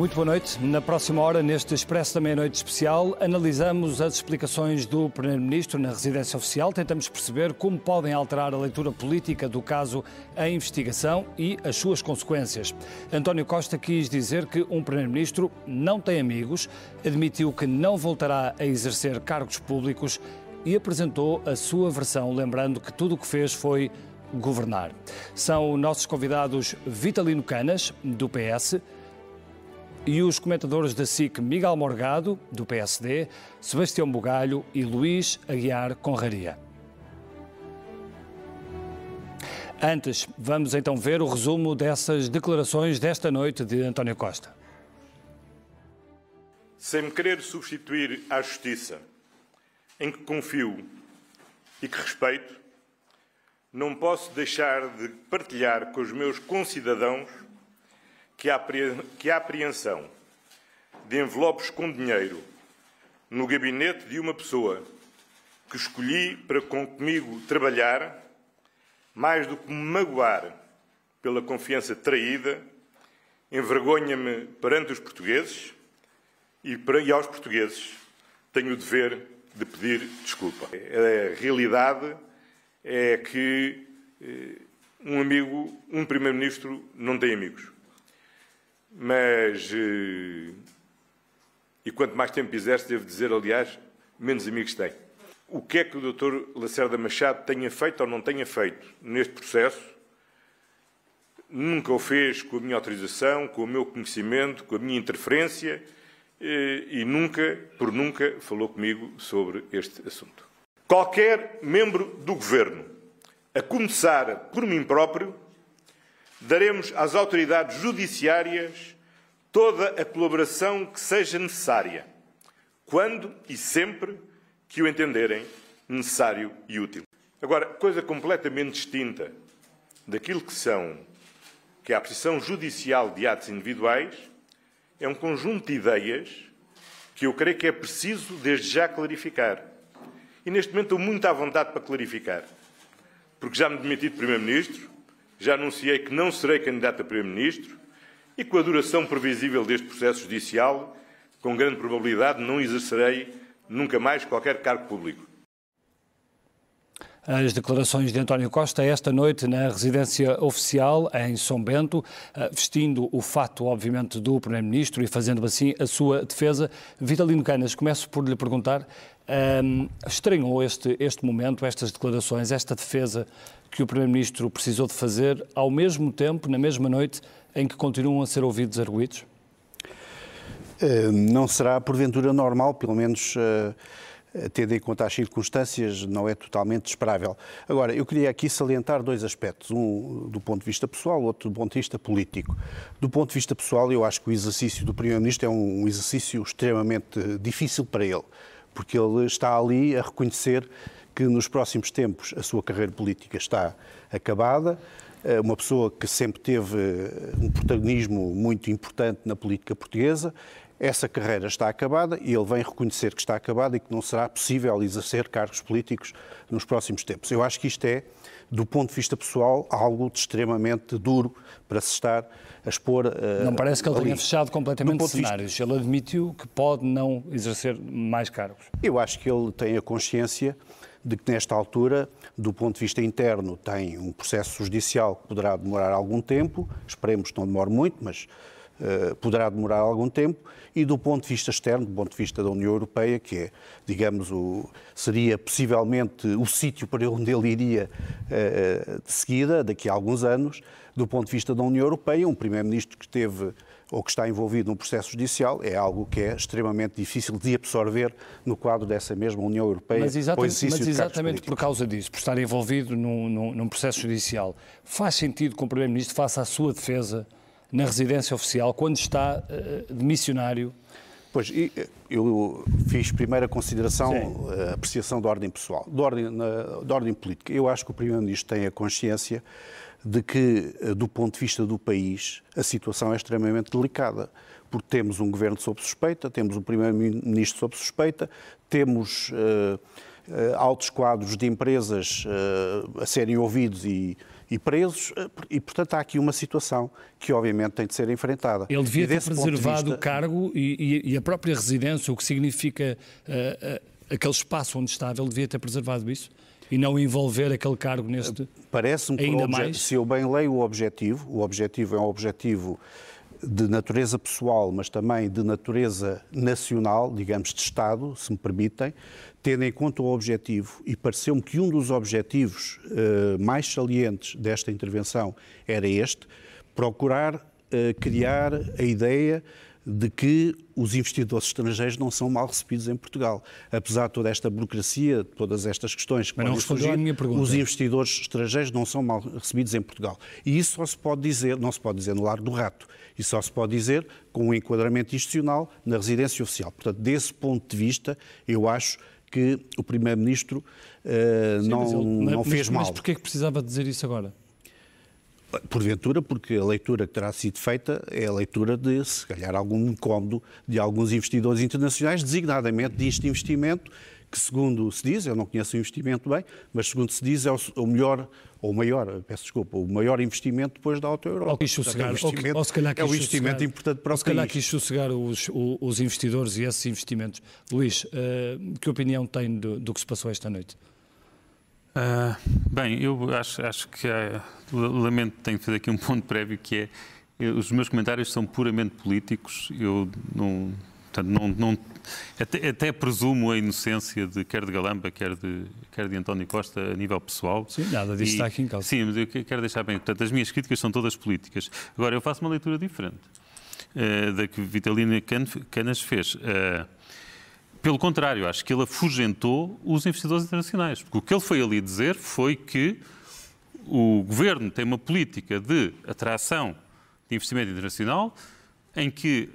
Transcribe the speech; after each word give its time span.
Muito 0.00 0.14
boa 0.14 0.24
noite. 0.24 0.58
Na 0.64 0.80
próxima 0.80 1.20
hora, 1.20 1.42
neste 1.42 1.74
Expresso 1.74 2.14
da 2.14 2.22
Meia-Noite 2.22 2.54
Especial, 2.54 3.14
analisamos 3.20 4.00
as 4.00 4.14
explicações 4.14 4.86
do 4.86 5.10
Primeiro-Ministro 5.10 5.78
na 5.78 5.90
residência 5.90 6.38
oficial. 6.38 6.72
Tentamos 6.72 7.06
perceber 7.06 7.52
como 7.52 7.78
podem 7.78 8.10
alterar 8.10 8.54
a 8.54 8.56
leitura 8.56 8.90
política 8.90 9.46
do 9.46 9.60
caso 9.60 10.02
em 10.38 10.54
investigação 10.54 11.26
e 11.36 11.58
as 11.62 11.76
suas 11.76 12.00
consequências. 12.00 12.74
António 13.12 13.44
Costa 13.44 13.76
quis 13.76 14.08
dizer 14.08 14.46
que 14.46 14.66
um 14.70 14.82
Primeiro-Ministro 14.82 15.52
não 15.66 16.00
tem 16.00 16.18
amigos, 16.18 16.66
admitiu 17.04 17.52
que 17.52 17.66
não 17.66 17.98
voltará 17.98 18.54
a 18.58 18.64
exercer 18.64 19.20
cargos 19.20 19.58
públicos 19.58 20.18
e 20.64 20.74
apresentou 20.74 21.42
a 21.44 21.54
sua 21.54 21.90
versão, 21.90 22.32
lembrando 22.32 22.80
que 22.80 22.90
tudo 22.90 23.16
o 23.16 23.18
que 23.18 23.26
fez 23.26 23.52
foi 23.52 23.90
governar. 24.32 24.92
São 25.34 25.76
nossos 25.76 26.06
convidados 26.06 26.74
Vitalino 26.86 27.42
Canas, 27.42 27.92
do 28.02 28.30
PS, 28.30 28.80
e 30.06 30.22
os 30.22 30.38
comentadores 30.38 30.94
da 30.94 31.04
SIC 31.04 31.40
Miguel 31.40 31.76
Morgado, 31.76 32.38
do 32.50 32.64
PSD, 32.64 33.28
Sebastião 33.60 34.10
Bugalho 34.10 34.64
e 34.74 34.84
Luís 34.84 35.38
Aguiar 35.46 35.94
Conraria. 35.96 36.58
Antes, 39.82 40.28
vamos 40.36 40.74
então 40.74 40.96
ver 40.96 41.22
o 41.22 41.26
resumo 41.26 41.74
dessas 41.74 42.28
declarações 42.28 42.98
desta 42.98 43.30
noite 43.30 43.64
de 43.64 43.80
António 43.82 44.14
Costa. 44.14 44.54
Sem 46.76 47.02
me 47.02 47.10
querer 47.10 47.40
substituir 47.40 48.22
à 48.28 48.42
justiça, 48.42 49.00
em 49.98 50.10
que 50.10 50.18
confio 50.18 50.84
e 51.82 51.88
que 51.88 51.96
respeito, 51.96 52.58
não 53.72 53.94
posso 53.94 54.30
deixar 54.32 54.88
de 54.96 55.08
partilhar 55.30 55.92
com 55.92 56.00
os 56.00 56.10
meus 56.10 56.38
concidadãos 56.38 57.30
que 58.40 59.30
a 59.30 59.36
apreensão 59.36 60.08
de 61.06 61.20
envelopes 61.20 61.68
com 61.68 61.92
dinheiro 61.92 62.42
no 63.28 63.46
gabinete 63.46 64.06
de 64.06 64.18
uma 64.18 64.32
pessoa 64.32 64.82
que 65.70 65.76
escolhi 65.76 66.38
para 66.48 66.62
comigo 66.62 67.38
trabalhar, 67.46 68.16
mais 69.14 69.46
do 69.46 69.58
que 69.58 69.70
me 69.70 69.84
magoar 69.84 70.56
pela 71.20 71.42
confiança 71.42 71.94
traída, 71.94 72.62
envergonha-me 73.52 74.46
perante 74.46 74.92
os 74.92 74.98
portugueses 74.98 75.74
e, 76.64 76.78
e 77.04 77.12
aos 77.12 77.26
portugueses 77.26 77.92
tenho 78.54 78.72
o 78.72 78.76
dever 78.76 79.26
de 79.54 79.66
pedir 79.66 79.98
desculpa. 80.22 80.66
A 80.66 81.38
realidade 81.38 82.16
é 82.82 83.18
que 83.18 83.86
eh, 84.22 84.62
um 85.04 85.20
amigo, 85.20 85.78
um 85.92 86.06
primeiro-ministro, 86.06 86.82
não 86.94 87.18
tem 87.18 87.34
amigos. 87.34 87.79
Mas. 88.90 89.70
Eh, 89.72 90.52
e 91.84 91.90
quanto 91.90 92.16
mais 92.16 92.30
tempo 92.30 92.54
exerce, 92.54 92.88
devo 92.88 93.04
dizer, 93.04 93.32
aliás, 93.32 93.78
menos 94.18 94.46
amigos 94.46 94.74
tem. 94.74 94.92
O 95.48 95.62
que 95.62 95.78
é 95.78 95.84
que 95.84 95.96
o 95.96 96.12
Dr. 96.12 96.50
Lacerda 96.54 96.96
Machado 96.98 97.44
tenha 97.44 97.70
feito 97.70 98.02
ou 98.02 98.06
não 98.06 98.20
tenha 98.20 98.44
feito 98.46 98.86
neste 99.00 99.32
processo, 99.32 99.80
nunca 101.48 101.92
o 101.92 101.98
fez 101.98 102.42
com 102.42 102.58
a 102.58 102.60
minha 102.60 102.76
autorização, 102.76 103.48
com 103.48 103.64
o 103.64 103.66
meu 103.66 103.84
conhecimento, 103.84 104.64
com 104.64 104.76
a 104.76 104.78
minha 104.78 104.98
interferência 104.98 105.82
eh, 106.40 106.84
e 106.88 107.04
nunca, 107.04 107.58
por 107.78 107.90
nunca, 107.90 108.36
falou 108.40 108.68
comigo 108.68 109.12
sobre 109.18 109.64
este 109.72 110.06
assunto. 110.06 110.48
Qualquer 110.86 111.58
membro 111.62 112.16
do 112.24 112.34
Governo, 112.34 112.84
a 113.54 113.62
começar 113.62 114.50
por 114.52 114.64
mim 114.66 114.84
próprio, 114.84 115.34
daremos 116.40 116.92
às 116.96 117.14
autoridades 117.14 117.80
judiciárias 117.80 118.96
toda 119.52 120.00
a 120.00 120.04
colaboração 120.04 120.86
que 120.86 121.00
seja 121.00 121.38
necessária, 121.38 122.06
quando 122.86 123.34
e 123.48 123.56
sempre 123.56 124.18
que 124.68 124.82
o 124.82 124.88
entenderem 124.88 125.44
necessário 125.88 126.52
e 126.68 126.78
útil. 126.78 127.02
Agora, 127.42 127.66
coisa 127.66 128.00
completamente 128.00 128.72
distinta 128.72 129.32
daquilo 130.06 130.40
que 130.40 130.52
são 130.52 130.98
que 131.82 131.92
é 131.92 131.96
a 131.96 131.98
apreciação 131.98 132.38
judicial 132.38 133.10
de 133.10 133.26
atos 133.26 133.48
individuais 133.48 134.14
é 135.00 135.08
um 135.08 135.14
conjunto 135.14 135.66
de 135.66 135.74
ideias 135.74 136.28
que 137.14 137.26
eu 137.26 137.34
creio 137.34 137.56
que 137.56 137.66
é 137.66 137.72
preciso 137.72 138.34
desde 138.36 138.68
já 138.68 138.86
clarificar. 138.86 139.64
E 140.44 140.50
neste 140.50 140.72
momento 140.72 140.94
estou 140.94 140.98
muito 140.98 141.24
à 141.26 141.32
vontade 141.32 141.72
para 141.72 141.80
clarificar. 141.80 142.44
Porque 143.38 143.58
já 143.58 143.68
me 143.68 143.78
demiti 143.78 144.08
de 144.08 144.16
Primeiro-Ministro, 144.16 144.89
já 145.40 145.54
anunciei 145.54 145.98
que 145.98 146.12
não 146.12 146.30
serei 146.30 146.58
candidato 146.58 147.00
a 147.00 147.04
Primeiro-Ministro 147.04 147.78
e, 148.36 148.44
com 148.44 148.58
a 148.58 148.62
duração 148.62 149.06
previsível 149.06 149.64
deste 149.64 149.86
processo 149.86 150.20
judicial, 150.20 150.94
com 151.40 151.56
grande 151.56 151.76
probabilidade 151.76 152.42
não 152.42 152.60
exercerei 152.60 153.32
nunca 153.66 153.98
mais 153.98 154.24
qualquer 154.24 154.60
cargo 154.60 154.86
público. 154.86 155.30
As 157.26 157.52
declarações 157.52 158.12
de 158.12 158.18
António 158.18 158.50
Costa 158.50 158.82
esta 158.82 159.12
noite 159.12 159.46
na 159.46 159.68
residência 159.68 160.42
oficial 160.42 161.10
em 161.14 161.36
São 161.36 161.62
Bento, 161.62 162.04
eh, 162.34 162.48
vestindo 162.50 163.08
o 163.12 163.20
fato, 163.20 163.66
obviamente, 163.66 164.18
do 164.18 164.40
Primeiro-Ministro 164.40 165.02
e 165.02 165.06
fazendo 165.06 165.44
assim 165.44 165.74
a 165.78 165.86
sua 165.86 166.24
defesa. 166.24 166.70
Vitalino 166.98 167.42
Canas, 167.42 167.74
começo 167.74 168.08
por 168.08 168.26
lhe 168.26 168.34
perguntar, 168.34 168.86
um, 169.64 169.88
estranhou 170.06 170.62
este, 170.62 170.96
este 170.98 171.24
momento, 171.24 171.64
estas 171.64 171.92
declarações, 171.92 172.50
esta 172.50 172.74
defesa 172.74 173.26
que 173.70 173.82
o 173.82 173.86
Primeiro-Ministro 173.86 174.50
precisou 174.50 174.86
de 174.86 174.92
fazer 174.92 175.46
ao 175.54 175.70
mesmo 175.70 176.12
tempo, 176.12 176.50
na 176.50 176.58
mesma 176.58 176.88
noite, 176.88 177.20
em 177.54 177.68
que 177.68 177.76
continuam 177.76 178.22
a 178.22 178.26
ser 178.26 178.42
ouvidos 178.42 178.78
arguídos? 178.78 179.24
Não 181.12 181.46
será, 181.46 181.80
porventura, 181.80 182.32
normal, 182.32 182.74
pelo 182.74 182.94
menos 182.94 183.36
eh, 184.32 184.48
tendo 184.48 184.72
em 184.72 184.78
conta 184.78 185.04
as 185.04 185.12
circunstâncias, 185.12 186.06
não 186.06 186.28
é 186.28 186.34
totalmente 186.34 186.86
esperável. 186.86 187.36
Agora, 187.68 187.92
eu 187.94 188.06
queria 188.06 188.30
aqui 188.30 188.48
salientar 188.48 189.02
dois 189.02 189.24
aspectos, 189.24 189.70
um 189.72 190.28
do 190.28 190.40
ponto 190.40 190.60
de 190.60 190.66
vista 190.66 190.86
pessoal, 190.86 191.20
outro 191.22 191.50
do 191.50 191.54
ponto 191.54 191.72
de 191.72 191.78
vista 191.80 191.98
político. 191.98 192.56
Do 193.00 193.10
ponto 193.10 193.30
de 193.30 193.34
vista 193.34 193.54
pessoal, 193.54 193.90
eu 193.92 194.04
acho 194.04 194.20
que 194.20 194.30
o 194.30 194.32
exercício 194.32 194.84
do 194.84 194.94
Primeiro-Ministro 194.94 195.46
é 195.46 195.48
um 195.48 195.86
exercício 195.88 196.40
extremamente 196.42 197.38
difícil 197.40 197.84
para 197.84 198.04
ele, 198.04 198.22
porque 198.74 198.98
ele 198.98 199.26
está 199.26 199.56
ali 199.56 199.96
a 199.96 200.02
reconhecer 200.02 200.68
que 201.14 201.24
nos 201.24 201.48
próximos 201.48 201.90
tempos 201.90 202.34
a 202.36 202.42
sua 202.42 202.62
carreira 202.62 202.92
política 202.92 203.36
está 203.36 203.74
acabada, 204.10 204.78
eh, 205.22 205.40
uma 205.40 205.56
pessoa 205.56 205.90
que 205.90 206.06
sempre 206.06 206.40
teve 206.40 206.76
um 207.38 207.50
protagonismo 207.50 208.34
muito 208.34 208.70
importante 208.70 209.20
na 209.24 209.36
política 209.36 209.74
portuguesa. 209.76 210.32
Essa 210.78 211.06
carreira 211.06 211.46
está 211.46 211.68
acabada 211.68 212.18
e 212.22 212.32
ele 212.32 212.44
vem 212.44 212.62
reconhecer 212.62 213.14
que 213.14 213.20
está 213.20 213.36
acabada 213.36 213.76
e 213.76 213.80
que 213.80 213.92
não 213.92 214.00
será 214.00 214.28
possível 214.30 214.82
exercer 214.82 215.28
cargos 215.28 215.60
políticos 215.60 216.14
nos 216.50 216.64
próximos 216.64 217.04
tempos. 217.04 217.30
Eu 217.30 217.42
acho 217.42 217.60
que 217.60 217.66
isto 217.66 217.84
é, 217.84 218.02
do 218.50 218.66
ponto 218.66 218.90
de 218.90 218.96
vista 218.96 219.16
pessoal, 219.16 219.66
algo 219.70 220.10
de 220.10 220.18
extremamente 220.18 220.98
duro 220.98 221.34
para 221.68 221.80
se 221.80 221.92
estar 221.92 222.26
a 222.64 222.68
expor. 222.68 223.06
Uh, 223.06 223.44
não 223.44 223.54
parece 223.54 223.82
que 223.82 223.88
ele 223.88 223.96
ali. 223.96 224.04
tenha 224.04 224.16
fechado 224.16 224.50
completamente 224.50 225.06
cenários. 225.08 225.52
Vista... 225.52 225.62
Ele 225.62 225.74
admitiu 225.74 226.34
que 226.36 226.48
pode 226.48 226.84
não 226.84 227.22
exercer 227.30 227.78
mais 227.78 228.28
cargos. 228.28 228.64
Eu 228.82 228.98
acho 228.98 229.18
que 229.18 229.30
ele 229.30 229.52
tem 229.52 229.76
a 229.76 229.82
consciência 229.82 230.56
de 231.04 231.16
que, 231.16 231.32
nesta 231.32 231.54
altura, 231.54 232.08
do 232.36 232.52
ponto 232.52 232.74
de 232.74 232.80
vista 232.80 233.00
interno, 233.00 233.56
tem 233.56 233.98
um 233.98 234.12
processo 234.12 234.62
judicial 234.62 235.16
que 235.16 235.28
poderá 235.28 235.56
demorar 235.56 235.92
algum 235.92 236.20
tempo, 236.20 236.68
esperemos 236.86 237.30
que 237.30 237.38
não 237.38 237.46
demore 237.46 237.70
muito, 237.70 237.96
mas 238.02 238.26
poderá 239.20 239.48
demorar 239.48 239.78
algum 239.78 240.08
tempo, 240.08 240.40
e 240.74 240.84
do 240.84 240.96
ponto 240.96 241.24
de 241.24 241.28
vista 241.28 241.50
externo, 241.50 241.86
do 241.86 241.92
ponto 241.92 242.10
de 242.10 242.16
vista 242.16 242.42
da 242.42 242.50
União 242.50 242.72
Europeia, 242.72 243.18
que 243.18 243.36
é, 243.36 243.50
digamos, 243.84 244.30
o, 244.30 244.68
seria 244.94 245.36
possivelmente 245.36 246.26
o 246.28 246.46
sítio 246.46 246.86
para 246.86 247.08
onde 247.10 247.30
ele 247.32 247.48
iria 247.48 247.90
uh, 248.26 249.02
de 249.02 249.12
seguida, 249.12 249.64
daqui 249.64 249.88
a 249.88 249.92
alguns 249.92 250.24
anos, 250.24 250.60
do 250.94 251.06
ponto 251.06 251.26
de 251.26 251.32
vista 251.32 251.54
da 251.54 251.62
União 251.62 251.84
Europeia, 251.84 252.26
um 252.26 252.34
Primeiro-Ministro 252.34 252.98
que 252.98 253.08
teve 253.08 253.52
ou 253.90 254.04
que 254.04 254.10
está 254.10 254.28
envolvido 254.28 254.70
num 254.70 254.76
processo 254.76 255.10
judicial 255.10 255.60
é 255.64 255.74
algo 255.74 256.06
que 256.06 256.20
é 256.20 256.34
extremamente 256.34 256.94
difícil 256.94 257.36
de 257.36 257.56
absorver 257.56 258.14
no 258.46 258.56
quadro 258.56 258.86
dessa 258.86 259.16
mesma 259.16 259.42
União 259.42 259.66
Europeia. 259.66 260.00
Mas 260.00 260.14
exatamente, 260.14 260.70
mas 260.70 260.86
exatamente 260.86 261.42
por 261.42 261.56
causa 261.56 261.86
disso, 261.86 262.10
por 262.10 262.18
estar 262.18 262.38
envolvido 262.38 262.96
num, 262.96 263.28
num, 263.28 263.52
num 263.52 263.68
processo 263.68 264.00
judicial, 264.00 264.56
faz 264.84 265.16
sentido 265.16 265.56
que 265.56 265.64
o 265.64 265.66
Primeiro-Ministro 265.66 266.14
faça 266.14 266.40
a 266.40 266.44
sua 266.44 266.72
defesa 266.72 267.26
na 267.72 267.84
residência 267.84 268.34
oficial 268.34 268.74
quando 268.74 268.96
está 268.96 269.42
uh, 269.42 269.94
de 269.94 270.04
missionário 270.04 270.72
Pois, 271.32 271.52
eu 272.10 272.64
fiz 272.88 273.12
primeiro 273.12 273.46
a 273.46 273.48
consideração, 273.48 274.10
Sim. 274.10 274.62
a 274.68 274.74
apreciação 274.74 275.20
da 275.20 275.28
ordem 275.28 275.48
pessoal, 275.48 275.86
da 275.88 276.02
ordem, 276.02 276.36
da 276.36 276.92
ordem 276.92 277.14
política. 277.14 277.52
Eu 277.52 277.68
acho 277.68 277.84
que 277.84 277.92
o 277.92 277.94
Primeiro-Ministro 277.94 278.56
tem 278.56 278.66
a 278.66 278.70
consciência 278.70 279.40
de 280.04 280.24
que, 280.24 280.74
do 280.96 281.06
ponto 281.06 281.34
de 281.34 281.40
vista 281.40 281.64
do 281.64 281.78
país, 281.78 282.42
a 282.56 282.64
situação 282.64 283.12
é 283.12 283.16
extremamente 283.16 283.70
delicada 283.70 284.28
porque 284.70 284.86
temos 284.88 285.20
um 285.20 285.30
governo 285.30 285.60
sob 285.60 285.80
suspeita, 285.80 286.30
temos 286.30 286.56
um 286.56 286.62
primeiro-ministro 286.62 287.58
sob 287.58 287.76
suspeita, 287.76 288.30
temos 288.68 289.30
uh, 289.30 289.78
uh, 290.28 290.56
altos 290.56 290.90
quadros 290.90 291.36
de 291.36 291.46
empresas 291.46 292.24
uh, 292.24 293.00
a 293.02 293.06
serem 293.06 293.36
ouvidos 293.36 293.84
e, 293.84 294.16
e 294.50 294.58
presos, 294.58 295.12
e 295.48 295.60
portanto 295.60 295.94
há 295.94 296.00
aqui 296.00 296.18
uma 296.18 296.32
situação 296.32 296.90
que 297.18 297.32
obviamente 297.32 297.72
tem 297.72 297.86
de 297.86 297.94
ser 297.94 298.08
enfrentada. 298.10 298.66
Ele 298.68 298.82
devia 298.82 299.06
ter 299.06 299.22
preservado 299.22 299.84
vista... 299.84 299.94
o 299.94 299.98
cargo 299.98 300.50
e, 300.54 301.02
e, 301.04 301.12
e, 301.12 301.16
a 301.16 301.22
própria 301.22 301.54
residência, 301.54 302.12
o 302.12 302.16
que 302.16 302.24
significa 302.24 302.98
aquele 304.10 304.32
espaço 304.32 304.78
onde 304.78 304.90
estava, 304.90 305.20
ele 305.20 305.28
devia 305.28 305.46
ter 305.46 305.58
preservado 305.58 306.10
isso? 306.10 306.30
e 306.70 306.78
não 306.78 306.98
envolver 306.98 307.52
aquele 307.52 307.76
cargo 307.76 308.08
neste. 308.08 308.48
Parece-me 308.70 309.18
que, 309.18 309.24
ainda 309.24 309.48
mais... 309.48 309.80
se 309.80 309.94
eu 309.94 310.04
bem 310.04 310.24
leio 310.30 310.52
o 310.52 310.60
objetivo, 310.60 311.28
o 311.28 311.40
objetivo 311.42 311.96
é 311.96 312.00
um 312.00 312.04
objetivo 312.04 312.78
de 313.42 313.68
natureza 313.68 314.18
pessoal, 314.18 314.70
mas 314.70 314.88
também 314.88 315.28
de 315.28 315.42
natureza 315.42 316.22
nacional, 316.32 317.12
digamos, 317.14 317.54
de 317.54 317.60
Estado, 317.60 318.14
se 318.16 318.30
me 318.32 318.38
permitem, 318.38 318.92
tendo 319.42 319.64
em 319.64 319.72
conta 319.72 320.02
o 320.02 320.06
objetivo, 320.06 320.82
e 320.84 320.94
pareceu-me 320.94 321.40
que 321.40 321.58
um 321.58 321.68
dos 321.68 321.90
objetivos 321.90 322.78
uh, 322.86 323.42
mais 323.42 323.66
salientes 323.66 324.36
desta 324.36 324.70
intervenção 324.70 325.34
era 325.66 325.88
este, 325.88 326.26
procurar 326.74 327.36
uh, 327.36 328.00
criar 328.00 328.52
a 328.78 328.82
ideia 328.82 329.42
de 329.84 330.10
que 330.10 330.54
os 330.76 330.94
investidores 330.94 331.46
estrangeiros 331.46 331.96
não 331.96 332.10
são 332.10 332.28
mal 332.28 332.46
recebidos 332.46 332.88
em 332.88 332.96
Portugal. 332.96 333.42
Apesar 333.72 334.08
de 334.08 334.12
toda 334.12 334.28
esta 334.28 334.50
burocracia, 334.50 335.24
todas 335.24 335.66
estas 335.66 335.94
questões 335.94 336.30
que 336.30 336.38
Mas 336.38 336.48
não 336.48 336.60
surgir, 336.60 336.90
os 337.28 337.54
investidores 337.54 338.20
estrangeiros 338.20 338.70
não 338.70 338.84
são 338.84 339.02
mal 339.02 339.20
recebidos 339.20 339.74
em 339.74 339.80
Portugal. 339.80 340.18
E 340.44 340.58
isso 340.58 340.76
só 340.76 340.86
se 340.86 340.96
pode 340.96 341.22
dizer, 341.22 341.58
não 341.58 341.72
se 341.72 341.80
pode 341.80 341.98
dizer 341.98 342.14
no 342.14 342.22
Largo 342.22 342.44
do 342.44 342.50
Rato, 342.50 342.86
isso 343.18 343.30
só 343.30 343.42
se 343.42 343.50
pode 343.50 343.72
dizer 343.72 344.06
com 344.32 344.48
um 344.48 344.54
enquadramento 344.54 345.14
institucional 345.14 345.70
na 345.84 345.96
residência 345.96 346.42
oficial. 346.42 346.70
Portanto, 346.70 346.98
desse 346.98 347.32
ponto 347.32 347.68
de 347.68 347.76
vista, 347.76 348.16
eu 348.46 348.68
acho 348.68 348.98
que 349.30 349.58
o 349.78 349.82
Primeiro-Ministro 349.82 350.62
uh, 351.04 351.62
não, 351.62 351.86
ele, 351.86 352.34
não 352.34 352.44
fez 352.44 352.68
mas, 352.68 352.70
mal. 352.70 352.82
Mas 352.82 352.90
porquê 352.90 353.12
é 353.12 353.14
que 353.14 353.20
precisava 353.20 353.62
dizer 353.62 353.86
isso 353.86 354.04
agora? 354.04 354.34
Porventura, 355.68 356.22
porque 356.22 356.54
a 356.54 356.64
leitura 356.64 357.06
que 357.06 357.12
terá 357.12 357.32
sido 357.32 357.58
feita 357.58 358.02
é 358.10 358.26
a 358.26 358.32
leitura 358.32 358.76
de, 358.76 359.04
se 359.04 359.26
calhar, 359.26 359.54
algum 359.54 359.88
incómodo 359.88 360.42
de 360.66 360.78
alguns 360.78 361.12
investidores 361.12 361.60
internacionais, 361.60 362.22
designadamente 362.22 362.94
deste 362.94 363.26
investimento, 363.26 363.90
que, 364.30 364.38
segundo 364.38 364.90
se 364.92 365.02
diz, 365.02 365.26
eu 365.26 365.34
não 365.34 365.44
conheço 365.44 365.76
o 365.76 365.78
investimento 365.78 366.30
bem, 366.30 366.44
mas 366.72 366.88
segundo 366.88 367.10
se 367.10 367.22
diz, 367.24 367.46
é 367.46 367.50
o 367.50 367.86
melhor, 367.86 368.28
ou 368.62 368.70
o 368.70 368.74
maior, 368.74 369.22
peço 369.22 369.42
desculpa, 369.42 369.76
o 369.76 369.88
maior 369.88 370.20
investimento 370.20 370.74
depois 370.74 371.00
da 371.00 371.08
Auto 371.08 371.28
Europa. 371.28 371.52
Ou 371.52 371.58
quis 371.58 371.72
sossegar, 371.72 372.14
é, 372.14 372.52
ou, 372.52 372.58
ou, 372.58 372.64
calhar 372.66 372.94
quis 372.94 373.02
é 373.02 373.04
um 373.04 373.14
investimento 373.14 373.54
sossegar, 373.54 373.62
importante 373.62 373.98
para 374.02 374.14
o 374.14 374.16
se 374.16 374.24
calhar 374.24 374.46
quis 374.46 374.64
sossegar 374.64 375.10
os, 375.10 375.50
os, 375.52 376.00
investidores 376.00 376.56
e 376.58 376.62
esses 376.62 376.86
investimentos. 376.86 377.42
Luís, 377.72 378.04
uh, 378.04 378.78
que 378.80 378.88
opinião 378.88 379.26
tem 379.26 379.58
do, 379.58 379.80
do 379.80 379.92
que 379.92 379.98
se 379.98 380.06
passou 380.06 380.30
esta 380.30 380.48
noite? 380.48 380.76
Uh, 381.90 382.36
bem, 382.70 383.02
eu 383.02 383.34
acho, 383.34 383.64
acho 383.66 383.88
que 383.88 384.06
é, 384.06 384.40
lamento, 384.72 385.34
tenho 385.42 385.58
que 385.58 385.64
fazer 385.64 385.78
aqui 385.78 385.90
um 385.90 385.96
ponto 385.98 386.22
prévio 386.24 386.56
que 386.56 386.76
é 386.76 386.88
eu, 387.40 387.56
os 387.56 387.72
meus 387.72 387.88
comentários 387.88 388.30
são 388.30 388.44
puramente 388.44 388.94
políticos. 389.02 389.72
Eu 389.78 390.08
não, 390.34 390.72
portanto, 391.04 391.26
não, 391.26 391.48
não 391.48 391.78
até, 392.38 392.68
até, 392.68 392.92
presumo 392.92 393.50
a 393.50 393.56
inocência 393.56 394.26
de 394.26 394.44
quer 394.44 394.66
de 394.66 394.70
Galamba, 394.70 395.10
quer 395.10 395.34
de, 395.34 395.64
quer 395.90 396.06
de 396.06 396.16
António 396.16 396.46
Costa 396.46 396.80
a 396.80 396.94
nível 396.94 397.18
pessoal. 397.18 397.66
Sim, 397.68 397.90
nada 397.90 398.14
disso 398.14 398.32
e, 398.32 398.34
está 398.34 398.46
aqui 398.46 398.62
em 398.62 398.68
causa. 398.68 398.86
Sim, 398.86 399.04
mas 399.04 399.16
eu 399.16 399.26
quero 399.26 399.62
deixar 399.62 399.82
bem. 399.82 399.96
Portanto, 399.96 400.22
as 400.22 400.30
minhas 400.30 400.52
críticas 400.52 400.78
são 400.78 400.92
todas 400.92 401.16
políticas. 401.16 401.70
Agora, 401.96 402.14
eu 402.14 402.20
faço 402.20 402.42
uma 402.42 402.50
leitura 402.50 402.78
diferente 402.78 403.16
uh, 403.96 404.32
da 404.34 404.46
que 404.46 404.60
Vitalina 404.60 405.18
Canas 405.70 406.02
fez. 406.02 406.34
Uh, 406.34 406.86
pelo 407.82 407.98
contrário, 407.98 408.46
acho 408.46 408.64
que 408.64 408.72
ele 408.72 408.82
afugentou 408.82 409.80
os 409.84 410.04
investidores 410.04 410.44
internacionais. 410.44 411.02
Porque 411.02 411.18
o 411.18 411.22
que 411.22 411.34
ele 411.34 411.40
foi 411.40 411.62
ali 411.62 411.80
dizer 411.80 412.14
foi 412.14 412.54
que 412.54 413.00
o 413.86 414.22
governo 414.22 414.70
tem 414.70 414.84
uma 414.84 414.98
política 414.98 415.58
de 415.58 415.92
atração 416.06 416.76
de 417.28 417.36
investimento 417.36 417.70
internacional 417.70 418.34
em 418.94 419.10
que 419.10 419.48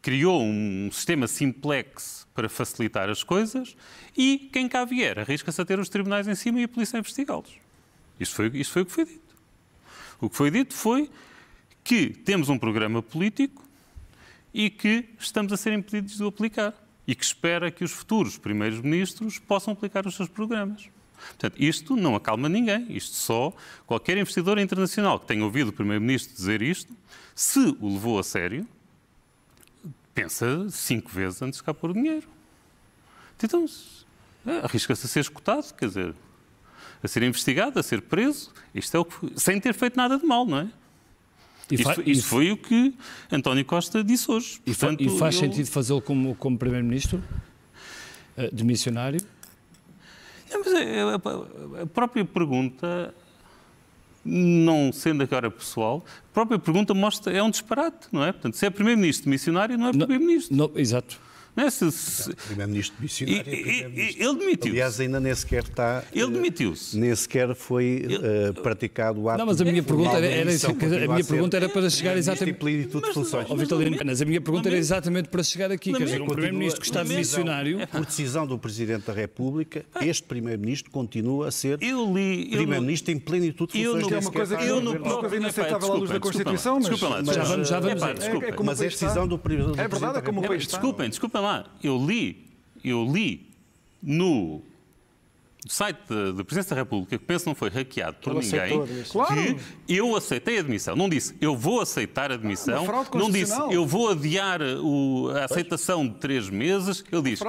criou 0.00 0.42
um 0.42 0.88
sistema 0.92 1.26
simplex 1.26 2.26
para 2.32 2.48
facilitar 2.48 3.10
as 3.10 3.22
coisas 3.22 3.76
e 4.16 4.48
quem 4.52 4.68
cá 4.68 4.84
vier 4.84 5.18
arrisca-se 5.18 5.60
a 5.60 5.64
ter 5.64 5.78
os 5.78 5.88
tribunais 5.88 6.28
em 6.28 6.34
cima 6.34 6.60
e 6.60 6.64
a 6.64 6.68
polícia 6.68 6.96
a 6.96 7.00
investigá-los. 7.00 7.50
Isto 8.18 8.36
foi, 8.36 8.50
isto 8.54 8.72
foi 8.72 8.82
o 8.82 8.86
que 8.86 8.92
foi 8.92 9.04
dito. 9.04 9.36
O 10.20 10.30
que 10.30 10.36
foi 10.36 10.50
dito 10.50 10.74
foi 10.74 11.10
que 11.82 12.10
temos 12.10 12.48
um 12.48 12.58
programa 12.58 13.02
político 13.02 13.62
e 14.54 14.70
que 14.70 15.08
estamos 15.18 15.52
a 15.52 15.56
ser 15.56 15.72
impedidos 15.72 16.16
de 16.16 16.22
o 16.22 16.28
aplicar 16.28 16.72
e 17.06 17.14
que 17.14 17.24
espera 17.24 17.70
que 17.70 17.84
os 17.84 17.92
futuros 17.92 18.36
primeiros-ministros 18.36 19.38
possam 19.38 19.72
aplicar 19.72 20.06
os 20.06 20.14
seus 20.16 20.28
programas. 20.28 20.88
Portanto, 21.16 21.54
isto 21.58 21.96
não 21.96 22.14
acalma 22.14 22.48
ninguém. 22.48 22.86
Isto 22.90 23.14
só 23.16 23.52
qualquer 23.86 24.18
investidor 24.18 24.58
internacional 24.58 25.18
que 25.18 25.26
tenha 25.26 25.44
ouvido 25.44 25.68
o 25.68 25.72
primeiro-ministro 25.72 26.34
dizer 26.34 26.62
isto, 26.62 26.94
se 27.34 27.76
o 27.80 27.92
levou 27.92 28.18
a 28.18 28.22
sério, 28.22 28.66
pensa 30.14 30.68
cinco 30.70 31.10
vezes 31.10 31.42
antes 31.42 31.60
de 31.60 31.74
pôr 31.74 31.90
o 31.90 31.94
dinheiro. 31.94 32.26
Então, 33.42 33.66
arrisca-se 34.62 35.06
a 35.06 35.08
ser 35.08 35.20
escutado, 35.20 35.74
quer 35.74 35.88
dizer, 35.88 36.14
a 37.02 37.08
ser 37.08 37.22
investigado, 37.22 37.78
a 37.78 37.82
ser 37.82 38.02
preso, 38.02 38.52
isto 38.74 38.96
é 38.96 39.00
o 39.00 39.04
que, 39.04 39.38
sem 39.38 39.60
ter 39.60 39.74
feito 39.74 39.96
nada 39.96 40.18
de 40.18 40.24
mal, 40.24 40.46
não 40.46 40.58
é? 40.58 40.68
Isso, 41.70 42.02
isso, 42.06 42.26
foi 42.26 42.52
o 42.52 42.56
que 42.56 42.94
António 43.30 43.64
Costa 43.64 44.04
disse 44.04 44.30
hoje. 44.30 44.60
E, 44.64 44.74
Portanto, 44.74 45.02
e 45.02 45.18
faz 45.18 45.34
eu... 45.34 45.40
sentido 45.40 45.66
fazê-lo 45.66 46.00
como, 46.00 46.34
como 46.36 46.56
Primeiro-Ministro? 46.56 47.22
Uh, 48.36 48.54
de 48.54 48.64
missionário? 48.64 49.20
Não, 50.50 50.60
mas 50.60 50.72
a, 50.72 51.78
a, 51.78 51.82
a, 51.82 51.86
própria 51.86 52.24
pergunta, 52.24 53.12
não 54.24 54.92
sendo 54.92 55.22
agora 55.22 55.50
pessoal, 55.50 56.04
a 56.30 56.34
própria 56.34 56.58
pergunta 56.58 56.94
mostra, 56.94 57.32
é 57.32 57.42
um 57.42 57.50
disparate, 57.50 58.06
não 58.12 58.24
é? 58.24 58.30
Portanto, 58.30 58.54
se 58.54 58.64
é 58.64 58.70
Primeiro-Ministro 58.70 59.28
missionário, 59.28 59.76
não 59.76 59.88
é 59.88 59.92
Primeiro-Ministro. 59.92 60.72
Exato. 60.76 61.20
Né? 61.56 61.70
Se, 61.70 61.90
se... 61.90 62.34
Primeiro-Ministro 62.34 62.96
missionário. 63.00 63.40
E, 63.40 63.62
primeiro 63.62 63.96
ele 63.96 64.38
demitiu-se. 64.38 64.68
Aliás, 64.68 65.00
ainda 65.00 65.18
nem 65.18 65.34
sequer 65.34 65.62
está. 65.62 66.04
Ele 66.12 66.30
demitiu-se. 66.30 66.98
Nem 66.98 67.16
sequer 67.16 67.54
foi 67.54 67.84
ele... 68.04 68.16
uh, 68.16 68.54
praticado 68.62 69.20
o 69.22 69.30
ato. 69.30 69.38
Não, 69.38 69.46
mas 69.46 69.60
a 69.60 69.64
minha 69.64 69.82
pergunta 69.82 70.16
era, 70.16 70.26
era 70.26 70.52
isso, 70.52 70.66
a 70.66 70.72
minha 70.72 71.24
pergunta 71.24 71.56
era 71.56 71.68
para 71.68 71.88
chegar 71.88 72.16
exatamente. 72.16 72.58
Plenitude 72.58 73.06
de 73.06 73.14
funções. 73.14 73.46
Mas, 74.04 74.22
a 74.22 74.24
minha 74.24 74.40
pergunta 74.40 74.68
era 74.68 74.76
exatamente 74.76 75.28
para 75.28 75.42
chegar 75.42 75.72
aqui. 75.72 75.92
Quer 75.92 76.04
dizer, 76.04 76.20
um 76.20 76.26
Primeiro-Ministro 76.26 76.80
que 76.80 76.86
está 76.86 77.02
de 77.02 77.14
missionário. 77.14 77.86
Por 77.88 78.04
decisão 78.04 78.46
do 78.46 78.58
Presidente 78.58 79.06
da 79.06 79.12
República, 79.12 79.84
este 80.02 80.24
Primeiro-Ministro 80.24 80.90
continua 80.90 81.48
a 81.48 81.50
ser 81.50 81.78
Primeiro-Ministro 81.78 83.12
em 83.12 83.18
plenitude 83.18 83.72
de 83.72 83.84
funções. 83.84 84.12
É 84.12 84.18
uma 84.18 84.32
coisa, 84.32 84.54
eu 84.56 84.80
não 84.80 84.98
coisa 84.98 85.36
inaceitável 85.36 85.92
à 85.92 85.94
luz 85.96 86.10
da 86.10 86.20
Constituição, 86.20 86.76
mas. 86.80 86.88
Desculpa 86.90 87.16
lá. 87.16 87.24
Já 87.32 87.44
vamos, 87.44 87.68
já 87.68 87.80
vamos. 87.80 88.02
Mas 88.64 88.80
é 88.80 88.88
decisão 88.88 89.26
do 89.26 89.38
Presidente. 89.38 89.80
É 89.80 89.88
verdade, 89.88 90.18
é 90.18 90.20
como 90.20 90.40
o 90.40 90.46
país 90.46 90.62
está. 90.62 90.76
Desculpem, 90.76 91.08
desculpem 91.08 91.40
lá. 91.46 91.66
Eu 91.82 91.96
li 91.98 92.46
eu 92.84 93.04
li 93.04 93.46
no 94.02 94.62
site 95.68 95.98
da 96.08 96.44
Presidência 96.44 96.76
da 96.76 96.82
República, 96.82 97.18
que 97.18 97.24
penso 97.24 97.46
não 97.46 97.54
foi 97.54 97.68
hackeado 97.68 98.18
por 98.22 98.34
ninguém, 98.34 98.78
que 99.86 99.94
eu 99.96 100.14
aceitei 100.14 100.58
a 100.58 100.60
admissão. 100.60 100.94
Não 100.94 101.08
disse 101.08 101.34
eu 101.40 101.56
vou 101.56 101.80
aceitar 101.80 102.30
a 102.30 102.34
admissão, 102.34 102.86
não 103.14 103.30
disse 103.30 103.58
eu 103.72 103.84
vou 103.84 104.10
adiar 104.10 104.60
o, 104.62 105.30
a 105.30 105.44
aceitação 105.44 106.06
de 106.06 106.14
três 106.14 106.48
meses, 106.48 107.04
ele 107.10 107.22
diz 107.22 107.40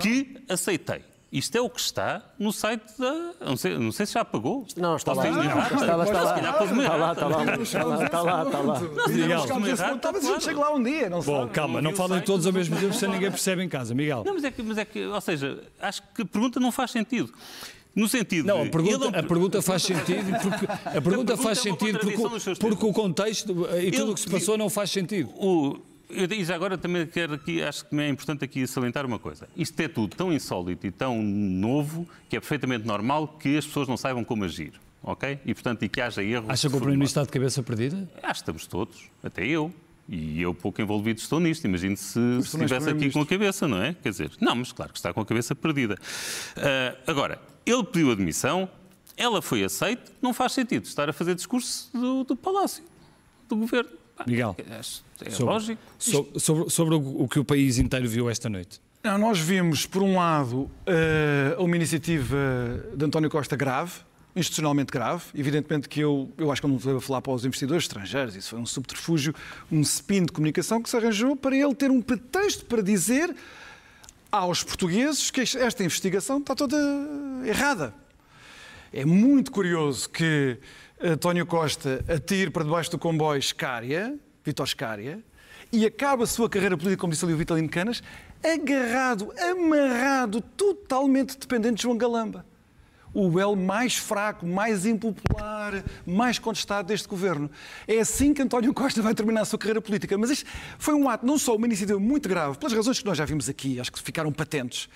que 0.00 0.36
aceitei. 0.48 1.02
Isto 1.30 1.58
é 1.58 1.60
o 1.60 1.68
que 1.68 1.78
está 1.78 2.22
no 2.38 2.50
site 2.50 2.84
da. 2.98 3.32
Não 3.40 3.56
sei, 3.56 3.76
não 3.76 3.92
sei 3.92 4.06
se 4.06 4.14
já 4.14 4.24
pagou. 4.24 4.66
Não, 4.76 4.96
está 4.96 5.12
lá. 5.12 5.28
Está 5.28 5.44
lá, 5.44 6.04
está 6.04 6.22
lá. 6.22 6.38
Está 6.38 6.96
lá, 6.96 7.12
está 7.12 7.28
lá. 7.28 7.62
Está 7.62 7.84
lá, 7.84 8.04
está 8.04 8.22
lá. 8.22 8.42
Está 8.44 8.58
lá. 8.60 8.80
Miguel, 9.08 9.46
talvez 10.00 10.24
a 10.24 10.32
gente 10.32 10.44
chegue 10.44 10.58
lá 10.58 10.72
um 10.72 10.82
dia, 10.82 11.10
não 11.10 11.20
Bom, 11.20 11.46
calma, 11.48 11.82
não 11.82 11.92
falem 11.94 12.22
todos 12.22 12.46
ao 12.46 12.52
mesmo 12.52 12.76
tempo, 12.76 12.94
sem 12.94 13.10
ninguém 13.10 13.30
percebe 13.30 13.62
em 13.62 13.68
casa. 13.68 13.94
Miguel. 13.94 14.22
Não, 14.24 14.34
mas 14.34 14.44
é 14.44 14.50
que, 14.50 14.62
mas 14.62 14.78
é 14.78 14.84
que 14.86 15.04
ou 15.04 15.20
seja, 15.20 15.62
acho 15.80 16.02
que 16.14 16.22
a 16.22 16.24
pergunta 16.24 16.58
não 16.58 16.72
faz 16.72 16.92
sentido. 16.92 17.30
No 17.94 18.08
sentido 18.08 18.46
não, 18.46 18.62
a 18.62 18.66
pergunta, 18.66 19.18
a 19.18 19.22
pergunta 19.22 19.62
faz 19.62 19.82
sentido 19.82 20.30
porque 20.40 20.66
a 20.66 20.68
pergunta, 20.68 20.98
a 20.98 21.02
pergunta 21.02 21.36
faz 21.36 21.58
é 21.58 21.62
sentido 21.62 21.98
porque, 21.98 22.54
porque 22.60 22.86
o 22.86 22.92
contexto 22.92 23.66
e 23.82 23.90
tudo 23.90 24.12
o 24.12 24.14
que 24.14 24.20
se 24.20 24.30
passou 24.30 24.56
não 24.56 24.70
faz 24.70 24.90
sentido. 24.90 25.30
O, 25.30 25.78
e 26.10 26.44
já 26.44 26.54
agora 26.54 26.78
também 26.78 27.06
quero 27.06 27.34
aqui, 27.34 27.62
acho 27.62 27.84
que 27.84 27.96
é 28.00 28.08
importante 28.08 28.44
aqui 28.44 28.66
salientar 28.66 29.04
uma 29.04 29.18
coisa. 29.18 29.48
Isto 29.56 29.80
é 29.80 29.88
tudo 29.88 30.16
tão 30.16 30.32
insólito 30.32 30.86
e 30.86 30.90
tão 30.90 31.22
novo 31.22 32.08
que 32.28 32.36
é 32.36 32.40
perfeitamente 32.40 32.86
normal 32.86 33.28
que 33.28 33.58
as 33.58 33.66
pessoas 33.66 33.88
não 33.88 33.96
saibam 33.96 34.24
como 34.24 34.44
agir. 34.44 34.72
Ok? 35.02 35.38
E 35.44 35.54
portanto, 35.54 35.84
e 35.84 35.88
que 35.88 36.00
haja 36.00 36.22
erro. 36.22 36.46
Acha 36.48 36.68
que 36.68 36.74
o 36.74 36.78
Primeiro-Ministro 36.78 37.20
está 37.20 37.30
de 37.30 37.32
cabeça 37.32 37.62
perdida? 37.62 38.08
Acho 38.22 38.32
que 38.32 38.36
estamos 38.40 38.66
todos, 38.66 39.10
até 39.22 39.46
eu. 39.46 39.72
E 40.08 40.40
eu 40.40 40.54
pouco 40.54 40.80
envolvido 40.80 41.20
estou 41.20 41.38
nisto. 41.38 41.66
Imagino 41.66 41.96
se, 41.96 42.12
se 42.42 42.56
estivesse 42.56 42.88
aqui 42.88 43.10
com 43.10 43.20
a 43.20 43.26
cabeça, 43.26 43.68
não 43.68 43.82
é? 43.82 43.94
Quer 44.02 44.08
dizer, 44.08 44.30
não, 44.40 44.56
mas 44.56 44.72
claro 44.72 44.90
que 44.90 44.98
está 44.98 45.12
com 45.12 45.20
a 45.20 45.26
cabeça 45.26 45.54
perdida. 45.54 45.94
Uh, 46.56 47.10
agora, 47.10 47.38
ele 47.66 47.84
pediu 47.84 48.10
admissão, 48.10 48.68
ela 49.16 49.42
foi 49.42 49.62
aceita, 49.62 50.10
não 50.22 50.32
faz 50.32 50.52
sentido 50.52 50.84
estar 50.84 51.08
a 51.08 51.12
fazer 51.12 51.34
discurso 51.34 51.90
do, 51.92 52.24
do 52.24 52.34
Palácio, 52.34 52.82
do 53.48 53.56
Governo. 53.56 53.90
Miguel, 54.26 54.56
é, 54.58 54.80
é 55.26 55.30
sobre, 55.30 55.52
lógico. 55.52 55.82
Sobre, 55.98 56.40
sobre, 56.40 56.70
sobre, 56.70 56.94
o 56.94 57.28
que 57.28 57.38
o 57.38 57.44
país 57.44 57.78
inteiro 57.78 58.08
viu 58.08 58.28
esta 58.28 58.48
noite. 58.48 58.80
Não, 59.02 59.16
nós 59.16 59.38
vimos, 59.38 59.86
por 59.86 60.02
um 60.02 60.16
lado, 60.16 60.70
eh, 60.84 61.56
uma 61.58 61.76
iniciativa 61.76 62.36
de 62.94 63.04
António 63.04 63.30
Costa 63.30 63.54
grave, 63.56 63.92
institucionalmente 64.34 64.92
grave. 64.92 65.24
Evidentemente 65.34 65.88
que 65.88 66.00
eu, 66.00 66.30
eu 66.36 66.50
acho 66.50 66.60
que 66.60 66.68
não 66.68 66.76
devo 66.76 67.00
falar 67.00 67.22
para 67.22 67.32
os 67.32 67.44
investidores 67.44 67.84
estrangeiros, 67.84 68.34
isso 68.34 68.50
foi 68.50 68.58
um 68.58 68.66
subterfúgio, 68.66 69.34
um 69.70 69.80
spin 69.82 70.24
de 70.24 70.32
comunicação 70.32 70.82
que 70.82 70.90
se 70.90 70.96
arranjou 70.96 71.36
para 71.36 71.56
ele 71.56 71.74
ter 71.74 71.90
um 71.90 72.02
pretexto 72.02 72.64
para 72.64 72.82
dizer 72.82 73.34
aos 74.30 74.62
portugueses 74.62 75.30
que 75.30 75.40
esta 75.40 75.82
investigação 75.82 76.38
está 76.38 76.54
toda 76.54 76.76
errada. 77.44 77.94
É 78.92 79.04
muito 79.04 79.50
curioso 79.50 80.08
que 80.08 80.58
António 81.00 81.46
Costa 81.46 82.04
atire 82.08 82.50
para 82.50 82.64
debaixo 82.64 82.90
do 82.90 82.98
comboio 82.98 83.40
Scária, 83.40 84.18
Vitor 84.44 84.66
Scária, 84.66 85.22
e 85.72 85.86
acaba 85.86 86.24
a 86.24 86.26
sua 86.26 86.48
carreira 86.48 86.76
política, 86.76 87.00
como 87.00 87.12
disse 87.12 87.24
ali 87.24 87.34
o 87.34 87.36
Vitalino 87.36 87.68
Canas, 87.68 88.02
agarrado, 88.42 89.32
amarrado, 89.38 90.40
totalmente 90.40 91.38
dependente 91.38 91.76
de 91.76 91.82
João 91.82 91.96
Galamba. 91.96 92.44
O 93.14 93.38
elo 93.38 93.56
mais 93.56 93.96
fraco, 93.96 94.44
mais 94.44 94.84
impopular, 94.86 95.84
mais 96.04 96.38
contestado 96.38 96.88
deste 96.88 97.06
governo. 97.06 97.48
É 97.86 98.00
assim 98.00 98.34
que 98.34 98.42
António 98.42 98.74
Costa 98.74 99.00
vai 99.00 99.14
terminar 99.14 99.42
a 99.42 99.44
sua 99.44 99.58
carreira 99.58 99.80
política. 99.80 100.18
Mas 100.18 100.30
isto 100.30 100.50
foi 100.78 100.94
um 100.94 101.08
ato, 101.08 101.24
não 101.24 101.38
só 101.38 101.54
uma 101.56 101.66
iniciativa 101.66 101.98
muito 101.98 102.28
grave, 102.28 102.58
pelas 102.58 102.72
razões 102.72 102.98
que 102.98 103.06
nós 103.06 103.16
já 103.16 103.24
vimos 103.24 103.48
aqui, 103.48 103.80
acho 103.80 103.92
que 103.92 104.00
ficaram 104.02 104.32
patentes. 104.32 104.88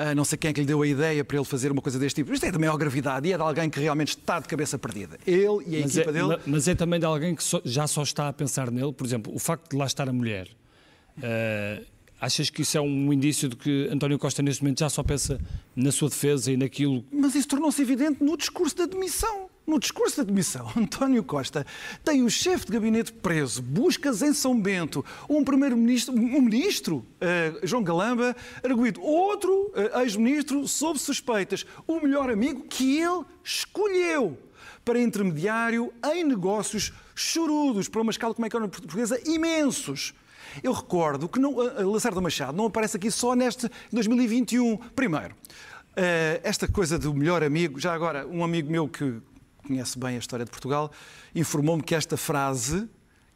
Uh, 0.00 0.14
não 0.14 0.24
sei 0.24 0.38
quem 0.38 0.50
é 0.50 0.52
que 0.52 0.60
lhe 0.60 0.66
deu 0.66 0.80
a 0.80 0.86
ideia 0.86 1.22
para 1.24 1.36
ele 1.36 1.44
fazer 1.44 1.70
uma 1.70 1.82
coisa 1.82 1.98
deste 1.98 2.22
tipo. 2.22 2.32
Isto 2.32 2.46
é 2.46 2.50
de 2.50 2.58
maior 2.58 2.76
gravidade 2.76 3.28
e 3.28 3.32
é 3.32 3.36
de 3.36 3.42
alguém 3.42 3.68
que 3.68 3.78
realmente 3.78 4.10
está 4.16 4.40
de 4.40 4.48
cabeça 4.48 4.78
perdida. 4.78 5.18
Ele 5.26 5.64
e 5.66 5.76
a 5.76 5.80
mas 5.80 5.96
equipa 5.96 6.10
é, 6.10 6.12
dele. 6.12 6.40
Mas 6.46 6.68
é 6.68 6.74
também 6.74 6.98
de 6.98 7.06
alguém 7.06 7.34
que 7.34 7.44
só, 7.44 7.60
já 7.64 7.86
só 7.86 8.02
está 8.02 8.28
a 8.28 8.32
pensar 8.32 8.70
nele. 8.70 8.92
Por 8.92 9.06
exemplo, 9.06 9.34
o 9.34 9.38
facto 9.38 9.70
de 9.70 9.76
lá 9.76 9.86
estar 9.86 10.08
a 10.08 10.12
mulher. 10.12 10.48
Uh, 11.18 11.84
Achas 12.20 12.50
que 12.50 12.62
isso 12.62 12.76
é 12.76 12.80
um 12.80 13.12
indício 13.12 13.48
de 13.48 13.56
que 13.56 13.88
António 13.90 14.18
Costa 14.18 14.42
neste 14.42 14.62
momento 14.62 14.80
já 14.80 14.90
só 14.90 15.02
pensa 15.02 15.40
na 15.74 15.90
sua 15.90 16.10
defesa 16.10 16.52
e 16.52 16.56
naquilo? 16.56 17.02
Mas 17.10 17.34
isso 17.34 17.48
tornou-se 17.48 17.80
evidente 17.80 18.22
no 18.22 18.36
discurso 18.36 18.76
da 18.76 18.84
demissão. 18.84 19.48
No 19.66 19.78
discurso 19.78 20.18
da 20.18 20.22
demissão, 20.24 20.70
António 20.76 21.22
Costa 21.22 21.66
tem 22.04 22.22
o 22.22 22.30
chefe 22.30 22.66
de 22.66 22.72
gabinete 22.72 23.12
preso, 23.12 23.62
buscas 23.62 24.22
em 24.22 24.32
São 24.32 24.60
Bento, 24.60 25.04
um 25.28 25.44
primeiro-ministro, 25.44 26.14
um 26.14 26.40
ministro, 26.40 26.96
uh, 26.96 27.66
João 27.66 27.82
Galamba, 27.82 28.34
arguído, 28.64 29.00
outro 29.02 29.72
uh, 29.74 30.00
ex-ministro 30.00 30.66
sob 30.66 30.98
suspeitas, 30.98 31.64
o 31.86 32.00
melhor 32.00 32.30
amigo 32.30 32.64
que 32.68 32.98
ele 32.98 33.24
escolheu 33.44 34.38
para 34.84 35.00
intermediário 35.00 35.92
em 36.12 36.24
negócios 36.24 36.92
chorudos, 37.14 37.88
para 37.88 38.00
uma 38.00 38.10
escala, 38.10 38.34
como 38.34 38.46
é 38.46 38.50
que 38.50 38.56
é 38.56 38.60
portuguesa, 38.60 39.20
imensos. 39.24 40.14
Eu 40.62 40.72
recordo 40.72 41.28
que 41.28 41.38
não, 41.38 41.54
Lacerda 41.92 42.20
Machado 42.20 42.56
não 42.56 42.66
aparece 42.66 42.96
aqui 42.96 43.10
só 43.10 43.36
neste 43.36 43.70
2021. 43.92 44.76
Primeiro, 44.96 45.34
eh, 45.94 46.40
esta 46.42 46.66
coisa 46.66 46.98
do 46.98 47.14
melhor 47.14 47.42
amigo, 47.42 47.78
já 47.78 47.92
agora, 47.92 48.26
um 48.26 48.42
amigo 48.42 48.70
meu 48.70 48.88
que 48.88 49.20
conhece 49.60 49.98
bem 49.98 50.16
a 50.16 50.18
história 50.18 50.44
de 50.44 50.50
Portugal, 50.50 50.90
informou-me 51.34 51.82
que 51.82 51.94
esta 51.94 52.16
frase 52.16 52.88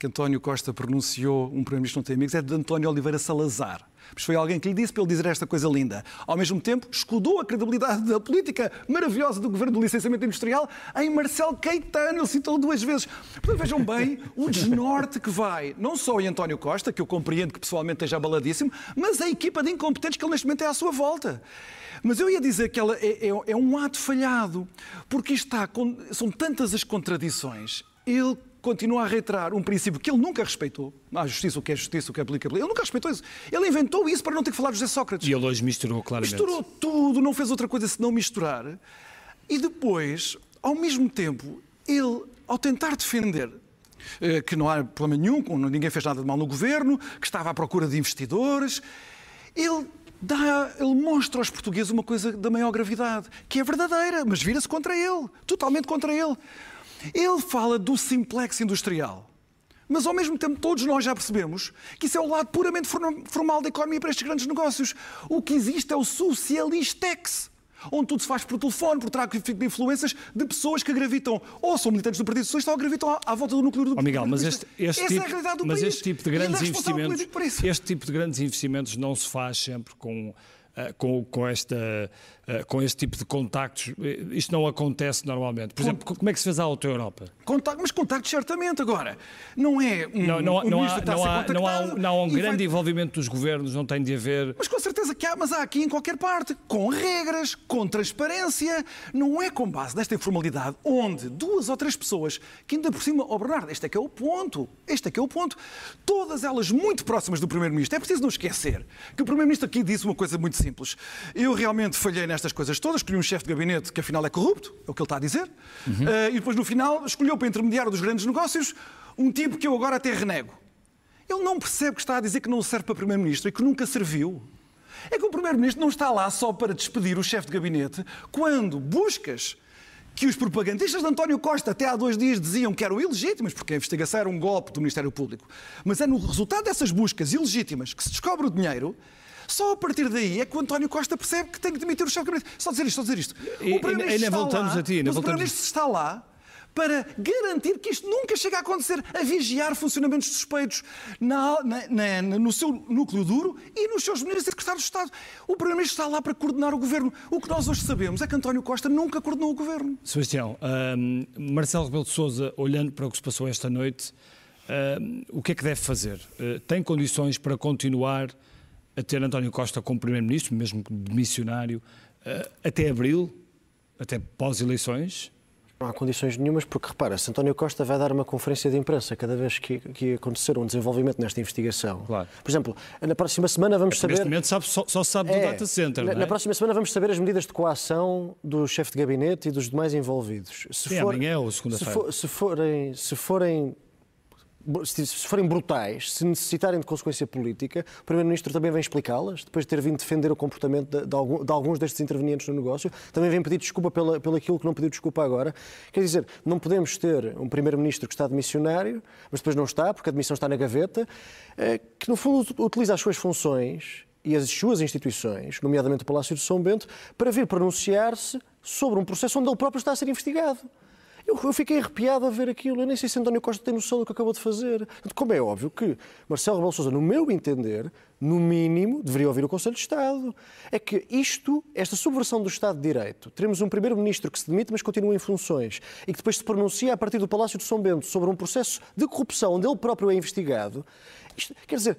que 0.05 0.07
António 0.07 0.39
Costa 0.39 0.75
pronunciou, 0.75 1.47
um 1.47 1.65
primeiro-ministro 1.65 2.01
não 2.01 2.05
tem 2.05 2.15
amigos, 2.15 2.35
é 2.35 2.43
de 2.43 2.53
António 2.53 2.91
Oliveira 2.91 3.19
Salazar. 3.19 3.89
Mas 4.15 4.23
foi 4.23 4.37
alguém 4.37 4.61
que 4.61 4.69
lhe 4.69 4.75
disse 4.75 4.93
para 4.93 5.03
ele 5.03 5.09
dizer 5.09 5.25
esta 5.25 5.47
coisa 5.47 5.67
linda. 5.67 6.05
Ao 6.27 6.37
mesmo 6.37 6.61
tempo, 6.61 6.87
escudou 6.93 7.41
a 7.41 7.45
credibilidade 7.45 8.03
da 8.03 8.21
política 8.21 8.71
maravilhosa 8.87 9.41
do 9.41 9.49
governo 9.49 9.73
do 9.73 9.81
licenciamento 9.81 10.23
industrial 10.27 10.69
em 10.95 11.09
Marcelo 11.09 11.57
Caetano. 11.57 12.19
Ele 12.19 12.27
citou 12.27 12.59
duas 12.59 12.83
vezes. 12.83 13.07
Portanto, 13.07 13.57
vejam 13.57 13.83
bem 13.83 14.19
o 14.37 14.51
desnorte 14.51 15.19
que 15.19 15.31
vai, 15.31 15.75
não 15.79 15.97
só 15.97 16.21
em 16.21 16.27
António 16.27 16.59
Costa, 16.59 16.93
que 16.93 17.01
eu 17.01 17.07
compreendo 17.07 17.55
que 17.55 17.61
pessoalmente 17.61 18.05
esteja 18.05 18.19
abaladíssimo, 18.19 18.71
mas 18.95 19.23
a 19.23 19.31
equipa 19.31 19.63
de 19.63 19.71
incompetentes 19.71 20.19
que 20.19 20.25
ele 20.25 20.33
neste 20.33 20.47
momento 20.47 20.65
é 20.65 20.67
à 20.67 20.75
sua 20.75 20.93
volta. 20.93 21.43
Mas 22.03 22.21
eu 22.21 22.29
ia 22.29 22.43
dizer 22.43 22.69
que 22.69 22.79
ela 22.79 22.95
é, 22.97 23.27
é, 23.27 23.31
é 23.47 23.57
um 23.57 23.79
ato 23.79 23.99
falhado, 23.99 24.69
porque 25.09 25.33
está 25.33 25.67
são 26.11 26.31
tantas 26.31 26.75
as 26.75 26.85
contradições. 26.85 27.83
Ele 28.07 28.37
continua 28.65 29.03
a 29.03 29.07
reiterar 29.07 29.53
um 29.53 29.63
princípio 29.63 30.01
que 30.01 30.11
ele 30.11 30.19
nunca 30.19 30.43
respeitou. 30.43 30.93
A 31.15 31.27
justiça, 31.27 31.59
o 31.59 31.63
que 31.63 31.73
é 31.73 31.77
justiça, 31.77 32.11
o 32.11 32.15
que 32.15 32.21
é 32.21 32.25
política. 32.25 32.53
Ele 32.53 32.67
nunca 32.67 32.81
respeitou 32.81 33.11
isso. 33.11 33.23
Ele 33.53 33.69
inventou 33.69 34.09
isso 34.09 34.25
para 34.25 34.35
não 34.35 34.43
ter 34.43 34.51
que 34.51 34.57
falar 34.57 34.71
de 34.71 34.79
José 34.79 34.91
Sócrates. 34.91 35.29
E 35.29 35.33
ele 35.33 35.45
hoje 35.45 35.63
misturou 35.63 36.03
claramente. 36.03 36.33
Misturou 36.33 36.63
tudo, 36.63 37.21
não 37.21 37.35
fez 37.35 37.51
outra 37.51 37.69
coisa 37.69 37.87
senão 37.87 38.11
misturar. 38.11 38.79
E 39.49 39.59
depois, 39.59 40.39
ao 40.63 40.75
mesmo 40.75 41.11
tempo, 41.11 41.63
ele, 41.87 42.23
ao 42.49 42.57
tentar 42.57 42.97
defender 42.97 43.51
eh, 44.23 44.41
que 44.41 44.57
não 44.57 44.71
há 44.71 44.83
problema 44.83 45.23
nenhum, 45.23 45.43
ninguém 45.69 45.91
fez 45.91 46.05
nada 46.07 46.23
de 46.23 46.27
mal 46.27 46.39
no 46.39 46.47
governo, 46.47 46.99
que 47.21 47.27
estava 47.27 47.51
à 47.51 47.55
procura 47.55 47.87
de 47.87 47.99
investidores, 47.99 48.81
ele 49.55 49.87
Dá, 50.27 50.73
ele 50.79 50.95
mostra 50.95 51.39
aos 51.39 51.51
portugueses 51.51 51.91
uma 51.91 52.03
coisa 52.03 52.33
da 52.33 52.49
maior 52.49 52.71
gravidade, 52.71 53.29
que 53.47 53.61
é 53.61 53.65
verdadeira, 53.65 54.25
mas 54.25 54.43
vira-se 54.43 54.67
contra 54.67 54.97
ele, 54.97 55.29
totalmente 55.47 55.87
contra 55.87 56.15
ele. 56.15 56.35
Ele 57.13 57.41
fala 57.41 57.79
do 57.79 57.97
simplex 57.97 58.61
industrial. 58.61 59.31
Mas 59.89 60.07
ao 60.07 60.15
mesmo 60.15 60.39
tempo, 60.39 60.59
todos 60.59 60.85
nós 60.85 61.05
já 61.05 61.15
percebemos 61.15 61.73
que 61.99 62.07
isso 62.07 62.17
é 62.17 62.21
o 62.21 62.27
lado 62.27 62.47
puramente 62.47 62.89
formal 62.89 63.61
da 63.61 63.69
economia 63.69 64.01
para 64.01 64.11
estes 64.11 64.27
grandes 64.27 64.47
negócios. 64.47 64.95
O 65.29 65.43
que 65.43 65.55
existe 65.55 65.93
é 65.93 65.97
o 65.97 66.05
socialistex, 66.05 67.51
onde 67.93 68.07
tudo 68.07 68.23
se 68.23 68.27
faz 68.27 68.45
por 68.45 68.59
telefone, 68.59 69.01
por 69.01 69.11
tráfico 69.11 69.53
de 69.53 69.67
influências 69.67 70.15
de 70.35 70.47
pessoas 70.47 70.83
que 70.83 70.93
gravitam 70.93 71.41
ou 71.61 71.77
são 71.77 71.93
militantes 71.93 72.19
do 72.19 72.25
Partido 72.25 72.45
Socialista 72.45 72.71
ou 72.71 72.79
gravitam 72.79 73.19
à, 73.25 73.35
volta 73.35 73.55
do 73.55 73.63
núcleo 73.63 73.85
do 73.85 73.95
oh, 73.99 74.03
Miguel, 74.03 74.27
mas 74.27 74.43
este, 74.43 74.67
este 74.79 75.03
Essa 75.03 75.09
tipo, 75.09 75.23
é 75.23 75.27
a 75.27 75.29
realidade 75.29 75.59
do 75.59 75.67
mas 75.67 75.81
país. 75.81 75.95
este 75.95 76.03
tipo 76.03 76.25
de 76.25 76.31
grandes 76.31 76.63
é 76.63 76.67
investimentos, 76.67 77.65
este 77.65 77.87
tipo 77.87 78.07
de 78.07 78.13
grandes 78.13 78.41
investimentos 78.41 78.97
não 78.97 79.15
se 79.15 79.29
faz 79.29 79.59
sempre 79.59 79.95
com 79.97 80.31
uh, 80.31 80.35
com, 80.97 81.25
com 81.25 81.47
esta 81.47 81.77
eh, 81.77 82.44
com 82.67 82.83
este 82.83 82.99
tipo 82.99 83.17
de 83.17 83.25
contactos. 83.25 83.95
Eh, 84.01 84.25
isto 84.33 84.53
não 84.53 84.67
acontece 84.67 85.27
normalmente. 85.27 85.75
Por 85.75 85.83
exemplo, 85.83 86.17
como 86.17 86.29
é 86.29 86.33
que 86.33 86.39
se 86.39 86.45
fez 86.45 86.59
a 86.59 86.65
Auto 86.65 86.87
Europa? 86.87 87.27
Contacto, 87.45 87.81
mas 87.81 87.91
contactos 87.91 88.31
certamente. 88.31 88.83
Agora, 88.83 89.17
não 89.57 89.81
é 89.81 90.07
um, 90.07 90.27
não, 90.27 90.41
não, 90.41 90.59
um 90.59 90.71
não, 90.71 90.85
há, 90.85 91.01
não, 91.01 91.25
há, 91.25 91.47
não, 91.49 91.67
há, 91.67 91.81
um, 91.81 91.95
não 91.97 92.11
há 92.11 92.23
um 92.25 92.29
grande 92.29 92.57
vai... 92.59 92.67
envolvimento 92.67 93.21
dos 93.21 93.29
governos, 93.29 93.75
não 93.75 93.85
tem 93.85 94.03
de 94.03 94.15
haver. 94.15 94.55
Mas 94.59 94.69
com 94.69 94.79
certeza 94.79 95.15
que 95.15 95.27
há, 95.27 95.37
mas 95.37 95.53
há 95.53 95.63
aqui 95.63 95.83
em 95.83 95.89
qualquer 95.89 96.17
parte, 96.17 96.57
com 96.69 96.89
regras, 96.89 97.55
com 97.55 97.87
transparência. 97.87 98.85
Não 99.13 99.43
é 99.43 99.51
com 99.51 99.71
base 99.71 99.97
nesta 99.97 100.15
informalidade, 100.15 100.77
onde 100.85 101.29
duas 101.29 101.69
ou 101.69 101.77
três 101.77 101.97
pessoas, 101.97 102.41
que 102.67 102.77
ainda 102.77 102.91
por 102.91 103.03
cima, 103.03 103.25
oh 103.29 103.39
Bernardo, 103.39 103.71
este 103.71 103.87
é 103.87 103.89
que 103.89 103.97
é 103.97 104.01
o 104.01 104.09
ponto, 104.09 104.69
este 104.87 105.09
é 105.09 105.11
que 105.11 105.19
é 105.19 105.23
o 105.23 105.29
ponto, 105.29 105.57
todas 106.05 106.45
elas 106.45 106.71
muito 106.71 107.05
próximas 107.05 107.41
do 107.41 107.49
Primeiro-Ministro. 107.49 107.97
É 107.97 107.99
preciso 107.99 108.23
não 108.23 108.29
esquecer 108.29 108.85
que 109.17 109.23
o 109.23 109.25
Primeiro-Ministro 109.25 109.67
aqui 109.67 109.83
disse 109.83 110.05
uma 110.05 110.15
coisa 110.15 110.37
muito 110.39 110.57
simples. 110.57 110.97
Eu 111.35 111.55
realmente 111.55 111.97
falhei 111.97 112.27
nestas 112.35 112.53
coisas 112.53 112.79
todas, 112.79 112.99
escolhi 112.99 113.19
um 113.19 113.23
chefe 113.23 113.45
de 113.45 113.51
gabinete 113.53 113.93
que 113.93 114.01
afinal 114.01 114.25
é 114.27 114.31
corrupto, 114.31 114.75
é 114.87 114.91
o 114.91 114.95
que 114.95 115.01
ele 115.01 115.07
está 115.07 115.17
a 115.17 115.21
dizer, 115.21 115.51
uhum. 115.87 116.05
uh, 116.05 116.29
e 116.31 116.35
depois 116.35 116.57
no 116.57 116.65
final 116.65 117.07
escolheu 117.07 117.37
para 117.37 117.49
intermediário 117.49 117.91
dos 117.91 118.01
grandes 118.01 118.27
negócios 118.27 118.75
um 119.17 119.33
tipo 119.33 119.57
que 119.57 119.67
eu 119.67 119.75
agora 119.75 119.97
até 119.97 120.13
renego. 120.13 120.53
Ele 121.29 121.43
não 121.43 121.59
percebe 121.59 121.95
que 121.97 122.03
está 122.03 122.19
a 122.19 122.21
dizer 122.21 122.41
que 122.41 122.49
não 122.49 122.63
serve 122.63 122.85
para 122.85 122.95
Primeiro-Ministro 122.95 123.49
e 123.49 123.53
que 123.53 123.63
nunca 123.63 123.87
serviu. 123.87 124.43
É 125.11 125.19
que 125.19 125.25
o 125.25 125.31
Primeiro-Ministro 125.31 125.81
não 125.81 125.89
está 125.89 126.11
lá 126.11 126.29
só 126.31 126.53
para 126.53 126.75
despedir 126.75 127.19
o 127.19 127.23
chefe 127.23 127.47
de 127.47 127.53
gabinete 127.53 128.05
quando 128.31 128.79
buscas 128.79 129.57
que 130.15 130.27
os 130.27 130.37
propagandistas 130.37 131.03
de 131.03 131.09
António 131.09 131.39
Costa 131.39 131.73
até 131.73 131.87
há 131.87 131.97
dois 131.97 132.17
dias 132.17 132.41
diziam 132.41 132.73
que 132.73 132.85
eram 132.85 133.01
ilegítimas, 133.01 133.53
porque 133.53 133.75
a 133.75 133.77
investigação 133.77 134.21
era 134.21 134.29
um 134.29 134.39
golpe 134.39 134.73
do 134.73 134.81
Ministério 134.81 135.11
Público. 135.11 135.49
Mas 135.85 136.01
é 136.01 136.07
no 136.07 136.19
resultado 136.19 136.65
dessas 136.65 136.91
buscas 136.91 137.33
ilegítimas 137.33 137.93
que 137.93 138.03
se 138.03 138.11
descobre 138.11 138.47
o 138.47 138.51
dinheiro 138.51 138.95
só 139.47 139.73
a 139.73 139.77
partir 139.77 140.09
daí 140.09 140.41
é 140.41 140.45
que 140.45 140.57
o 140.57 140.61
António 140.61 140.89
Costa 140.89 141.17
percebe 141.17 141.51
que 141.51 141.61
tem 141.61 141.73
que 141.73 141.79
demitir 141.79 142.07
o 142.07 142.11
chefe 142.11 142.27
de 142.27 142.31
gabinete. 142.33 142.51
Só 142.59 142.71
dizer 142.71 142.87
isto, 142.87 142.97
só 142.97 143.03
dizer 143.03 143.19
isto. 143.19 143.35
O 143.61 143.81
Primeiro-Ministro 143.81 144.31
voltamos 144.31 144.75
lá, 144.75 144.81
a 144.81 144.83
ti, 144.83 145.03
mas 145.03 145.15
voltamos... 145.15 145.17
o 145.17 145.23
Primeiro-Ministro 145.23 145.65
está 145.65 145.87
lá 145.87 146.27
para 146.75 147.07
garantir 147.17 147.79
que 147.79 147.91
isto 147.91 148.09
nunca 148.09 148.37
chegue 148.37 148.57
a 148.57 148.59
acontecer, 148.59 149.03
a 149.15 149.23
vigiar 149.23 149.75
funcionamentos 149.77 150.29
suspeitos 150.29 150.83
na, 151.21 151.63
na, 151.63 151.89
na, 151.89 152.39
no 152.39 152.53
seu 152.53 152.73
núcleo 152.89 153.25
duro 153.25 153.57
e 153.77 153.89
nos 153.89 154.03
seus 154.03 154.23
ministros 154.23 154.49
e 154.49 154.51
secretários 154.51 154.83
de 154.83 154.87
Estado. 154.87 155.11
O 155.47 155.55
Primeiro-Ministro 155.57 156.03
está 156.03 156.09
lá 156.09 156.21
para 156.21 156.35
coordenar 156.35 156.75
o 156.75 156.79
governo. 156.79 157.13
O 157.31 157.41
que 157.41 157.49
nós 157.49 157.69
hoje 157.69 157.83
sabemos 157.83 158.21
é 158.21 158.27
que 158.27 158.35
António 158.35 158.63
Costa 158.63 158.89
nunca 158.89 159.21
coordenou 159.21 159.51
o 159.51 159.55
governo. 159.55 159.97
Sebastião, 160.03 160.59
um, 160.99 161.27
Marcelo 161.39 161.85
Rebelo 161.85 162.05
de 162.05 162.11
Souza, 162.11 162.53
olhando 162.57 162.91
para 162.91 163.07
o 163.07 163.11
que 163.11 163.17
se 163.17 163.23
passou 163.23 163.47
esta 163.47 163.71
noite, 163.71 164.13
um, 165.01 165.23
o 165.31 165.43
que 165.43 165.53
é 165.53 165.55
que 165.55 165.63
deve 165.63 165.81
fazer? 165.81 166.21
Uh, 166.41 166.59
tem 166.61 166.83
condições 166.83 167.39
para 167.39 167.57
continuar 167.57 168.35
a 168.97 169.03
ter 169.03 169.23
António 169.23 169.51
Costa 169.51 169.81
como 169.83 169.99
Primeiro-Ministro, 169.99 170.55
mesmo 170.55 170.83
de 170.91 171.13
missionário, 171.15 171.83
eh, 172.25 172.49
até 172.63 172.89
abril, 172.91 173.33
até 173.99 174.19
pós-eleições? 174.19 175.33
Não 175.81 175.89
há 175.89 175.93
condições 175.93 176.37
nenhumas, 176.39 176.65
porque 176.65 176.87
repara, 176.89 177.19
se 177.19 177.29
António 177.29 177.53
Costa 177.55 177.85
vai 177.85 177.99
dar 177.99 178.13
uma 178.13 178.25
conferência 178.25 178.71
de 178.71 178.77
imprensa 178.79 179.17
cada 179.17 179.35
vez 179.37 179.59
que, 179.59 179.81
que 179.81 180.15
acontecer 180.15 180.57
um 180.57 180.65
desenvolvimento 180.65 181.21
nesta 181.21 181.41
investigação. 181.41 182.05
Claro. 182.07 182.29
Por 182.45 182.51
exemplo, 182.51 182.77
na 183.03 183.15
próxima 183.17 183.49
semana 183.49 183.77
vamos 183.77 183.99
saber. 183.99 184.13
Neste 184.13 184.25
momento 184.25 184.47
sabe, 184.47 184.65
só, 184.67 184.85
só 184.87 185.03
sabe 185.03 185.31
do 185.31 185.37
É, 185.37 185.51
data 185.51 185.67
center. 185.67 186.05
na, 186.05 186.13
é? 186.13 186.15
na 186.15 186.27
próxima 186.29 186.55
semana 186.55 186.73
vamos 186.75 186.93
saber 186.93 187.11
as 187.11 187.19
medidas 187.19 187.45
de 187.45 187.53
coação 187.53 188.37
do 188.43 188.67
chefe 188.69 188.93
de 188.93 188.99
gabinete 188.99 189.49
e 189.49 189.51
dos 189.51 189.69
demais 189.69 189.93
envolvidos. 189.93 190.69
Se 190.71 190.91
Sim, 190.91 190.99
amanhã 191.01 191.41
ou 191.41 191.51
segunda-feira. 191.51 191.91
Se, 191.93 191.95
for- 191.99 192.13
se 192.13 192.29
forem, 192.29 192.95
se 192.95 193.17
forem 193.17 193.77
se 194.85 195.27
forem 195.27 195.47
brutais, 195.47 196.13
se 196.13 196.25
necessitarem 196.25 196.81
de 196.81 196.87
consequência 196.87 197.27
política, 197.27 197.85
o 198.01 198.05
Primeiro-Ministro 198.05 198.53
também 198.53 198.71
vem 198.71 198.81
explicá-las, 198.81 199.45
depois 199.45 199.65
de 199.65 199.69
ter 199.69 199.81
vindo 199.81 199.99
defender 199.99 200.31
o 200.33 200.37
comportamento 200.37 201.07
de, 201.07 201.53
alguns 201.53 201.79
destes 201.79 202.01
intervenientes 202.01 202.49
no 202.49 202.55
negócio, 202.55 202.91
também 203.13 203.31
vem 203.31 203.43
pedir 203.43 203.59
desculpa 203.59 203.91
pelo 203.91 204.37
aquilo 204.37 204.59
que 204.59 204.65
não 204.65 204.75
pediu 204.75 204.91
desculpa 204.91 205.25
agora. 205.25 205.55
Quer 205.93 206.01
dizer, 206.01 206.27
não 206.45 206.59
podemos 206.59 206.97
ter 206.97 207.37
um 207.39 207.49
Primeiro-Ministro 207.49 208.09
que 208.09 208.15
está 208.15 208.27
de 208.27 208.35
missionário, 208.35 209.03
mas 209.31 209.41
depois 209.41 209.57
não 209.57 209.65
está, 209.65 209.93
porque 209.93 210.09
a 210.09 210.13
demissão 210.13 210.35
está 210.35 210.49
na 210.49 210.57
gaveta, 210.57 211.07
eh, 211.57 211.81
que 211.99 212.09
no 212.09 212.17
fundo 212.17 212.55
utiliza 212.59 212.95
as 212.95 213.01
suas 213.01 213.17
funções 213.17 214.05
e 214.25 214.35
as 214.35 214.49
suas 214.49 214.81
instituições, 214.81 215.61
nomeadamente 215.61 216.03
o 216.03 216.07
Palácio 216.07 216.35
de 216.35 216.41
São 216.41 216.61
Bento, 216.61 216.87
para 217.17 217.31
vir 217.31 217.47
pronunciar-se 217.47 218.41
sobre 218.63 218.99
um 218.99 219.05
processo 219.05 219.39
onde 219.39 219.49
ele 219.49 219.57
próprio 219.57 219.79
está 219.79 219.93
a 219.93 219.97
ser 219.97 220.09
investigado. 220.09 220.61
Eu, 221.27 221.39
eu 221.43 221.53
fiquei 221.53 221.79
arrepiado 221.79 222.27
a 222.27 222.31
ver 222.31 222.49
aquilo. 222.49 222.83
Eu 222.83 222.87
nem 222.87 222.97
sei 222.97 223.09
se 223.09 223.19
António 223.19 223.41
Costa 223.41 223.65
tem 223.65 223.73
noção 223.73 223.99
do 223.99 224.07
que 224.07 224.13
acabou 224.13 224.33
de 224.33 224.41
fazer. 224.41 224.87
Como 225.15 225.33
é 225.33 225.41
óbvio 225.41 225.71
que 225.71 225.97
Marcelo 226.29 226.59
Rebelo 226.59 226.73
Sousa, 226.73 226.91
no 226.91 227.01
meu 227.01 227.31
entender, 227.31 227.91
no 228.21 228.39
mínimo, 228.39 229.03
deveria 229.03 229.29
ouvir 229.29 229.45
o 229.45 229.49
Conselho 229.49 229.75
de 229.75 229.81
Estado. 229.81 230.35
É 230.71 230.79
que 230.79 231.07
isto, 231.11 231.65
esta 231.75 231.97
subversão 231.97 232.43
do 232.43 232.49
Estado 232.49 232.77
de 232.77 232.83
Direito, 232.83 233.31
teremos 233.31 233.61
um 233.61 233.69
primeiro-ministro 233.69 234.31
que 234.31 234.39
se 234.39 234.51
demite, 234.51 234.71
mas 234.73 234.83
continua 234.83 235.15
em 235.15 235.19
funções, 235.19 235.81
e 236.07 236.13
que 236.13 236.19
depois 236.19 236.37
se 236.37 236.45
pronuncia 236.45 236.93
a 236.93 236.97
partir 236.97 237.19
do 237.19 237.29
Palácio 237.29 237.59
de 237.59 237.65
São 237.65 237.81
Bento 237.81 238.07
sobre 238.07 238.31
um 238.31 238.37
processo 238.37 238.81
de 238.97 239.07
corrupção 239.07 239.55
onde 239.55 239.67
ele 239.67 239.77
próprio 239.77 240.11
é 240.11 240.15
investigado. 240.15 240.85
Isto, 241.37 241.55
quer 241.67 241.77
dizer, 241.77 241.99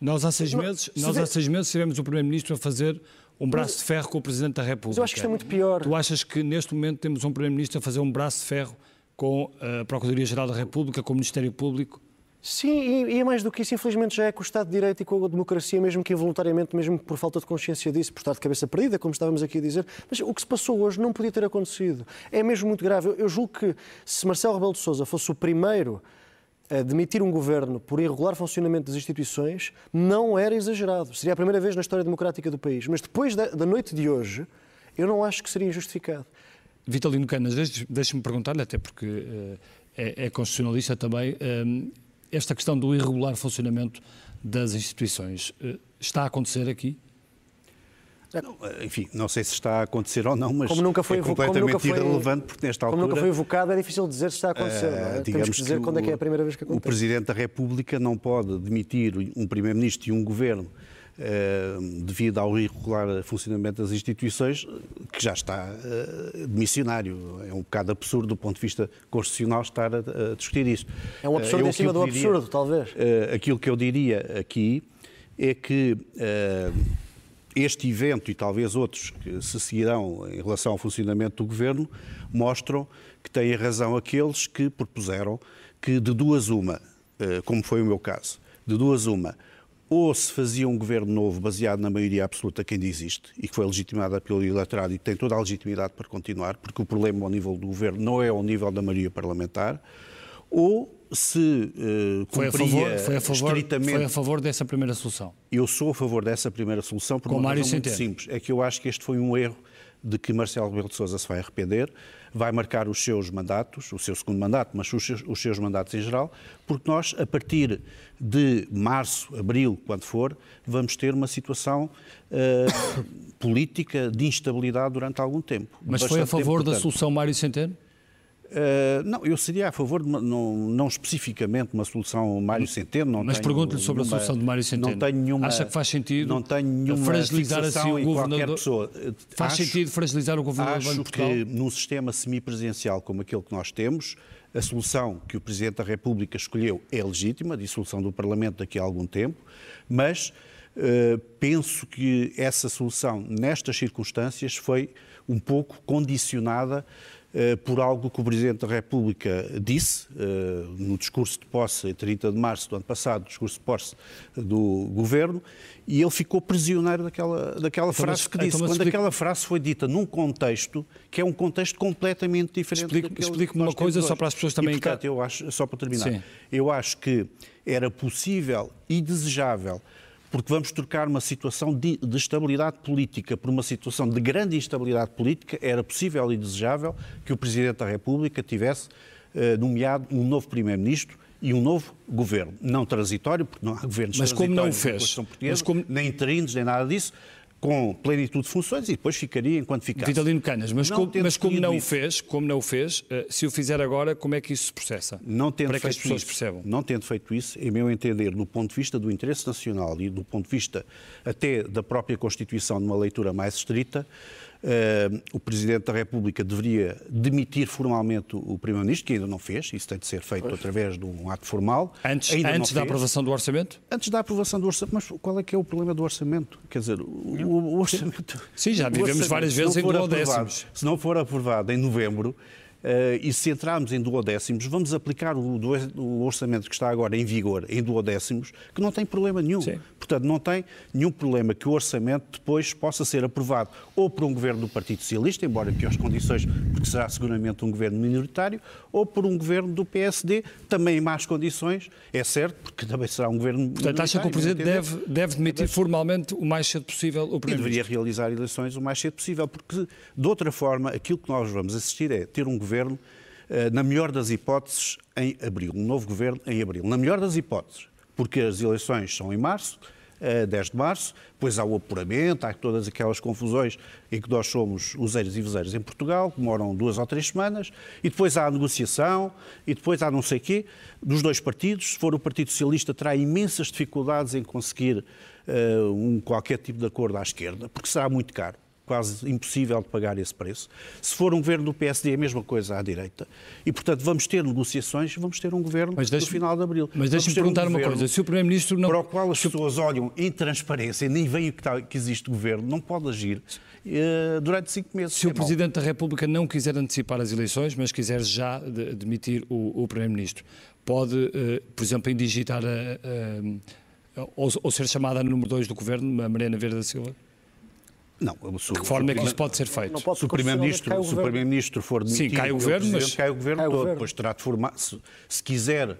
Nós 0.00 0.24
há 0.24 0.30
seis 0.32 0.52
meses, 0.52 0.90
se 0.94 1.00
nós 1.00 1.16
há 1.16 1.26
seis 1.26 1.48
meses 1.48 1.70
tivemos 1.70 1.98
o 1.98 2.02
Primeiro-Ministro 2.02 2.54
a 2.54 2.58
fazer 2.58 3.00
um 3.44 3.50
braço 3.50 3.78
de 3.78 3.84
ferro 3.84 4.08
com 4.08 4.18
o 4.18 4.22
Presidente 4.22 4.54
da 4.54 4.62
República. 4.62 5.00
eu 5.00 5.04
acho 5.04 5.14
que 5.14 5.18
isto 5.18 5.26
é 5.26 5.28
muito 5.28 5.46
pior. 5.46 5.82
Tu 5.82 5.94
achas 5.94 6.24
que 6.24 6.42
neste 6.42 6.74
momento 6.74 6.98
temos 6.98 7.24
um 7.24 7.32
Primeiro-Ministro 7.32 7.78
a 7.78 7.80
fazer 7.80 8.00
um 8.00 8.10
braço 8.10 8.40
de 8.40 8.46
ferro 8.46 8.76
com 9.16 9.50
a 9.60 9.84
Procuradoria-Geral 9.84 10.46
da 10.46 10.54
República, 10.54 11.02
com 11.02 11.12
o 11.12 11.16
Ministério 11.16 11.52
Público? 11.52 12.00
Sim, 12.46 13.06
e, 13.06 13.14
e 13.14 13.20
é 13.20 13.24
mais 13.24 13.42
do 13.42 13.50
que 13.50 13.62
isso, 13.62 13.74
infelizmente 13.74 14.14
já 14.16 14.24
é 14.24 14.32
com 14.32 14.40
o 14.40 14.42
Estado 14.42 14.66
de 14.66 14.72
Direito 14.72 15.00
e 15.00 15.04
com 15.04 15.24
a 15.24 15.28
democracia, 15.28 15.80
mesmo 15.80 16.04
que 16.04 16.12
involuntariamente, 16.12 16.76
mesmo 16.76 16.98
por 16.98 17.16
falta 17.16 17.40
de 17.40 17.46
consciência 17.46 17.90
disso, 17.90 18.12
por 18.12 18.20
estar 18.20 18.34
de 18.34 18.40
cabeça 18.40 18.66
perdida, 18.66 18.98
como 18.98 19.12
estávamos 19.12 19.42
aqui 19.42 19.56
a 19.56 19.60
dizer. 19.62 19.86
Mas 20.10 20.20
o 20.20 20.34
que 20.34 20.42
se 20.42 20.46
passou 20.46 20.78
hoje 20.80 21.00
não 21.00 21.10
podia 21.10 21.32
ter 21.32 21.42
acontecido. 21.42 22.06
É 22.30 22.42
mesmo 22.42 22.68
muito 22.68 22.84
grave. 22.84 23.08
Eu, 23.08 23.14
eu 23.14 23.28
julgo 23.30 23.58
que 23.58 23.74
se 24.04 24.26
Marcelo 24.26 24.52
Rebelo 24.54 24.74
de 24.74 24.78
Sousa 24.78 25.06
fosse 25.06 25.30
o 25.30 25.34
primeiro 25.34 26.02
demitir 26.84 27.22
um 27.22 27.30
governo 27.30 27.78
por 27.78 28.00
irregular 28.00 28.34
funcionamento 28.34 28.86
das 28.86 28.96
instituições, 28.96 29.72
não 29.92 30.38
era 30.38 30.54
exagerado. 30.54 31.14
Seria 31.14 31.32
a 31.34 31.36
primeira 31.36 31.60
vez 31.60 31.74
na 31.76 31.80
história 31.82 32.02
democrática 32.04 32.50
do 32.50 32.58
país. 32.58 32.86
Mas 32.86 33.00
depois 33.00 33.36
da, 33.36 33.48
da 33.50 33.66
noite 33.66 33.94
de 33.94 34.08
hoje, 34.08 34.46
eu 34.96 35.06
não 35.06 35.22
acho 35.22 35.42
que 35.42 35.50
seria 35.50 35.68
injustificado. 35.68 36.24
Vitalino 36.86 37.26
Canas, 37.26 37.54
deixe- 37.54 37.86
deixe-me 37.88 38.22
perguntar-lhe, 38.22 38.62
até 38.62 38.78
porque 38.78 39.06
eh, 39.06 39.58
é, 39.96 40.26
é 40.26 40.30
constitucionalista 40.30 40.96
também, 40.96 41.36
eh, 41.40 41.64
esta 42.32 42.54
questão 42.54 42.78
do 42.78 42.94
irregular 42.94 43.36
funcionamento 43.36 44.00
das 44.42 44.74
instituições 44.74 45.52
eh, 45.62 45.78
está 46.00 46.22
a 46.22 46.26
acontecer 46.26 46.68
aqui? 46.68 46.98
Não, 48.42 48.56
enfim, 48.82 49.06
não 49.12 49.28
sei 49.28 49.44
se 49.44 49.52
está 49.52 49.80
a 49.80 49.82
acontecer 49.82 50.26
ou 50.26 50.34
não, 50.36 50.52
mas 50.52 50.68
Como 50.68 50.82
nunca 50.82 51.02
foi 51.02 51.18
é 51.18 51.20
como 51.22 51.34
completamente 51.36 51.72
nunca 51.72 51.78
foi- 51.78 51.90
irrelevante, 51.90 52.44
porque 52.46 52.66
nesta 52.66 52.86
Como 52.86 52.96
altura... 53.02 53.08
nunca 53.08 53.20
foi 53.20 53.28
evocado, 53.28 53.72
é 53.72 53.76
difícil 53.76 54.06
dizer 54.08 54.30
se 54.30 54.36
está 54.36 54.48
a 54.48 54.50
acontecer. 54.52 54.90
não 54.90 54.98
é? 54.98 55.20
Temos 55.20 55.48
que 55.50 55.62
dizer 55.62 55.80
quando 55.80 55.98
é 55.98 56.02
que 56.02 56.10
é 56.10 56.14
a 56.14 56.18
primeira 56.18 56.42
vez 56.44 56.56
que 56.56 56.64
O 56.64 56.66
acontece. 56.66 56.86
Presidente 56.88 57.26
da 57.26 57.34
República 57.34 57.98
não 57.98 58.16
pode 58.16 58.58
demitir 58.58 59.14
um 59.36 59.46
Primeiro-Ministro 59.46 60.08
e 60.08 60.12
um 60.12 60.24
Governo 60.24 60.66
eh, 61.16 61.76
devido 62.02 62.38
ao 62.38 62.58
irregular 62.58 63.22
funcionamento 63.22 63.80
das 63.80 63.92
instituições, 63.92 64.66
que 65.12 65.22
já 65.22 65.32
está 65.32 65.72
eh, 65.84 66.46
demissionário. 66.48 67.40
É 67.48 67.52
um 67.54 67.58
bocado 67.62 67.92
absurdo 67.92 68.26
do 68.26 68.36
ponto 68.36 68.56
de 68.56 68.60
vista 68.62 68.90
constitucional 69.10 69.62
estar 69.62 69.94
a, 69.94 69.98
a 69.98 70.34
discutir 70.36 70.66
isso. 70.66 70.86
É 71.22 71.28
um 71.28 71.36
absurdo 71.38 71.64
eu 71.64 71.68
em 71.68 71.72
cima 71.72 71.92
do 71.92 72.04
que 72.04 72.10
diria- 72.10 72.28
absurdo, 72.30 72.48
talvez. 72.50 72.88
aquilo 73.32 73.58
que 73.60 73.70
eu 73.70 73.76
diria 73.76 74.38
aqui 74.40 74.82
é 75.38 75.54
que 75.54 75.96
este 77.54 77.88
evento 77.88 78.30
e 78.30 78.34
talvez 78.34 78.74
outros 78.74 79.10
que 79.10 79.40
se 79.40 79.60
seguirão 79.60 80.26
em 80.28 80.42
relação 80.42 80.72
ao 80.72 80.78
funcionamento 80.78 81.42
do 81.42 81.46
governo 81.46 81.88
mostram 82.32 82.86
que 83.22 83.30
têm 83.30 83.54
razão 83.54 83.96
aqueles 83.96 84.46
que 84.46 84.68
propuseram 84.68 85.38
que 85.80 86.00
de 86.00 86.12
duas 86.12 86.48
uma, 86.48 86.80
eh, 87.18 87.40
como 87.44 87.62
foi 87.62 87.82
o 87.82 87.84
meu 87.84 87.98
caso, 87.98 88.40
de 88.66 88.76
duas 88.76 89.06
uma, 89.06 89.36
ou 89.88 90.12
se 90.14 90.32
fazia 90.32 90.66
um 90.66 90.76
governo 90.76 91.12
novo 91.12 91.40
baseado 91.40 91.78
na 91.78 91.90
maioria 91.90 92.24
absoluta 92.24 92.64
que 92.64 92.74
ainda 92.74 92.86
existe 92.86 93.32
e 93.38 93.46
que 93.46 93.54
foi 93.54 93.66
legitimada 93.66 94.20
pelo 94.20 94.42
eleitorado 94.42 94.92
e 94.92 94.98
tem 94.98 95.14
toda 95.14 95.34
a 95.34 95.38
legitimidade 95.38 95.92
para 95.94 96.08
continuar, 96.08 96.56
porque 96.56 96.82
o 96.82 96.86
problema 96.86 97.24
ao 97.24 97.30
nível 97.30 97.56
do 97.56 97.66
governo 97.66 98.00
não 98.00 98.22
é 98.22 98.28
ao 98.28 98.42
nível 98.42 98.70
da 98.72 98.82
maioria 98.82 99.10
parlamentar, 99.10 99.80
ou 100.50 100.92
se 101.12 101.72
eh, 101.76 102.26
Foi 102.30 102.48
a, 102.48 102.52
favor, 102.52 102.98
foi, 102.98 103.16
a 103.16 103.20
favor, 103.20 103.56
estritamente 103.56 103.92
foi 103.92 104.04
a 104.04 104.08
favor 104.08 104.40
dessa 104.40 104.64
primeira 104.64 104.94
solução? 104.94 105.32
eu 105.50 105.66
sou 105.66 105.90
a 105.90 105.94
favor 105.94 106.24
dessa 106.24 106.50
primeira 106.50 106.82
solução 106.82 107.18
por 107.20 107.28
Com 107.28 107.36
uma 107.36 107.48
Mário 107.48 107.62
razão 107.62 107.76
muito 107.76 107.90
simples. 107.90 108.26
É 108.30 108.40
que 108.40 108.50
eu 108.50 108.62
acho 108.62 108.80
que 108.80 108.88
este 108.88 109.04
foi 109.04 109.18
um 109.18 109.36
erro 109.36 109.56
de 110.02 110.18
que 110.18 110.34
Marcelo 110.34 110.68
Rebelo 110.68 110.88
de 110.88 110.94
Sousa 110.94 111.16
se 111.18 111.26
vai 111.26 111.38
arrepender, 111.38 111.90
vai 112.32 112.52
marcar 112.52 112.88
os 112.88 113.02
seus 113.02 113.30
mandatos, 113.30 113.90
o 113.90 113.98
seu 113.98 114.14
segundo 114.14 114.38
mandato, 114.38 114.76
mas 114.76 114.92
os 114.92 115.04
seus, 115.04 115.24
os 115.26 115.40
seus 115.40 115.58
mandatos 115.58 115.94
em 115.94 116.02
geral, 116.02 116.30
porque 116.66 116.90
nós, 116.90 117.14
a 117.18 117.26
partir 117.26 117.80
de 118.20 118.68
março, 118.70 119.34
abril, 119.34 119.80
quando 119.86 120.04
for, 120.04 120.36
vamos 120.66 120.94
ter 120.94 121.14
uma 121.14 121.26
situação 121.26 121.88
eh, 122.30 122.66
política 123.38 124.10
de 124.10 124.26
instabilidade 124.26 124.92
durante 124.92 125.22
algum 125.22 125.40
tempo. 125.40 125.78
Mas 125.82 126.02
foi 126.02 126.20
a 126.20 126.26
favor 126.26 126.62
da 126.62 126.74
solução 126.74 127.10
Mário 127.10 127.34
Centeno? 127.34 127.74
Uh, 128.46 129.02
não, 129.04 129.24
eu 129.24 129.36
seria 129.36 129.68
a 129.68 129.72
favor, 129.72 130.02
de 130.02 130.08
uma, 130.08 130.20
não, 130.20 130.54
não 130.54 130.86
especificamente 130.86 131.70
uma 131.74 131.84
solução 131.84 132.40
Mário 132.40 132.66
Centeno. 132.68 133.10
Não 133.10 133.24
Mas 133.24 133.40
pergunto-lhe 133.40 133.80
sobre 133.80 134.02
a 134.02 134.04
solução 134.04 134.36
de 134.38 134.44
Mário 134.44 134.62
Centeno. 134.62 134.90
Não 134.92 134.98
tenho 134.98 135.16
nenhuma, 135.18 135.46
Acha 135.48 135.64
que 135.64 135.72
faz 135.72 135.88
sentido 135.88 136.28
não 136.28 136.40
tenho 136.42 136.68
nenhuma 136.68 137.04
fragilizar 137.04 137.64
assim 137.64 137.90
o 137.92 138.04
governador? 138.04 138.54
pessoa. 138.56 138.90
Faz 139.36 139.54
Acho- 139.54 139.64
sentido 139.64 139.90
fragilizar 139.90 140.38
o 140.38 140.42
governador 140.42 140.82
do 140.82 140.88
Acho 140.88 140.96
Banco 140.98 141.10
de 141.10 141.18
Portugal? 141.18 141.46
que 141.46 141.52
num 141.52 141.70
sistema 141.70 142.12
semipresidencial 142.12 143.00
como 143.02 143.22
aquele 143.22 143.42
que 143.42 143.52
nós 143.52 143.72
temos, 143.72 144.14
a 144.52 144.62
solução 144.62 145.20
que 145.26 145.36
o 145.36 145.40
Presidente 145.40 145.76
da 145.76 145.84
República 145.84 146.36
escolheu 146.36 146.80
é 146.92 147.02
legítima, 147.02 147.54
a 147.54 147.56
dissolução 147.56 148.00
do 148.00 148.12
Parlamento 148.12 148.58
daqui 148.58 148.78
a 148.78 148.82
algum 148.82 149.04
tempo, 149.06 149.40
mas 149.88 150.32
eh, 150.76 151.18
penso 151.40 151.86
que 151.86 152.32
essa 152.36 152.68
solução, 152.68 153.20
nestas 153.28 153.76
circunstâncias, 153.76 154.54
foi 154.54 154.90
um 155.28 155.38
pouco 155.40 155.80
condicionada 155.84 156.84
eh, 156.86 157.23
por 157.64 157.80
algo 157.80 158.08
que 158.08 158.20
o 158.20 158.24
Presidente 158.24 158.60
da 158.60 158.66
República 158.72 159.44
disse 159.60 160.06
eh, 160.16 160.64
no 160.78 160.96
discurso 160.96 161.40
de 161.40 161.46
posse, 161.46 161.88
em 161.88 161.94
30 161.94 162.30
de 162.30 162.38
março 162.38 162.70
do 162.70 162.76
ano 162.76 162.84
passado, 162.84 163.24
discurso 163.26 163.56
de 163.56 163.60
posse 163.64 163.96
do 164.36 164.88
Governo, 164.94 165.42
e 165.86 166.00
ele 166.00 166.10
ficou 166.10 166.40
prisioneiro 166.40 167.02
daquela, 167.02 167.52
daquela 167.60 167.88
Então, 167.90 168.04
frase 168.04 168.22
mas- 168.22 168.26
que 168.28 168.38
disse. 168.38 168.48
então, 168.56 168.60
Quando 168.60 168.70
explique- 168.72 168.88
aquela 168.96 169.10
frase 169.10 169.44
foi 169.46 169.58
dita 169.58 169.88
num 169.88 170.06
contexto 170.06 170.86
que 171.10 171.20
é 171.20 171.24
um 171.24 171.32
contexto 171.32 171.78
completamente 171.78 172.52
diferente 172.54 173.10
explique-me 173.18 173.62
uma 173.62 173.72
coisa 173.74 174.00
só 174.00 174.14
para 174.14 174.28
as 174.28 174.34
pessoas 174.34 174.52
E, 174.52 174.56
também 174.56 174.74
portanto, 174.74 175.00
enca- 175.00 175.06
eu 175.06 175.20
acho, 175.20 175.50
só 175.50 175.66
para 175.66 175.78
terminar, 175.78 176.12
Sim. 176.12 176.22
eu 176.52 176.70
acho 176.70 176.96
que 176.98 177.26
era 177.66 177.90
possível 177.90 178.70
e 178.88 179.00
desejável 179.00 179.82
porque 180.34 180.52
vamos 180.52 180.72
trocar 180.72 181.06
uma 181.06 181.20
situação 181.20 181.72
de, 181.72 181.96
de 181.96 182.16
estabilidade 182.16 182.78
política 182.82 183.36
por 183.36 183.48
uma 183.50 183.62
situação 183.62 184.08
de 184.08 184.20
grande 184.20 184.56
instabilidade 184.56 185.12
política, 185.12 185.56
era 185.62 185.84
possível 185.84 186.32
e 186.32 186.36
desejável 186.36 186.92
que 187.24 187.32
o 187.32 187.36
Presidente 187.36 187.76
da 187.76 187.86
República 187.86 188.42
tivesse 188.42 188.88
eh, 189.32 189.56
nomeado 189.56 190.08
um 190.10 190.26
novo 190.26 190.48
Primeiro-Ministro 190.48 191.16
e 191.40 191.54
um 191.54 191.62
novo 191.62 191.94
governo. 192.08 192.52
Não 192.60 192.84
transitório, 192.84 193.44
porque 193.44 193.64
não 193.64 193.74
há 193.74 193.82
governos 193.82 194.18
Mas 194.18 194.32
como 194.32 194.48
não 194.52 194.64
transitórios 194.64 195.12
fez? 195.12 195.28
Mas 195.40 195.62
como- 195.62 195.84
nem 195.88 196.08
interinos, 196.08 196.52
nem 196.52 196.64
nada 196.64 196.84
disso, 196.84 197.12
com 197.64 197.94
plenitude 197.94 198.44
de 198.44 198.50
funções 198.50 198.90
e 198.90 198.92
depois 198.92 199.16
ficaria 199.16 199.58
enquanto 199.58 199.84
ficasse. 199.84 200.12
Vitalino 200.12 200.38
Canas, 200.38 200.70
mas, 200.70 200.90
Não 200.90 200.98
como, 200.98 201.10
tendo 201.10 201.22
mas 201.22 201.38
como 201.38 201.58
não 201.58 201.78
o 201.78 201.80
fez, 201.80 202.20
como 202.20 202.46
não 202.46 202.58
o 202.58 202.60
fez, 202.60 203.02
eh, 203.08 203.26
se 203.30 203.46
o 203.46 203.50
fizer 203.50 203.80
agora, 203.80 204.14
como 204.14 204.34
é 204.34 204.40
que 204.42 204.52
isso 204.52 204.64
se 204.64 204.72
processa? 204.74 205.18
Não 205.24 205.50
tendo 205.50 205.68
para 205.68 205.80
que 205.80 205.86
as 205.86 205.96
pessoas 205.96 206.20
isso, 206.20 206.26
percebam. 206.26 206.60
Não 206.62 206.82
tendo 206.82 207.06
feito 207.06 207.34
isso, 207.34 207.58
em 207.58 207.70
meu 207.70 207.90
entender, 207.90 208.32
do 208.32 208.44
ponto 208.44 208.68
de 208.68 208.76
vista 208.76 208.98
do 208.98 209.10
interesse 209.10 209.46
nacional 209.46 209.98
e 209.98 210.10
do 210.10 210.22
ponto 210.22 210.44
de 210.44 210.50
vista 210.50 210.84
até 211.24 211.62
da 211.62 211.82
própria 211.82 212.18
Constituição, 212.18 212.78
numa 212.78 212.98
leitura 212.98 213.32
mais 213.32 213.54
estrita, 213.54 214.06
eh, 214.66 215.10
o 215.32 215.38
Presidente 215.38 215.84
da 215.84 215.92
República 215.92 216.42
deveria 216.42 216.96
demitir 217.08 217.66
formalmente 217.66 218.34
o 218.34 218.58
Primeiro-Ministro, 218.58 219.06
que 219.06 219.12
ainda 219.12 219.26
não 219.26 219.38
fez, 219.38 219.70
isso 219.74 219.86
tem 219.86 219.98
de 219.98 220.06
ser 220.06 220.22
feito 220.22 220.48
através 220.52 220.98
de 220.98 221.04
um 221.04 221.28
ato 221.30 221.44
formal. 221.46 221.92
Antes, 222.04 222.30
não 222.42 222.50
antes 222.50 222.72
da 222.72 222.80
fez. 222.80 222.90
aprovação 222.90 223.22
do 223.22 223.30
orçamento? 223.30 223.80
Antes 223.90 224.08
da 224.08 224.20
aprovação 224.20 224.58
do 224.58 224.66
orçamento, 224.66 224.94
mas 224.94 225.08
qual 225.20 225.38
é 225.38 225.42
que 225.42 225.54
é 225.54 225.58
o 225.58 225.62
problema 225.64 225.92
do 225.94 226.02
orçamento? 226.02 226.58
Quer 226.70 226.78
dizer, 226.78 227.00
o, 227.00 227.04
o- 227.04 227.78
orçamento. 227.78 228.40
Sim, 228.56 228.72
já 228.72 228.88
vivemos 228.88 229.26
várias 229.26 229.54
não 229.56 229.64
vezes 229.64 229.76
em 229.76 229.82
duodécimos. 229.82 230.30
aprovado- 230.30 230.50
Se 230.72 230.84
não 230.84 230.96
for 230.96 231.18
aprovado 231.18 231.70
em 231.70 231.76
novembro, 231.76 232.34
Uh, 232.34 232.63
e 233.22 233.32
se 233.32 233.50
entrarmos 233.50 233.92
em 233.92 234.00
duodécimos, 234.00 234.66
vamos 234.66 234.92
aplicar 234.92 235.36
o, 235.36 235.60
o, 235.96 236.24
orçamento 236.24 236.68
que 236.68 236.74
está 236.74 236.90
agora 236.90 237.16
em 237.16 237.24
vigor 237.24 237.64
em 237.68 237.82
duodécimos, 237.82 238.52
que 238.74 238.80
não 238.80 238.92
tem 238.92 239.06
problema 239.06 239.40
nenhum. 239.40 239.60
Sim. 239.60 239.78
Portanto, 239.98 240.24
não 240.24 240.38
tem 240.38 240.64
nenhum 240.92 241.10
problema 241.10 241.54
que 241.54 241.68
o 241.68 241.72
orçamento 241.72 242.38
depois 242.38 242.74
possa 242.74 243.04
ser 243.04 243.24
aprovado 243.24 243.70
ou 243.96 244.10
por 244.10 244.24
um 244.24 244.34
governo 244.34 244.60
do 244.60 244.68
Partido 244.68 245.00
Socialista, 245.00 245.46
embora 245.46 245.70
em 245.70 245.74
piores 245.74 245.96
condições, 245.96 246.46
porque 246.84 246.90
será 246.90 247.08
seguramente 247.08 247.64
um 247.64 247.70
governo 247.70 247.98
minoritário, 247.98 248.60
ou 248.92 249.06
por 249.06 249.24
um 249.24 249.36
governo 249.36 249.72
do 249.72 249.84
PSD, 249.84 250.44
também 250.68 250.98
em 250.98 251.00
más 251.00 251.24
condições, 251.24 251.88
é 252.12 252.22
certo, 252.22 252.56
porque 252.62 252.84
também 252.84 253.08
será 253.08 253.28
um 253.28 253.38
governo 253.38 253.70
Portanto, 253.70 254.00
acha 254.00 254.20
que 254.20 254.26
o 254.26 254.30
Presidente 254.30 254.64
deve, 254.64 254.96
deve 255.06 255.36
demitir 255.36 255.68
formalmente 255.68 256.34
o 256.34 256.44
mais 256.44 256.66
cedo 256.66 256.84
possível 256.84 257.24
o 257.24 257.40
Primeiro-Ministro? 257.40 257.64
deveria 257.64 257.84
realizar 257.84 258.30
eleições 258.30 258.76
o 258.76 258.80
mais 258.80 259.00
cedo 259.00 259.14
possível, 259.14 259.48
porque 259.48 259.86
de 260.16 260.28
outra 260.28 260.52
forma 260.52 260.90
aquilo 260.90 261.18
que 261.18 261.28
nós 261.28 261.50
vamos 261.50 261.74
assistir 261.74 262.10
é 262.10 262.26
ter 262.26 262.46
um 262.46 262.58
governo 262.58 262.74
governo, 262.74 262.98
eh, 263.48 263.70
na 263.70 263.82
melhor 263.82 264.10
das 264.10 264.30
hipóteses, 264.30 264.98
em 265.16 265.36
abril. 265.44 265.72
Um 265.74 265.86
novo 265.86 266.06
governo 266.06 266.40
em 266.46 266.60
abril. 266.60 266.84
Na 266.84 266.96
melhor 266.96 267.20
das 267.20 267.36
hipóteses, 267.36 267.86
porque 268.16 268.40
as 268.40 268.60
eleições 268.60 269.14
são 269.14 269.32
em 269.32 269.36
março, 269.36 269.78
10 270.20 270.68
eh, 270.68 270.70
de 270.70 270.76
março, 270.76 271.14
depois 271.32 271.58
há 271.58 271.64
o 271.64 271.76
apuramento, 271.76 272.46
há 272.46 272.54
todas 272.54 272.88
aquelas 272.88 273.20
confusões 273.20 273.78
em 274.10 274.20
que 274.20 274.30
nós 274.30 274.46
somos 274.46 274.94
useiros 274.96 275.36
e 275.36 275.42
vezeiros 275.42 275.74
em 275.74 275.80
Portugal, 275.80 276.30
que 276.30 276.40
demoram 276.40 276.74
duas 276.74 276.98
ou 276.98 277.06
três 277.06 277.28
semanas, 277.28 277.70
e 278.02 278.08
depois 278.08 278.36
há 278.36 278.46
a 278.46 278.50
negociação, 278.50 279.32
e 279.66 279.74
depois 279.74 280.02
há 280.02 280.10
não 280.10 280.22
sei 280.22 280.38
quê, 280.38 280.64
dos 281.02 281.22
dois 281.22 281.40
partidos. 281.40 281.92
Se 281.92 281.98
for 281.98 282.14
o 282.14 282.18
Partido 282.18 282.50
Socialista, 282.50 282.94
terá 282.94 283.14
imensas 283.14 283.68
dificuldades 283.68 284.34
em 284.34 284.42
conseguir 284.42 285.04
uh, 285.46 285.92
um, 285.92 286.20
qualquer 286.20 286.58
tipo 286.58 286.78
de 286.78 286.86
acordo 286.86 287.18
à 287.18 287.22
esquerda, 287.22 287.68
porque 287.68 287.88
será 287.88 288.08
muito 288.08 288.32
caro 288.32 288.63
quase 288.86 289.30
impossível 289.30 289.80
de 289.80 289.88
pagar 289.88 290.18
esse 290.18 290.34
preço. 290.34 290.68
Se 291.00 291.14
for 291.14 291.32
um 291.32 291.38
governo 291.38 291.64
do 291.64 291.74
PSD, 291.74 292.10
é 292.10 292.14
a 292.14 292.18
mesma 292.18 292.42
coisa 292.42 292.78
à 292.78 292.82
direita. 292.82 293.26
E, 293.64 293.72
portanto, 293.72 294.02
vamos 294.02 294.26
ter 294.26 294.44
negociações, 294.44 295.14
vamos 295.16 295.40
ter 295.40 295.54
um 295.54 295.62
governo 295.62 295.94
no 295.96 296.26
final 296.26 296.56
de 296.56 296.62
abril. 296.62 296.90
Mas 296.94 297.10
deixe-me 297.10 297.34
perguntar 297.34 297.66
um 297.66 297.70
uma 297.70 297.80
coisa. 297.80 298.06
Se 298.06 298.20
o 298.20 298.24
Primeiro-Ministro 298.24 298.78
não... 298.78 298.88
Para 298.88 298.98
o 299.00 299.04
qual 299.04 299.30
as 299.30 299.40
pessoas 299.40 299.78
olham 299.78 300.12
em 300.16 300.30
transparência 300.30 301.06
e 301.06 301.08
nem 301.08 301.26
veem 301.26 301.50
que, 301.50 301.60
está, 301.60 301.80
que 301.80 301.96
existe 301.96 302.30
governo, 302.30 302.66
não 302.66 302.80
pode 302.80 303.08
agir 303.08 303.38
uh, 303.38 304.40
durante 304.40 304.70
cinco 304.70 304.96
meses. 304.96 305.14
Se 305.14 305.26
é 305.26 305.30
o 305.30 305.34
Presidente 305.34 305.74
da 305.74 305.80
República 305.80 306.26
não 306.26 306.46
quiser 306.46 306.76
antecipar 306.76 307.20
as 307.20 307.32
eleições, 307.32 307.74
mas 307.74 307.92
quiser 307.92 308.22
já 308.22 308.58
demitir 308.58 309.44
o, 309.48 309.82
o 309.82 309.88
Primeiro-Ministro, 309.88 310.44
pode, 310.84 311.16
uh, 311.16 311.62
por 311.74 311.82
exemplo, 311.82 312.12
indigitar 312.12 312.62
a, 312.64 314.18
a, 314.18 314.28
ou, 314.36 314.50
ou 314.62 314.70
ser 314.70 314.86
chamada 314.88 315.20
a 315.20 315.24
número 315.24 315.48
2 315.48 315.66
do 315.66 315.74
Governo, 315.74 316.22
a 316.22 316.28
Mariana 316.28 316.56
Verde 316.56 316.76
da 316.76 316.82
Silva? 316.82 317.14
Não, 318.20 318.34
de 318.34 318.80
que 318.80 318.86
forma 318.86 319.10
é 319.10 319.14
que 319.14 319.24
isso 319.24 319.34
pode 319.34 319.56
ser 319.56 319.66
feito? 319.66 320.00
Pode 320.02 320.18
se 320.18 320.24
o 320.24 320.28
Primeiro-Ministro 320.28 320.90
Primeiro 320.90 321.82
for 321.82 322.04
demitido, 322.04 322.30
Sim, 322.30 322.36
cai 322.36 322.50
o 322.50 322.54
Governo, 322.54 322.92
mas... 322.92 323.14
cai 323.14 323.28
o 323.28 323.34
Governo 323.34 323.62
cai 323.62 323.66
todo. 323.66 323.74
O 323.74 323.78
governo. 323.78 323.94
Depois 323.94 324.12
terá 324.12 324.32
de 324.32 324.42
formar, 324.42 324.72
se, 324.76 325.00
se 325.28 325.42
quiser 325.42 325.90
uh, 325.90 325.96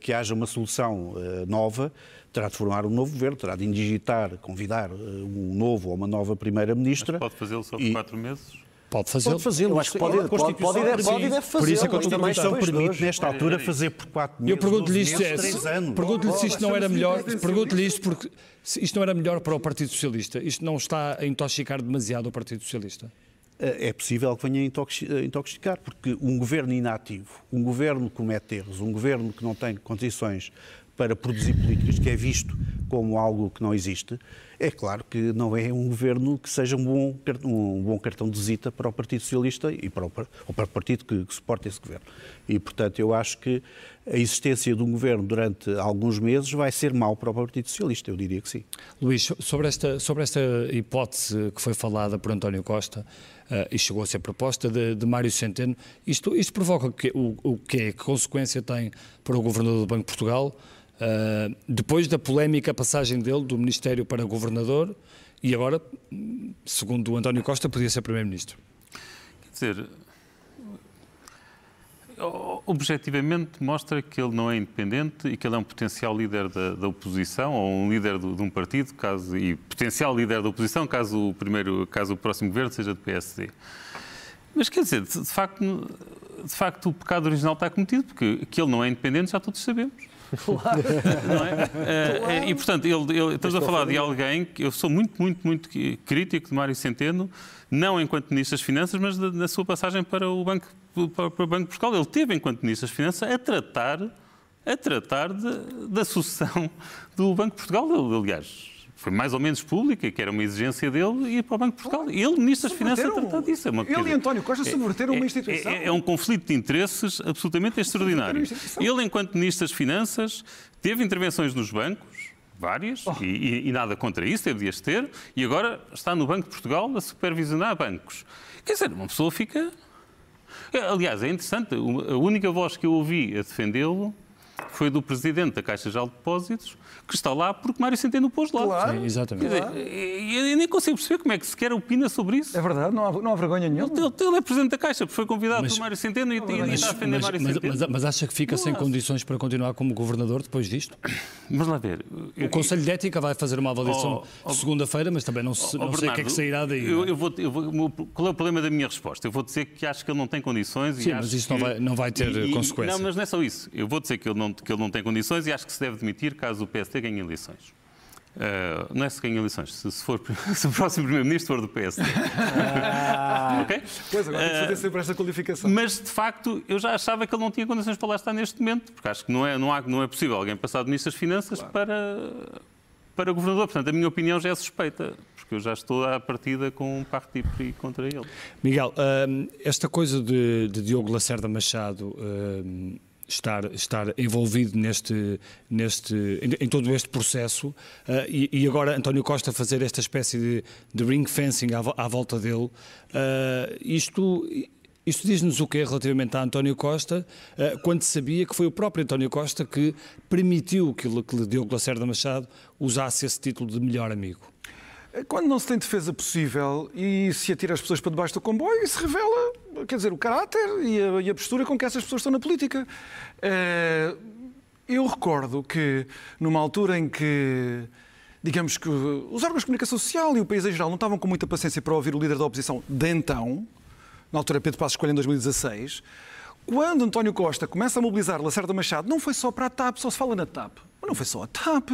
que 0.00 0.12
haja 0.12 0.34
uma 0.34 0.46
solução 0.46 1.10
uh, 1.10 1.46
nova, 1.46 1.92
terá 2.32 2.48
de 2.48 2.56
formar 2.56 2.86
um 2.86 2.90
novo 2.90 3.12
Governo, 3.12 3.36
terá 3.36 3.56
de 3.56 3.64
indigitar, 3.64 4.36
convidar 4.38 4.90
uh, 4.90 4.94
um 4.96 5.52
novo 5.54 5.88
ou 5.88 5.94
uma 5.96 6.06
nova 6.06 6.36
Primeira-Ministra. 6.36 7.18
Pode 7.18 7.34
fazê-lo 7.34 7.64
só 7.64 7.76
por 7.76 7.84
e... 7.84 7.92
quatro 7.92 8.16
meses? 8.16 8.52
Pode 8.90 9.10
fazê-lo. 9.10 9.34
Pode 9.34 9.44
fazê-lo. 9.44 9.78
Acho 9.78 9.92
que 9.92 9.98
pode, 9.98 10.16
pode, 10.16 10.28
pode, 10.28 10.54
pode, 10.54 10.80
deve, 10.82 11.02
pode 11.02 11.24
e 11.24 11.28
deve 11.28 11.42
fazê-lo. 11.42 11.64
Por 11.64 11.68
isso 11.68 11.84
é 11.84 11.88
que 11.88 11.96
a 11.96 11.98
Constituição 11.98 12.58
permite, 12.58 13.02
nesta 13.02 13.26
altura, 13.26 13.58
fazer 13.58 13.90
por 13.90 14.06
quatro 14.06 14.42
meses, 14.42 14.50
Eu 14.50 14.58
pergunto-lhe 14.58 15.00
isto, 15.00 15.68
anos. 15.68 15.94
Pergunto-lhe 15.94 16.32
se 16.32 16.46
isto 16.46 16.62
não 16.62 16.74
era 16.74 16.88
melhor, 16.88 17.22
pergunto-lhe 17.22 17.84
isto 17.84 18.00
porque 18.00 18.30
isto 18.80 18.96
não 18.96 19.02
era 19.02 19.14
melhor 19.14 19.40
para 19.40 19.54
o 19.54 19.60
Partido 19.60 19.90
Socialista. 19.90 20.42
Isto 20.42 20.64
não 20.64 20.76
está 20.76 21.18
a 21.20 21.26
intoxicar 21.26 21.82
demasiado 21.82 22.26
o 22.26 22.32
Partido 22.32 22.62
Socialista? 22.62 23.12
É 23.58 23.92
possível 23.92 24.36
que 24.36 24.48
venha 24.48 24.62
a 24.62 25.24
intoxicar, 25.24 25.80
porque 25.80 26.16
um 26.20 26.38
governo 26.38 26.72
inativo, 26.72 27.28
um 27.52 27.62
governo 27.62 28.08
que 28.08 28.14
comete 28.14 28.54
erros, 28.54 28.80
um 28.80 28.92
governo 28.92 29.32
que 29.32 29.42
não 29.42 29.52
tem 29.54 29.74
condições 29.74 30.52
para 30.98 31.14
produzir 31.14 31.54
políticas, 31.54 31.98
que 32.00 32.10
é 32.10 32.16
visto 32.16 32.58
como 32.88 33.18
algo 33.18 33.50
que 33.50 33.62
não 33.62 33.72
existe, 33.72 34.18
é 34.58 34.70
claro 34.70 35.04
que 35.08 35.32
não 35.32 35.56
é 35.56 35.72
um 35.72 35.88
governo 35.88 36.36
que 36.36 36.50
seja 36.50 36.74
um 36.74 36.84
bom, 36.84 37.16
um 37.44 37.82
bom 37.82 37.98
cartão 37.98 38.28
de 38.28 38.36
visita 38.36 38.72
para 38.72 38.88
o 38.88 38.92
Partido 38.92 39.20
Socialista 39.20 39.72
e 39.72 39.88
para 39.88 40.04
o, 40.04 40.12
ou 40.48 40.54
para 40.54 40.64
o 40.64 40.68
partido 40.68 41.04
que, 41.04 41.24
que 41.24 41.32
suporta 41.32 41.68
esse 41.68 41.80
governo. 41.80 42.04
E, 42.48 42.58
portanto, 42.58 42.98
eu 42.98 43.14
acho 43.14 43.38
que 43.38 43.62
a 44.04 44.16
existência 44.16 44.74
de 44.74 44.82
um 44.82 44.90
governo 44.90 45.22
durante 45.22 45.70
alguns 45.78 46.18
meses 46.18 46.50
vai 46.50 46.72
ser 46.72 46.92
mau 46.92 47.14
para 47.14 47.30
o 47.30 47.34
Partido 47.34 47.68
Socialista, 47.68 48.10
eu 48.10 48.16
diria 48.16 48.40
que 48.40 48.48
sim. 48.48 48.64
Luís, 49.00 49.30
sobre 49.38 49.68
esta, 49.68 50.00
sobre 50.00 50.24
esta 50.24 50.40
hipótese 50.72 51.52
que 51.54 51.62
foi 51.62 51.74
falada 51.74 52.18
por 52.18 52.32
António 52.32 52.64
Costa 52.64 53.06
uh, 53.50 53.68
e 53.70 53.78
chegou 53.78 54.02
a 54.02 54.06
ser 54.06 54.18
proposta 54.18 54.68
de, 54.68 54.96
de 54.96 55.06
Mário 55.06 55.30
Centeno, 55.30 55.76
isto, 56.04 56.34
isto 56.34 56.52
provoca 56.52 56.90
que, 56.90 57.12
o, 57.14 57.36
o 57.44 57.58
que 57.58 57.76
é, 57.76 57.92
que 57.92 57.98
consequência 57.98 58.60
tem 58.60 58.90
para 59.22 59.36
o 59.36 59.42
Governador 59.42 59.80
do 59.80 59.86
Banco 59.86 60.00
de 60.00 60.06
Portugal? 60.06 60.58
Uh, 60.98 61.54
depois 61.68 62.08
da 62.08 62.18
polémica 62.18 62.74
passagem 62.74 63.20
dele 63.20 63.44
do 63.44 63.56
Ministério 63.56 64.04
para 64.04 64.24
Governador 64.24 64.96
e 65.40 65.54
agora, 65.54 65.80
segundo 66.64 67.12
o 67.12 67.16
António 67.16 67.42
Costa, 67.42 67.68
podia 67.68 67.88
ser 67.88 68.02
Primeiro-Ministro. 68.02 68.58
Quer 69.42 69.52
dizer, 69.52 69.88
objetivamente 72.66 73.62
mostra 73.62 74.02
que 74.02 74.20
ele 74.20 74.34
não 74.34 74.50
é 74.50 74.56
independente 74.56 75.28
e 75.28 75.36
que 75.36 75.46
ele 75.46 75.54
é 75.54 75.58
um 75.58 75.62
potencial 75.62 76.16
líder 76.16 76.48
da, 76.48 76.74
da 76.74 76.88
oposição 76.88 77.54
ou 77.54 77.70
um 77.70 77.90
líder 77.90 78.18
do, 78.18 78.34
de 78.34 78.42
um 78.42 78.50
partido, 78.50 78.92
caso 78.94 79.36
e 79.36 79.54
potencial 79.54 80.16
líder 80.16 80.42
da 80.42 80.48
oposição, 80.48 80.86
caso 80.86 81.30
o 81.30 81.34
primeiro, 81.34 81.86
caso 81.86 82.14
o 82.14 82.16
próximo 82.16 82.48
governo 82.50 82.72
seja 82.72 82.92
do 82.92 83.00
PSD. 83.00 83.50
Mas 84.54 84.68
quer 84.68 84.82
dizer, 84.82 85.02
de, 85.02 85.20
de 85.20 85.30
facto, 85.30 85.90
de 86.44 86.54
facto 86.54 86.88
o 86.88 86.92
pecado 86.92 87.26
original 87.26 87.54
está 87.54 87.70
cometido, 87.70 88.04
porque 88.04 88.46
que 88.50 88.60
ele 88.60 88.70
não 88.70 88.82
é 88.82 88.88
independente 88.88 89.30
já 89.30 89.38
todos 89.38 89.60
sabemos. 89.60 89.94
Claro. 90.44 90.82
Não 91.26 91.44
é? 91.44 91.70
Eh, 91.86 92.18
claro. 92.18 92.44
E, 92.48 92.54
portanto, 92.54 92.84
ele, 92.84 93.18
ele, 93.18 93.34
estamos 93.34 93.54
a 93.54 93.60
falar 93.60 93.86
de 93.86 93.96
alguém 93.96 94.44
que 94.44 94.62
eu 94.62 94.70
sou 94.70 94.90
muito, 94.90 95.20
muito, 95.20 95.46
muito 95.46 95.68
crítico 96.04 96.48
de 96.48 96.54
Mário 96.54 96.74
Centeno, 96.74 97.30
não 97.70 98.00
enquanto 98.00 98.30
Ministro 98.30 98.56
das 98.56 98.62
Finanças, 98.62 99.00
mas 99.00 99.18
na 99.18 99.48
sua 99.48 99.64
passagem 99.64 100.02
para 100.02 100.28
o 100.28 100.44
Banco, 100.44 100.66
para, 101.14 101.30
para 101.30 101.44
o 101.44 101.46
Banco 101.46 101.64
de 101.64 101.78
Portugal. 101.78 101.94
Ele 101.94 102.06
teve, 102.06 102.34
enquanto 102.34 102.62
Ministro 102.62 102.88
das 102.88 102.94
Finanças, 102.94 103.30
a 103.30 103.38
tratar, 103.38 104.02
a 104.64 104.76
tratar 104.76 105.32
de, 105.32 105.88
da 105.88 106.04
sucessão 106.04 106.70
do 107.16 107.34
Banco 107.34 107.56
de 107.56 107.62
Portugal. 107.62 107.88
Aliás, 108.20 108.77
foi 108.98 109.12
mais 109.12 109.32
ou 109.32 109.38
menos 109.38 109.62
pública, 109.62 110.10
que 110.10 110.20
era 110.20 110.28
uma 110.28 110.42
exigência 110.42 110.90
dele, 110.90 111.36
ir 111.36 111.44
para 111.44 111.54
o 111.54 111.58
Banco 111.58 111.76
de 111.76 111.82
Portugal. 111.84 112.10
Ele, 112.10 112.36
Ministro 112.36 112.68
das 112.68 112.76
Finanças, 112.76 113.06
a 113.06 113.12
tratar 113.12 113.42
disso. 113.42 113.68
É 113.68 113.70
uma, 113.70 113.82
ele 113.88 114.10
e 114.10 114.12
António 114.12 114.42
Costa 114.42 114.64
subverteram 114.64 115.14
é, 115.14 115.16
uma 115.16 115.24
instituição. 115.24 115.70
É, 115.70 115.84
é, 115.84 115.92
um 115.92 116.00
conflito 116.00 116.48
de 116.48 116.54
interesses 116.54 117.20
absolutamente 117.24 117.80
extraordinário. 117.80 118.42
Ele, 118.80 119.04
enquanto 119.04 119.34
Ministro 119.34 119.68
das 119.68 119.72
Finanças, 119.72 120.44
teve 120.82 121.04
intervenções 121.04 121.54
nos 121.54 121.70
bancos, 121.70 122.30
várias, 122.58 123.06
oh. 123.06 123.14
e, 123.22 123.68
e, 123.68 123.70
nada 123.70 123.94
contra 123.94 124.28
isso, 124.28 124.46
devias 124.46 124.80
ter, 124.80 125.08
e 125.36 125.44
agora 125.44 125.80
está 125.94 126.16
no 126.16 126.26
Banco 126.26 126.48
de 126.48 126.50
Portugal 126.50 126.90
a 126.96 127.00
supervisionar 127.00 127.76
bancos. 127.76 128.26
Quer 128.64 128.72
dizer, 128.72 128.92
uma 128.92 129.06
pessoa 129.06 129.30
fica... 129.30 129.70
Aliás, 130.90 131.22
é 131.22 131.28
interessante, 131.28 131.72
a 131.76 132.16
única 132.16 132.50
voz 132.50 132.76
que 132.76 132.84
eu 132.84 132.92
ouvi 132.94 133.30
a 133.38 133.42
defendê-lo 133.42 134.12
foi 134.70 134.90
do 134.90 135.02
Presidente 135.02 135.54
da 135.54 135.62
Caixa 135.62 135.90
de 135.90 135.98
Depósitos, 135.98 136.76
que 137.06 137.14
está 137.14 137.32
lá 137.32 137.54
porque 137.54 137.80
Mário 137.80 137.96
Centeno 137.96 138.28
pôs 138.30 138.52
lá. 138.52 138.64
Claro. 138.64 138.98
Sim, 138.98 139.04
exatamente. 139.04 139.48
Dizer, 139.48 139.62
eu 139.64 140.56
nem 140.56 140.68
consigo 140.68 140.96
perceber 140.96 141.22
como 141.22 141.32
é 141.32 141.38
que 141.38 141.46
sequer 141.46 141.72
opina 141.72 142.08
sobre 142.08 142.38
isso. 142.38 142.56
É 142.56 142.60
verdade, 142.60 142.94
não 142.94 143.06
há, 143.06 143.12
não 143.12 143.32
há 143.32 143.34
vergonha 143.34 143.68
nenhuma. 143.68 143.92
Ele, 143.92 144.06
ele, 144.20 144.36
é 144.36 144.40
Presidente 144.40 144.70
da 144.70 144.78
Caixa, 144.78 145.06
porque 145.06 145.14
foi 145.14 145.26
convidado 145.26 145.62
mas, 145.62 145.74
por 145.74 145.80
Mário 145.80 145.96
Centeno 145.96 146.32
e, 146.32 146.36
e 146.36 146.74
está 146.74 146.90
a 146.90 146.92
defender 146.92 147.16
mas, 147.16 147.22
Mário 147.22 147.42
mas, 147.42 147.54
Centeno. 147.54 147.76
Mas, 147.78 147.88
mas, 147.88 148.04
acha 148.04 148.26
que 148.26 148.34
fica 148.34 148.56
não 148.56 148.62
sem 148.62 148.72
acho. 148.72 148.82
condições 148.82 149.24
para 149.24 149.38
continuar 149.38 149.74
como 149.74 149.94
Governador 149.94 150.42
depois 150.42 150.68
disto? 150.68 150.96
Vamos 151.50 151.68
lá 151.68 151.78
ver. 151.78 152.04
O 152.36 152.48
Conselho 152.48 152.82
de 152.82 152.90
Ética 152.90 153.20
vai 153.20 153.34
fazer 153.34 153.58
uma 153.58 153.70
avaliação 153.70 154.22
oh, 154.44 154.50
oh, 154.50 154.54
segunda-feira, 154.54 155.10
mas 155.10 155.24
também 155.24 155.42
não, 155.42 155.54
se, 155.54 155.76
oh, 155.76 155.80
não 155.80 155.90
Bernardo, 155.90 156.00
sei 156.00 156.08
o 156.08 156.14
que 156.14 156.20
é 156.20 156.24
que 156.24 156.32
sairá 156.32 156.66
daí. 156.66 156.84
Eu, 156.84 157.04
é? 157.04 157.10
eu, 157.10 157.16
vou, 157.16 157.34
eu 157.38 157.50
vou, 157.50 157.90
qual 157.90 158.28
é 158.28 158.30
o 158.30 158.34
problema 158.34 158.60
da 158.60 158.70
minha 158.70 158.86
resposta? 158.86 159.26
Eu 159.26 159.32
vou 159.32 159.42
dizer 159.42 159.66
que 159.66 159.86
acho 159.86 160.04
que 160.04 160.10
ele 160.10 160.18
não 160.18 160.26
tem 160.26 160.40
condições. 160.40 160.96
Sim, 160.96 161.12
mas 161.12 161.32
isso 161.32 161.52
não 161.52 161.58
vai, 161.58 161.80
não 161.80 161.96
vai 161.96 162.12
ter 162.12 162.28
e, 162.36 162.50
consequências. 162.52 162.98
Não, 162.98 163.04
mas 163.04 163.16
não 163.16 163.22
é 163.22 163.26
só 163.26 163.42
isso. 163.42 163.70
Eu 163.72 163.88
vou 163.88 164.00
dizer 164.00 164.18
que 164.18 164.28
ele 164.28 164.38
não, 164.38 164.47
que 164.54 164.72
ele 164.72 164.80
não 164.80 164.90
tem 164.90 165.02
condições 165.02 165.46
e 165.46 165.52
acho 165.52 165.66
que 165.66 165.72
se 165.72 165.80
deve 165.80 165.98
demitir 165.98 166.34
caso 166.34 166.64
o 166.64 166.66
PSD 166.66 167.00
ganhe 167.00 167.20
eleições. 167.20 167.78
Uh, 168.38 168.94
não 168.94 169.04
é 169.04 169.10
se 169.10 169.20
ganha 169.20 169.36
eleições, 169.36 169.74
se, 169.74 169.90
se, 169.90 170.04
for, 170.04 170.20
se 170.54 170.66
o 170.68 170.70
próximo 170.70 171.06
Primeiro-Ministro 171.06 171.56
for 171.56 171.60
do 171.60 171.68
PSD. 171.68 172.06
Ah, 172.36 173.62
ok? 173.66 173.82
Pois, 174.12 174.28
agora 174.28 174.44
tem 174.44 174.52
que 174.52 174.60
fazer 174.60 174.76
sempre 174.76 175.00
esta 175.00 175.14
qualificação. 175.14 175.68
Mas, 175.68 175.98
de 175.98 176.08
facto, 176.08 176.62
eu 176.68 176.78
já 176.78 176.94
achava 176.94 177.26
que 177.26 177.34
ele 177.34 177.42
não 177.42 177.50
tinha 177.50 177.66
condições 177.66 177.96
para 177.96 178.08
lá 178.08 178.14
estar 178.14 178.32
neste 178.32 178.60
momento, 178.60 178.92
porque 178.92 179.08
acho 179.08 179.26
que 179.26 179.32
não 179.32 179.44
é, 179.44 179.58
não 179.58 179.72
há, 179.72 179.80
não 179.82 180.04
é 180.04 180.06
possível 180.06 180.36
alguém 180.36 180.56
passar 180.56 180.84
de 180.84 180.86
Ministro 180.90 181.10
das 181.10 181.18
Finanças 181.18 181.58
claro. 181.58 181.72
para, 181.72 182.60
para 183.16 183.32
Governador. 183.32 183.66
Portanto, 183.66 183.88
a 183.88 183.92
minha 183.92 184.06
opinião 184.06 184.38
já 184.38 184.50
é 184.50 184.54
suspeita, 184.54 185.14
porque 185.34 185.56
eu 185.56 185.60
já 185.60 185.72
estou 185.72 186.04
à 186.04 186.20
partida 186.20 186.70
com 186.70 187.00
um 187.00 187.02
parti 187.02 187.42
contra 187.78 188.06
ele. 188.06 188.24
Miguel, 188.62 188.94
uh, 188.94 189.48
esta 189.64 189.88
coisa 189.88 190.22
de, 190.22 190.68
de 190.68 190.80
Diogo 190.80 191.10
Lacerda 191.10 191.48
Machado... 191.48 192.14
Uh, 193.28 193.34
estar, 193.34 193.64
estar 193.72 194.14
envolvido 194.16 194.76
neste, 194.76 195.38
neste, 195.68 196.14
em, 196.14 196.64
em 196.64 196.68
todo 196.68 196.92
este 196.94 197.08
processo. 197.08 197.68
Uh, 197.68 198.24
e, 198.28 198.48
e, 198.52 198.66
agora 198.66 198.96
António 198.96 199.22
Costa 199.22 199.52
fazer 199.52 199.82
esta 199.82 200.00
espécie 200.00 200.38
de, 200.38 200.64
de 200.94 201.04
ring 201.04 201.26
fencing 201.28 201.68
à, 201.74 202.04
à 202.04 202.08
volta 202.08 202.38
dele, 202.38 202.64
uh, 202.64 202.70
isto 203.80 204.48
Isto 205.06 205.26
diz-nos 205.26 205.58
o 205.58 205.66
que 205.66 205.82
relativamente 205.82 206.36
a 206.36 206.42
António 206.42 206.76
Costa, 206.76 207.26
eh, 207.56 207.78
quando 207.82 208.02
sabia 208.02 208.44
que 208.44 208.54
foi 208.54 208.66
o 208.66 208.70
próprio 208.70 209.04
António 209.04 209.30
Costa 209.30 209.64
que 209.64 209.94
permitiu 210.28 210.92
que, 210.92 211.08
que 211.22 211.46
Diogo 211.46 211.72
Lacerda 211.72 212.04
Machado 212.04 212.46
usasse 212.78 213.24
esse 213.24 213.40
título 213.40 213.70
de 213.70 213.80
melhor 213.80 214.12
amigo? 214.12 214.40
Quando 215.26 215.46
não 215.46 215.58
se 215.58 215.66
tem 215.66 215.78
defesa 215.78 216.12
possível 216.12 216.90
e 216.94 217.32
se 217.32 217.52
atira 217.52 217.74
as 217.74 217.80
pessoas 217.80 218.00
para 218.00 218.10
debaixo 218.10 218.34
do 218.34 218.40
comboio, 218.40 218.82
isso 218.82 219.00
revela, 219.00 219.52
quer 219.86 219.96
dizer, 219.96 220.12
o 220.12 220.18
caráter 220.18 220.82
e 220.82 221.00
a, 221.02 221.22
e 221.22 221.30
a 221.30 221.34
postura 221.34 221.64
com 221.64 221.76
que 221.76 221.84
essas 221.84 222.04
pessoas 222.04 222.20
estão 222.20 222.32
na 222.32 222.40
política. 222.40 222.86
Eh, 223.42 224.14
eu 224.88 225.06
recordo 225.06 225.62
que, 225.62 226.06
numa 226.40 226.60
altura 226.60 226.98
em 226.98 227.08
que 227.08 227.88
digamos 228.42 228.78
que 228.78 228.88
os 228.88 229.42
órgãos 229.42 229.60
de 229.60 229.66
comunicação 229.66 229.98
social 229.98 230.36
e 230.36 230.40
o 230.40 230.46
país 230.46 230.64
em 230.64 230.72
geral 230.72 230.88
não 230.88 230.94
estavam 230.94 231.18
com 231.18 231.26
muita 231.28 231.46
paciência 231.46 231.82
para 231.82 231.92
ouvir 231.92 232.14
o 232.14 232.18
líder 232.18 232.38
da 232.38 232.44
oposição 232.44 232.82
de 232.88 233.08
então, 233.08 233.66
na 234.32 234.38
altura 234.38 234.60
Pedro 234.60 234.78
Passos 234.78 234.96
Coelho 234.96 235.12
em 235.12 235.14
2016, 235.16 236.02
quando 236.64 237.04
António 237.04 237.32
Costa 237.32 237.66
começa 237.66 237.98
a 237.98 238.02
mobilizar 238.02 238.40
Lacerda 238.40 238.72
Machado, 238.72 239.08
não 239.08 239.18
foi 239.18 239.34
só 239.34 239.50
para 239.50 239.66
a 239.66 239.70
TAP, 239.70 239.98
só 239.98 240.10
se 240.10 240.16
fala 240.16 240.36
na 240.36 240.46
TAP, 240.46 240.78
mas 241.08 241.12
não 241.12 241.14
foi 241.14 241.26
só 241.26 241.42
a 241.42 241.46
TAP. 241.46 241.90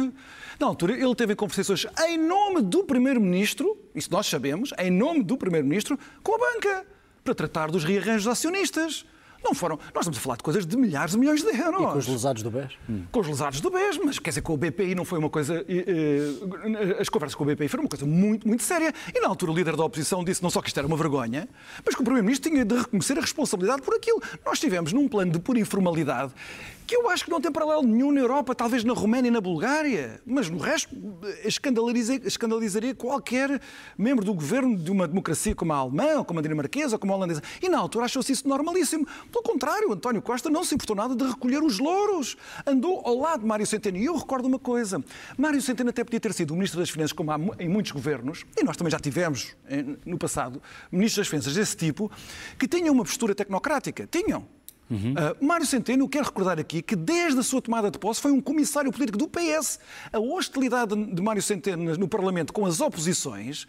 Na 0.59 0.67
altura, 0.67 0.93
ele 0.93 1.15
teve 1.15 1.35
conversações 1.35 1.87
em 2.07 2.17
nome 2.17 2.61
do 2.61 2.83
Primeiro-Ministro, 2.83 3.77
isso 3.93 4.11
nós 4.11 4.27
sabemos, 4.27 4.71
em 4.77 4.91
nome 4.91 5.23
do 5.23 5.37
Primeiro-Ministro, 5.37 5.97
com 6.21 6.35
a 6.35 6.37
banca, 6.37 6.85
para 7.23 7.33
tratar 7.33 7.71
dos 7.71 7.83
rearranjos 7.83 8.27
acionistas. 8.27 9.05
Não 9.43 9.53
foram. 9.53 9.77
Nós 9.93 10.01
estamos 10.01 10.17
a 10.17 10.21
falar 10.21 10.37
de 10.37 10.43
coisas 10.43 10.65
de 10.65 10.75
milhares 10.75 11.11
de 11.11 11.19
milhões 11.19 11.43
de 11.43 11.49
euros. 11.49 11.81
E 11.81 11.85
com 11.85 11.97
os 11.99 12.07
lesados 12.07 12.41
do 12.41 12.49
BES? 12.49 12.71
Hum. 12.89 13.03
Com 13.11 13.19
os 13.19 13.27
lesados 13.27 13.61
do 13.61 13.69
BES, 13.69 13.99
mas 14.03 14.17
quer 14.17 14.31
dizer, 14.31 14.41
com 14.41 14.53
o 14.53 14.57
BPI 14.57 14.95
não 14.95 15.05
foi 15.05 15.19
uma 15.19 15.29
coisa. 15.29 15.63
Eh, 15.69 16.97
as 16.99 17.09
conversas 17.09 17.35
com 17.35 17.43
o 17.43 17.47
BPI 17.47 17.67
foram 17.67 17.83
uma 17.83 17.89
coisa 17.89 18.07
muito, 18.07 18.47
muito 18.47 18.63
séria. 18.63 18.91
E 19.13 19.19
na 19.19 19.27
altura 19.27 19.51
o 19.51 19.55
líder 19.55 19.75
da 19.75 19.85
oposição 19.85 20.23
disse 20.23 20.41
não 20.41 20.49
só 20.49 20.63
que 20.63 20.69
isto 20.69 20.77
era 20.79 20.87
uma 20.87 20.97
vergonha, 20.97 21.47
mas 21.85 21.93
que 21.93 22.01
o 22.01 22.03
Primeiro-Ministro 22.03 22.49
tinha 22.49 22.65
de 22.65 22.75
reconhecer 22.75 23.19
a 23.19 23.21
responsabilidade 23.21 23.83
por 23.83 23.93
aquilo. 23.93 24.19
Nós 24.43 24.55
estivemos 24.55 24.91
num 24.91 25.07
plano 25.07 25.31
de 25.31 25.37
pura 25.37 25.59
informalidade 25.59 26.33
que 26.85 26.95
eu 26.95 27.09
acho 27.09 27.25
que 27.25 27.31
não 27.31 27.41
tem 27.41 27.51
paralelo 27.51 27.83
nenhum 27.83 28.11
na 28.11 28.19
Europa, 28.19 28.53
talvez 28.53 28.83
na 28.83 28.93
Roménia 28.93 29.29
e 29.29 29.31
na 29.31 29.41
Bulgária, 29.41 30.21
mas 30.25 30.49
no 30.49 30.57
resto 30.57 30.95
escandalizaria 31.43 32.93
qualquer 32.93 33.59
membro 33.97 34.23
do 34.23 34.33
governo 34.33 34.77
de 34.77 34.91
uma 34.91 35.07
democracia 35.07 35.55
como 35.55 35.73
a 35.73 35.77
alemã, 35.77 36.23
como 36.23 36.39
a 36.39 36.41
dinamarquesa, 36.41 36.97
como 36.97 37.13
a 37.13 37.15
holandesa. 37.15 37.41
E 37.61 37.69
na 37.69 37.77
altura 37.77 38.05
achou-se 38.05 38.31
isso 38.31 38.47
normalíssimo. 38.47 39.07
Pelo 39.31 39.43
contrário, 39.43 39.91
António 39.91 40.21
Costa 40.21 40.49
não 40.49 40.63
se 40.63 40.75
importou 40.75 40.95
nada 40.95 41.15
de 41.15 41.23
recolher 41.23 41.63
os 41.63 41.79
louros. 41.79 42.37
Andou 42.65 43.01
ao 43.05 43.17
lado 43.17 43.41
de 43.41 43.47
Mário 43.47 43.65
Centeno. 43.65 43.97
E 43.97 44.05
eu 44.05 44.15
recordo 44.15 44.45
uma 44.47 44.59
coisa: 44.59 45.03
Mário 45.37 45.61
Centeno 45.61 45.89
até 45.89 46.03
podia 46.03 46.19
ter 46.19 46.33
sido 46.33 46.51
o 46.51 46.53
ministro 46.53 46.79
das 46.79 46.89
Finanças, 46.89 47.13
como 47.13 47.31
há 47.31 47.39
em 47.59 47.69
muitos 47.69 47.91
governos, 47.91 48.45
e 48.57 48.63
nós 48.63 48.77
também 48.77 48.91
já 48.91 48.99
tivemos 48.99 49.55
eh, 49.67 49.83
no 50.05 50.17
passado 50.17 50.61
ministros 50.91 51.25
das 51.25 51.27
Finanças 51.27 51.55
desse 51.55 51.75
tipo, 51.75 52.11
que 52.59 52.67
tinham 52.67 52.93
uma 52.93 53.03
postura 53.03 53.33
tecnocrática. 53.33 54.07
Tinham. 54.07 54.45
Uhum. 54.89 55.13
Uh, 55.13 55.45
Mário 55.45 55.65
Centeno, 55.65 56.07
quero 56.07 56.25
recordar 56.25 56.59
aqui 56.59 56.81
que 56.81 56.95
desde 56.95 57.39
a 57.39 57.43
sua 57.43 57.61
tomada 57.61 57.89
de 57.89 57.97
posse 57.97 58.21
foi 58.21 58.31
um 58.31 58.39
comissário 58.39 58.91
político 58.91 59.17
do 59.17 59.27
PS. 59.27 59.79
A 60.13 60.19
hostilidade 60.19 60.95
de 60.95 61.21
Mário 61.21 61.41
Centeno 61.41 61.97
no 61.97 62.07
Parlamento 62.07 62.53
com 62.53 62.65
as 62.65 62.79
oposições 62.79 63.67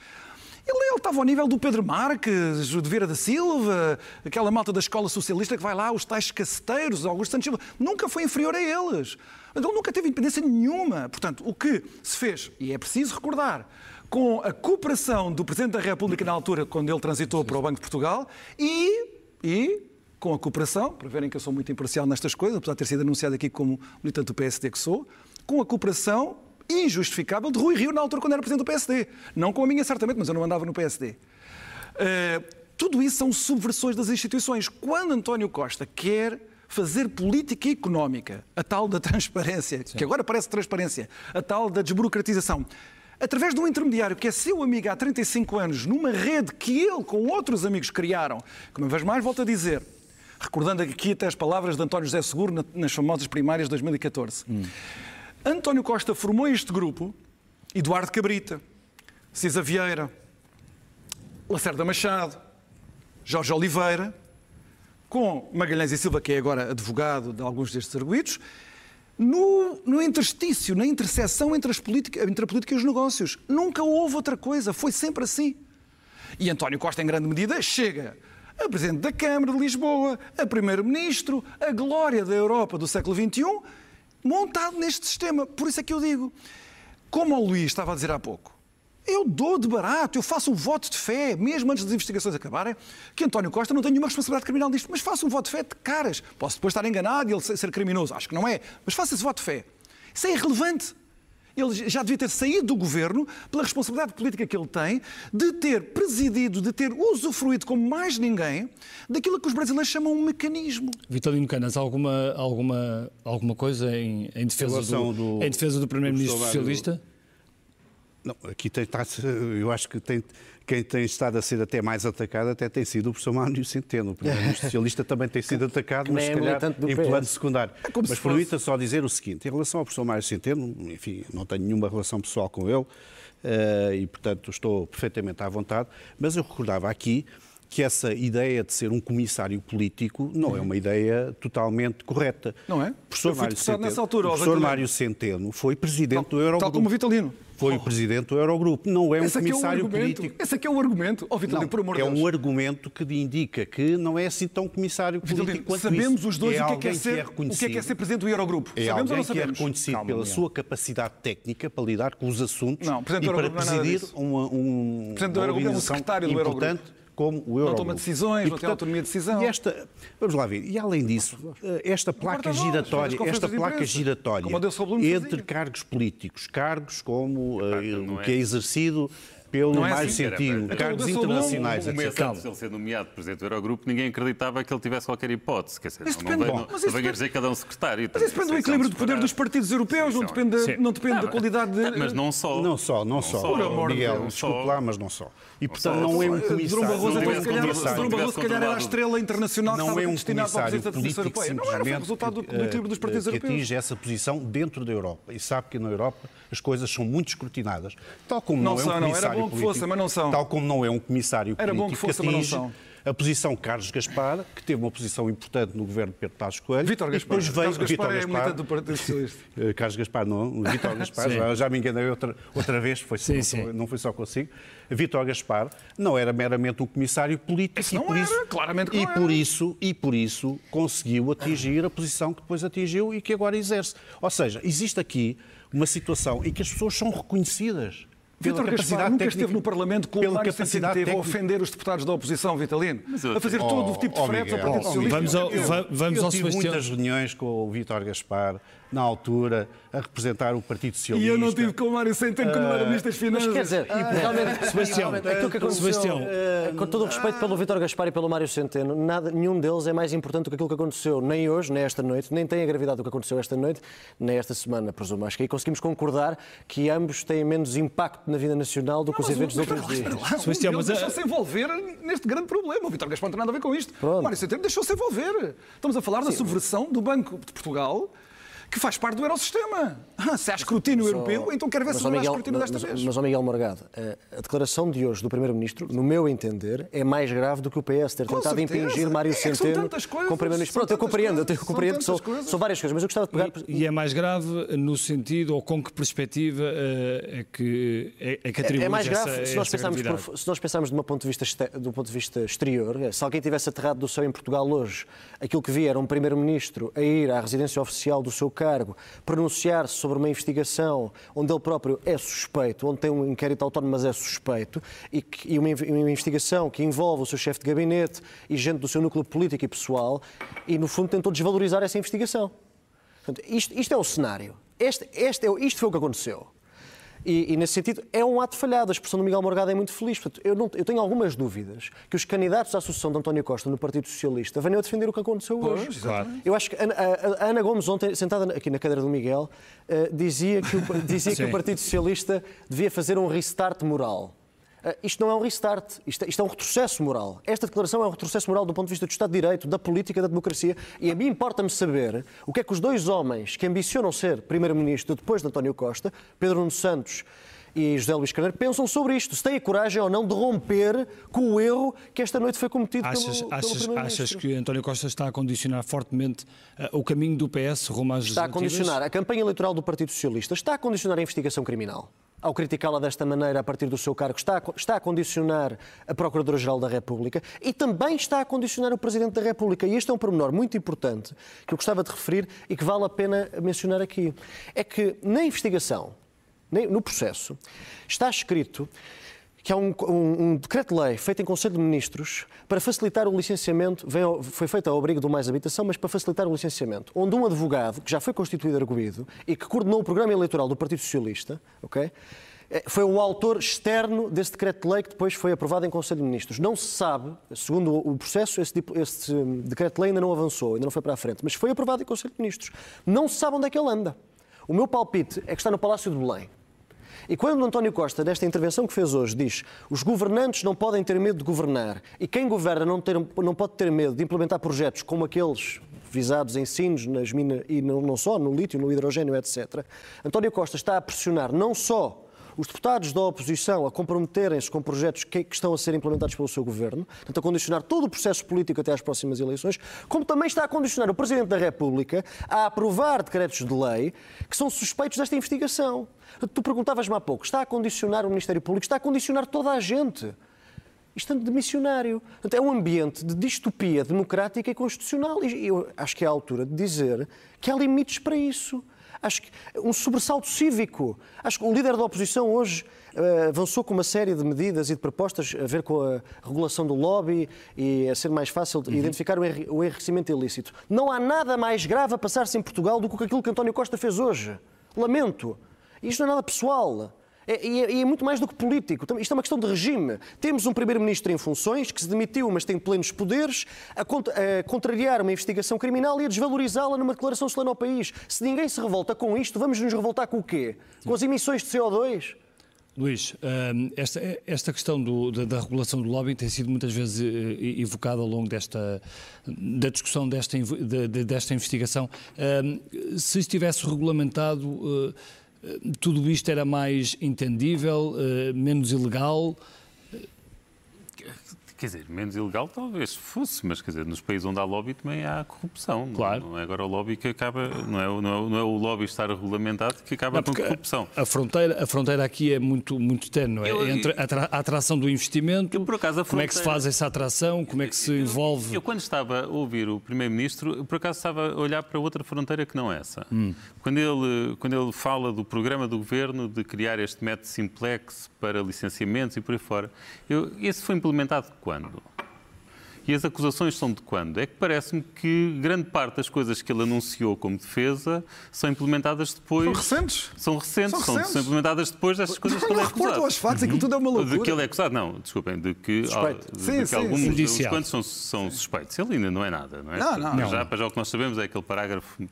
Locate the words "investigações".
91.92-92.34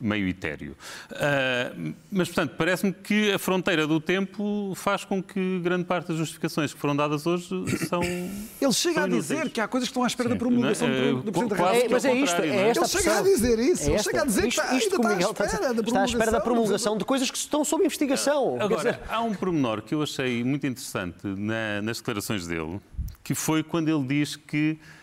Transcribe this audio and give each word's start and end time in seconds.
meio 0.00 0.28
etéreo. 0.28 0.76
Uh, 1.10 1.94
mas, 2.10 2.28
portanto, 2.28 2.54
parece-me 2.56 2.92
que 2.92 3.32
a 3.32 3.38
fronteira 3.38 3.86
do 3.86 4.00
tempo 4.00 4.72
faz 4.74 5.04
com 5.04 5.22
que 5.22 5.60
grande 5.60 5.84
parte 5.84 6.08
das 6.08 6.16
justificações 6.16 6.74
que 6.74 6.80
foram 6.80 6.96
dadas 6.96 7.26
hoje 7.26 7.48
são. 7.88 8.00
Ele 8.60 8.72
chega 8.72 9.04
a 9.04 9.08
dizer 9.08 9.50
que 9.50 9.60
há 9.60 9.68
coisas 9.68 9.88
que 9.88 9.92
estão 9.92 10.04
à 10.04 10.06
espera 10.06 10.28
Sim. 10.28 10.34
da 10.34 10.38
promulgação 10.38 10.88
é, 10.88 11.10
do, 11.10 11.22
do 11.22 11.32
Presidente 11.32 11.56
da 11.56 11.56
República. 11.56 11.86
É, 11.86 11.88
mas 11.88 12.04
é 12.04 12.14
isto, 12.14 12.42
é, 12.42 12.48
é 12.48 12.68
esta 12.68 12.84
Ele 12.84 12.88
chega 12.88 13.18
a 13.18 13.22
dizer 13.22 13.58
isso. 13.58 13.82
É 13.82 13.92
ele 13.92 14.02
chega 14.02 14.22
a 14.22 14.24
dizer 14.24 14.46
isto, 14.46 14.60
que 14.60 14.66
está, 14.66 14.76
isto 14.76 14.96
está, 14.96 15.44
à 15.44 15.46
espera 15.46 15.74
da 15.74 15.82
está 15.82 16.02
à 16.02 16.04
espera 16.04 16.30
da 16.32 16.40
promulgação 16.40 16.98
de 16.98 17.04
coisas 17.04 17.30
que 17.30 17.38
estão 17.38 17.64
sob 17.64 17.84
investigação. 17.84 18.56
Agora, 18.60 18.92
dizer... 18.92 19.00
há 19.08 19.20
um 19.20 19.34
pormenor 19.34 19.82
que 19.82 19.94
eu 19.94 20.02
achei 20.02 20.42
muito 20.44 20.66
interessante 20.66 21.26
na, 21.26 21.82
nas 21.82 21.98
declarações 21.98 22.46
dele, 22.46 22.80
que 23.22 23.34
foi 23.34 23.62
quando 23.62 23.88
ele 23.88 24.04
diz 24.06 24.36
que 24.36 24.78
eh, 24.80 24.95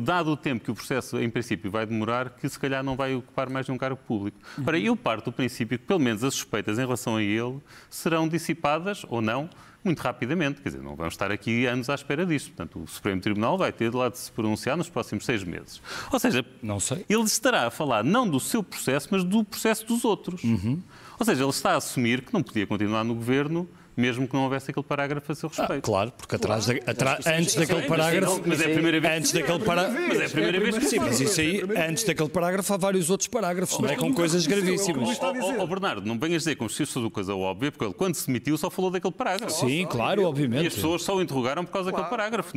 dado 0.00 0.32
o 0.32 0.36
tempo 0.36 0.64
que 0.64 0.70
o 0.70 0.74
processo, 0.74 1.18
em 1.20 1.30
princípio, 1.30 1.70
vai 1.70 1.86
demorar, 1.86 2.30
que 2.30 2.48
se 2.48 2.58
calhar 2.58 2.82
não 2.82 2.96
vai 2.96 3.14
ocupar 3.14 3.48
mais 3.48 3.66
de 3.66 3.72
um 3.72 3.78
cargo 3.78 3.96
público. 3.96 4.38
Uhum. 4.58 4.64
Ora, 4.66 4.78
eu 4.78 4.96
parto 4.96 5.26
do 5.26 5.32
princípio 5.32 5.78
que, 5.78 5.84
pelo 5.84 6.00
menos, 6.00 6.24
as 6.24 6.34
suspeitas 6.34 6.78
em 6.78 6.82
relação 6.82 7.16
a 7.16 7.22
ele 7.22 7.58
serão 7.88 8.28
dissipadas, 8.28 9.04
ou 9.08 9.20
não, 9.20 9.48
muito 9.84 10.00
rapidamente. 10.00 10.60
Quer 10.60 10.70
dizer, 10.70 10.82
não 10.82 10.94
vamos 10.94 11.14
estar 11.14 11.30
aqui 11.30 11.66
anos 11.66 11.88
à 11.88 11.94
espera 11.94 12.26
disto. 12.26 12.48
Portanto, 12.48 12.82
o 12.82 12.86
Supremo 12.86 13.20
Tribunal 13.20 13.56
vai 13.56 13.72
ter 13.72 13.90
de 13.90 13.96
lá 13.96 14.08
de 14.08 14.18
se 14.18 14.30
pronunciar 14.32 14.76
nos 14.76 14.88
próximos 14.88 15.24
seis 15.24 15.42
meses. 15.42 15.80
Ou 16.12 16.18
seja, 16.18 16.44
não 16.62 16.80
sei. 16.80 17.04
ele 17.08 17.22
estará 17.22 17.66
a 17.66 17.70
falar 17.70 18.04
não 18.04 18.28
do 18.28 18.40
seu 18.40 18.62
processo, 18.62 19.08
mas 19.10 19.24
do 19.24 19.44
processo 19.44 19.86
dos 19.86 20.04
outros. 20.04 20.42
Uhum. 20.44 20.82
Ou 21.18 21.24
seja, 21.26 21.42
ele 21.42 21.50
está 21.50 21.72
a 21.72 21.76
assumir 21.76 22.22
que 22.22 22.32
não 22.32 22.42
podia 22.42 22.66
continuar 22.66 23.04
no 23.04 23.14
governo 23.14 23.68
mesmo 24.00 24.26
que 24.26 24.34
não 24.34 24.44
houvesse 24.44 24.70
aquele 24.70 24.84
parágrafo 24.84 25.30
a 25.30 25.34
seu 25.34 25.48
respeito. 25.48 25.72
Ah, 25.72 25.80
claro, 25.80 26.12
porque 26.16 26.36
atrás 26.36 26.66
claro. 26.66 26.80
Da, 27.24 27.36
antes 27.36 27.54
daquele 27.54 27.82
parágrafo. 27.82 28.42
Mas 28.44 28.60
é 28.60 28.64
a 28.64 28.70
primeira 28.70 29.00
vez. 29.00 29.14
Antes 29.14 29.32
daquele 29.32 29.58
parágrafo. 29.60 30.08
Mas 30.08 30.20
é 30.20 30.26
a 30.26 30.30
primeira 30.30 30.60
vez 30.60 30.78
que 30.78 30.84
Sim, 30.86 30.98
mas 30.98 31.20
isso 31.20 31.40
aí, 31.40 31.62
antes 31.88 32.04
daquele 32.04 32.28
parágrafo, 32.28 32.74
há 32.74 32.76
vários 32.76 33.10
outros 33.10 33.28
parágrafos, 33.28 33.78
não 33.78 33.88
é? 33.88 33.96
Com 33.96 34.12
coisas 34.12 34.46
gravíssimas. 34.46 35.18
Ó 35.58 35.66
Bernardo, 35.66 36.06
não 36.06 36.18
venhas 36.18 36.42
dizer 36.42 36.56
como 36.56 36.70
se 36.70 36.82
isso 36.82 36.94
fosse 36.94 37.04
uma 37.04 37.10
coisa 37.10 37.34
óbvia, 37.34 37.70
porque 37.70 37.84
ele, 37.84 37.94
quando 37.94 38.14
se 38.14 38.26
demitiu, 38.26 38.56
só 38.56 38.70
falou 38.70 38.90
daquele 38.90 39.14
parágrafo. 39.14 39.52
Sim, 39.66 39.86
claro, 39.86 40.24
obviamente. 40.24 40.64
E 40.64 40.66
as 40.66 40.74
pessoas 40.74 41.02
só 41.02 41.16
o 41.16 41.22
interrogaram 41.22 41.64
por 41.64 41.72
causa 41.72 41.90
daquele 41.90 42.08
parágrafo. 42.08 42.52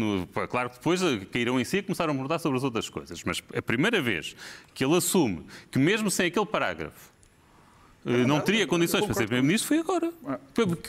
Claro 0.49 0.69
que 0.69 0.77
depois 0.77 1.01
eh, 1.01 1.19
caíram 1.31 1.59
em 1.59 1.63
si 1.63 1.77
e 1.77 1.81
começaram 1.83 2.13
a 2.13 2.15
mudar 2.15 2.39
sobre 2.39 2.57
as 2.57 2.63
outras 2.63 2.89
coisas. 2.89 3.23
Mas 3.23 3.41
a 3.55 3.61
primeira 3.61 4.01
vez 4.01 4.35
que 4.73 4.83
ele 4.83 4.95
assume 4.95 5.45
que, 5.71 5.77
mesmo 5.77 6.09
sem 6.09 6.27
aquele 6.27 6.45
parágrafo, 6.45 7.12
não 8.05 8.41
teria 8.41 8.67
condições 8.67 9.05
para 9.05 9.13
ser 9.13 9.25
Primeiro-Ministro 9.25 9.67
foi 9.67 9.79
agora. 9.79 10.11
Ah. 10.27 10.39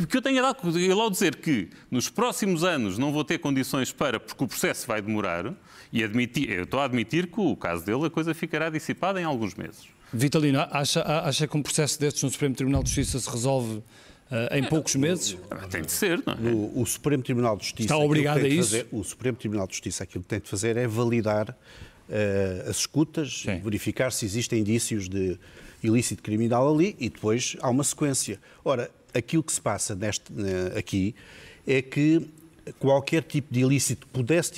Que 0.09 0.17
eu 0.17 0.23
tenha 0.23 0.43
dado, 0.43 0.79
ele 0.79 0.93
ao 0.93 1.11
dizer 1.11 1.37
que 1.37 1.69
nos 1.91 2.09
próximos 2.09 2.65
anos 2.65 2.99
não 2.99 3.13
vou 3.13 3.25
ter 3.25 3.39
condições 3.39 3.93
para, 3.93 4.19
porque 4.19 4.43
o 4.43 4.49
processo 4.49 4.87
vai 4.87 5.01
demorar, 5.01 5.55
e 5.93 6.03
admitir, 6.03 6.51
eu 6.51 6.65
estou 6.65 6.81
a 6.81 6.87
admitir 6.87 7.29
que 7.29 7.41
o 7.41 7.55
caso 7.55 7.85
dele 7.87 8.07
a 8.07 8.11
coisa 8.11 8.35
ficará 8.35 8.69
dissipada 8.69 9.21
em 9.21 9.25
alguns 9.25 9.55
meses. 9.55 9.85
Vitalino, 10.13 10.67
acha, 10.71 11.03
acha 11.03 11.47
que 11.47 11.57
um 11.57 11.63
processo 11.63 12.01
destes 12.01 12.23
no 12.25 12.31
Supremo 12.31 12.55
Tribunal 12.55 12.83
de 12.83 12.91
Justiça 12.91 13.19
se 13.19 13.31
resolve 13.31 13.83
Uh, 14.25 14.57
em 14.57 14.65
poucos 14.65 14.97
meses? 14.97 15.37
Tem 15.71 15.83
de 15.83 15.93
ser, 15.93 16.21
não 16.27 16.33
é? 16.33 16.53
O, 16.53 16.81
o 16.81 16.87
Supremo 16.87 17.23
Tribunal 17.23 17.57
de 17.59 17.65
Justiça. 17.65 17.85
Está 17.85 17.99
obrigado 17.99 18.39
a 18.39 18.49
isso? 18.49 18.71
Fazer, 18.71 18.87
o 18.91 19.05
Supremo 19.05 19.37
Tribunal 19.37 19.67
de 19.67 19.75
Justiça 19.75 20.03
aquilo 20.03 20.25
que 20.25 20.31
tem 20.31 20.41
de 20.41 20.49
fazer 20.49 20.79
é 20.79 20.89
validar 20.89 21.51
uh, 21.51 22.69
as 22.69 22.79
escutas, 22.79 23.43
Sim. 23.43 23.61
verificar 23.61 24.11
se 24.11 24.25
existem 24.25 24.61
indícios 24.61 25.11
de 25.11 25.39
ilícito 25.87 26.23
criminal 26.23 26.73
ali 26.73 26.97
e 26.99 27.09
depois 27.09 27.57
há 27.61 27.69
uma 27.69 27.85
sequência. 27.85 28.41
Ora, 28.65 28.91
aquilo 29.13 29.43
que 29.43 29.53
se 29.53 29.61
passa 29.61 29.95
neste, 29.95 30.33
eh, 30.33 30.79
aqui 30.79 31.15
é 31.67 31.81
que 31.81 32.27
qualquer 32.79 33.23
tipo 33.23 33.53
de 33.53 33.61
ilícito 33.61 34.07
pudesse 34.09 34.51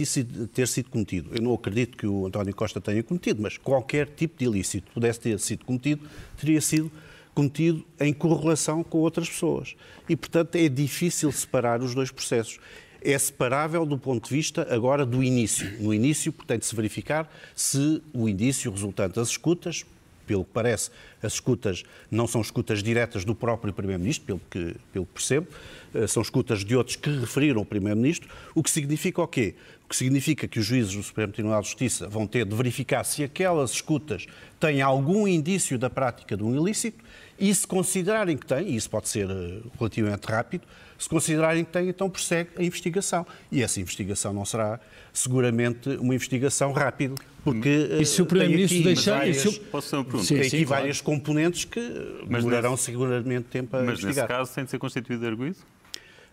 ter 0.55 0.69
sido 0.69 0.91
cometido, 0.91 1.31
eu 1.35 1.43
não 1.43 1.55
acredito 1.55 1.97
que 1.97 2.07
o 2.07 2.27
António 2.27 2.55
Costa 2.55 2.81
tenha 2.81 3.03
cometido, 3.03 3.43
mas 3.43 3.59
qualquer 3.59 4.07
tipo 4.07 4.39
de 4.39 4.45
ilícito 4.45 4.91
pudesse 4.93 5.21
ter 5.21 5.39
sido 5.41 5.65
cometido, 5.65 6.09
teria 6.37 6.61
sido 6.61 6.91
cometido 7.35 7.85
em 8.01 8.13
correlação 8.15 8.83
com 8.83 8.99
outras 8.99 9.29
pessoas. 9.29 9.77
E, 10.09 10.17
portanto, 10.17 10.57
é 10.57 10.69
difícil 10.69 11.31
separar 11.33 11.83
os 11.83 11.95
dois 11.95 12.11
processos. 12.11 12.59
É 13.03 13.17
separável 13.19 13.85
do 13.85 13.99
ponto 13.99 14.29
de 14.29 14.35
vista 14.35 14.67
agora 14.71 15.05
do 15.05 15.23
início. 15.23 15.71
No 15.81 15.93
início, 15.93 16.33
portanto, 16.33 16.65
se 16.65 16.75
verificar 16.75 17.31
se 17.55 18.03
o 18.13 18.29
indício 18.29 18.71
resultante 18.71 19.17
das 19.17 19.29
escutas 19.29 19.85
pelo 20.27 20.45
que 20.45 20.51
parece, 20.53 20.91
as 21.23 21.35
escutas 21.35 21.85
não 22.11 22.27
são 22.27 22.41
escutas 22.41 22.83
diretas 22.83 23.25
do 23.25 23.35
próprio 23.35 23.73
Primeiro-Ministro, 23.73 24.27
pelo 24.27 24.41
que, 24.51 24.77
pelo 24.93 25.07
que 25.07 25.13
percebo, 25.13 25.47
eh, 25.95 26.07
são 26.07 26.23
escutas 26.23 26.65
de 26.65 26.77
outros 26.77 26.97
que 26.97 27.11
referiram 27.11 27.63
o 27.63 27.65
Primeiro-Ministro, 27.65 28.29
o 28.55 28.63
que 28.63 28.71
significa 28.71 29.23
o 29.23 29.29
quê? 29.29 29.55
O 29.85 29.89
que 29.89 29.97
significa 29.97 30.49
que 30.49 30.59
os 30.59 30.67
juízes 30.67 30.95
do 30.95 31.03
Supremo 31.03 31.33
Tribunal 31.33 31.61
de 31.63 31.69
Justiça 31.69 32.09
vão 32.09 32.27
ter 32.27 32.45
de 32.45 32.55
verificar 32.55 33.05
se 33.05 33.23
aquelas 33.23 33.71
escutas 33.71 34.27
têm 34.59 34.83
algum 34.83 35.29
indício 35.29 35.79
da 35.79 35.89
prática 35.89 36.37
de 36.37 36.43
um 36.43 36.57
ilícito 36.57 37.05
e 37.39 37.55
se 37.55 37.67
considerarem 37.67 38.37
que 38.37 38.47
têm, 38.47 38.71
e 38.71 38.77
isso 38.77 38.89
pode 38.89 39.09
ser 39.09 39.29
eh, 39.31 39.61
relativamente 39.79 40.25
rápido, 40.25 40.63
se 40.99 41.09
considerarem 41.09 41.65
que 41.65 41.73
têm, 41.73 41.89
então 41.89 42.09
prossegue 42.09 42.51
a 42.57 42.63
investigação. 42.63 43.27
E 43.53 43.63
essa 43.63 43.81
investigação 43.81 44.33
não 44.33 44.45
será 44.45 44.81
seguramente 45.13 45.91
uma 45.97 46.15
investigação 46.15 46.73
rápida, 46.73 47.15
porque 47.45 47.69
e 48.01 48.05
se 48.05 48.23
o 48.23 48.27
Primeiro-Ministro 48.27 48.83
deixar... 48.83 49.19
Várias, 49.19 49.45
eu... 49.45 49.53
Posso 49.71 49.91
ter 49.91 49.97
uma 49.97 50.05
pergunta? 50.05 50.25
Sim, 50.25 50.35
tem 50.35 50.47
aqui 50.47 50.59
sim, 50.59 50.65
várias 50.65 51.01
claro. 51.01 51.19
componentes 51.19 51.65
que 51.65 51.81
mas 52.29 52.43
demorarão 52.43 52.73
nesse, 52.73 52.85
seguramente 52.85 53.45
tempo 53.45 53.77
a 53.77 53.81
mas 53.81 53.99
investigar. 53.99 54.15
Mas 54.15 54.17
nesse 54.17 54.29
caso 54.29 54.55
tem 54.55 54.65
de 54.65 54.71
ser 54.71 54.79
constituído 54.79 55.27
arguído? 55.27 55.59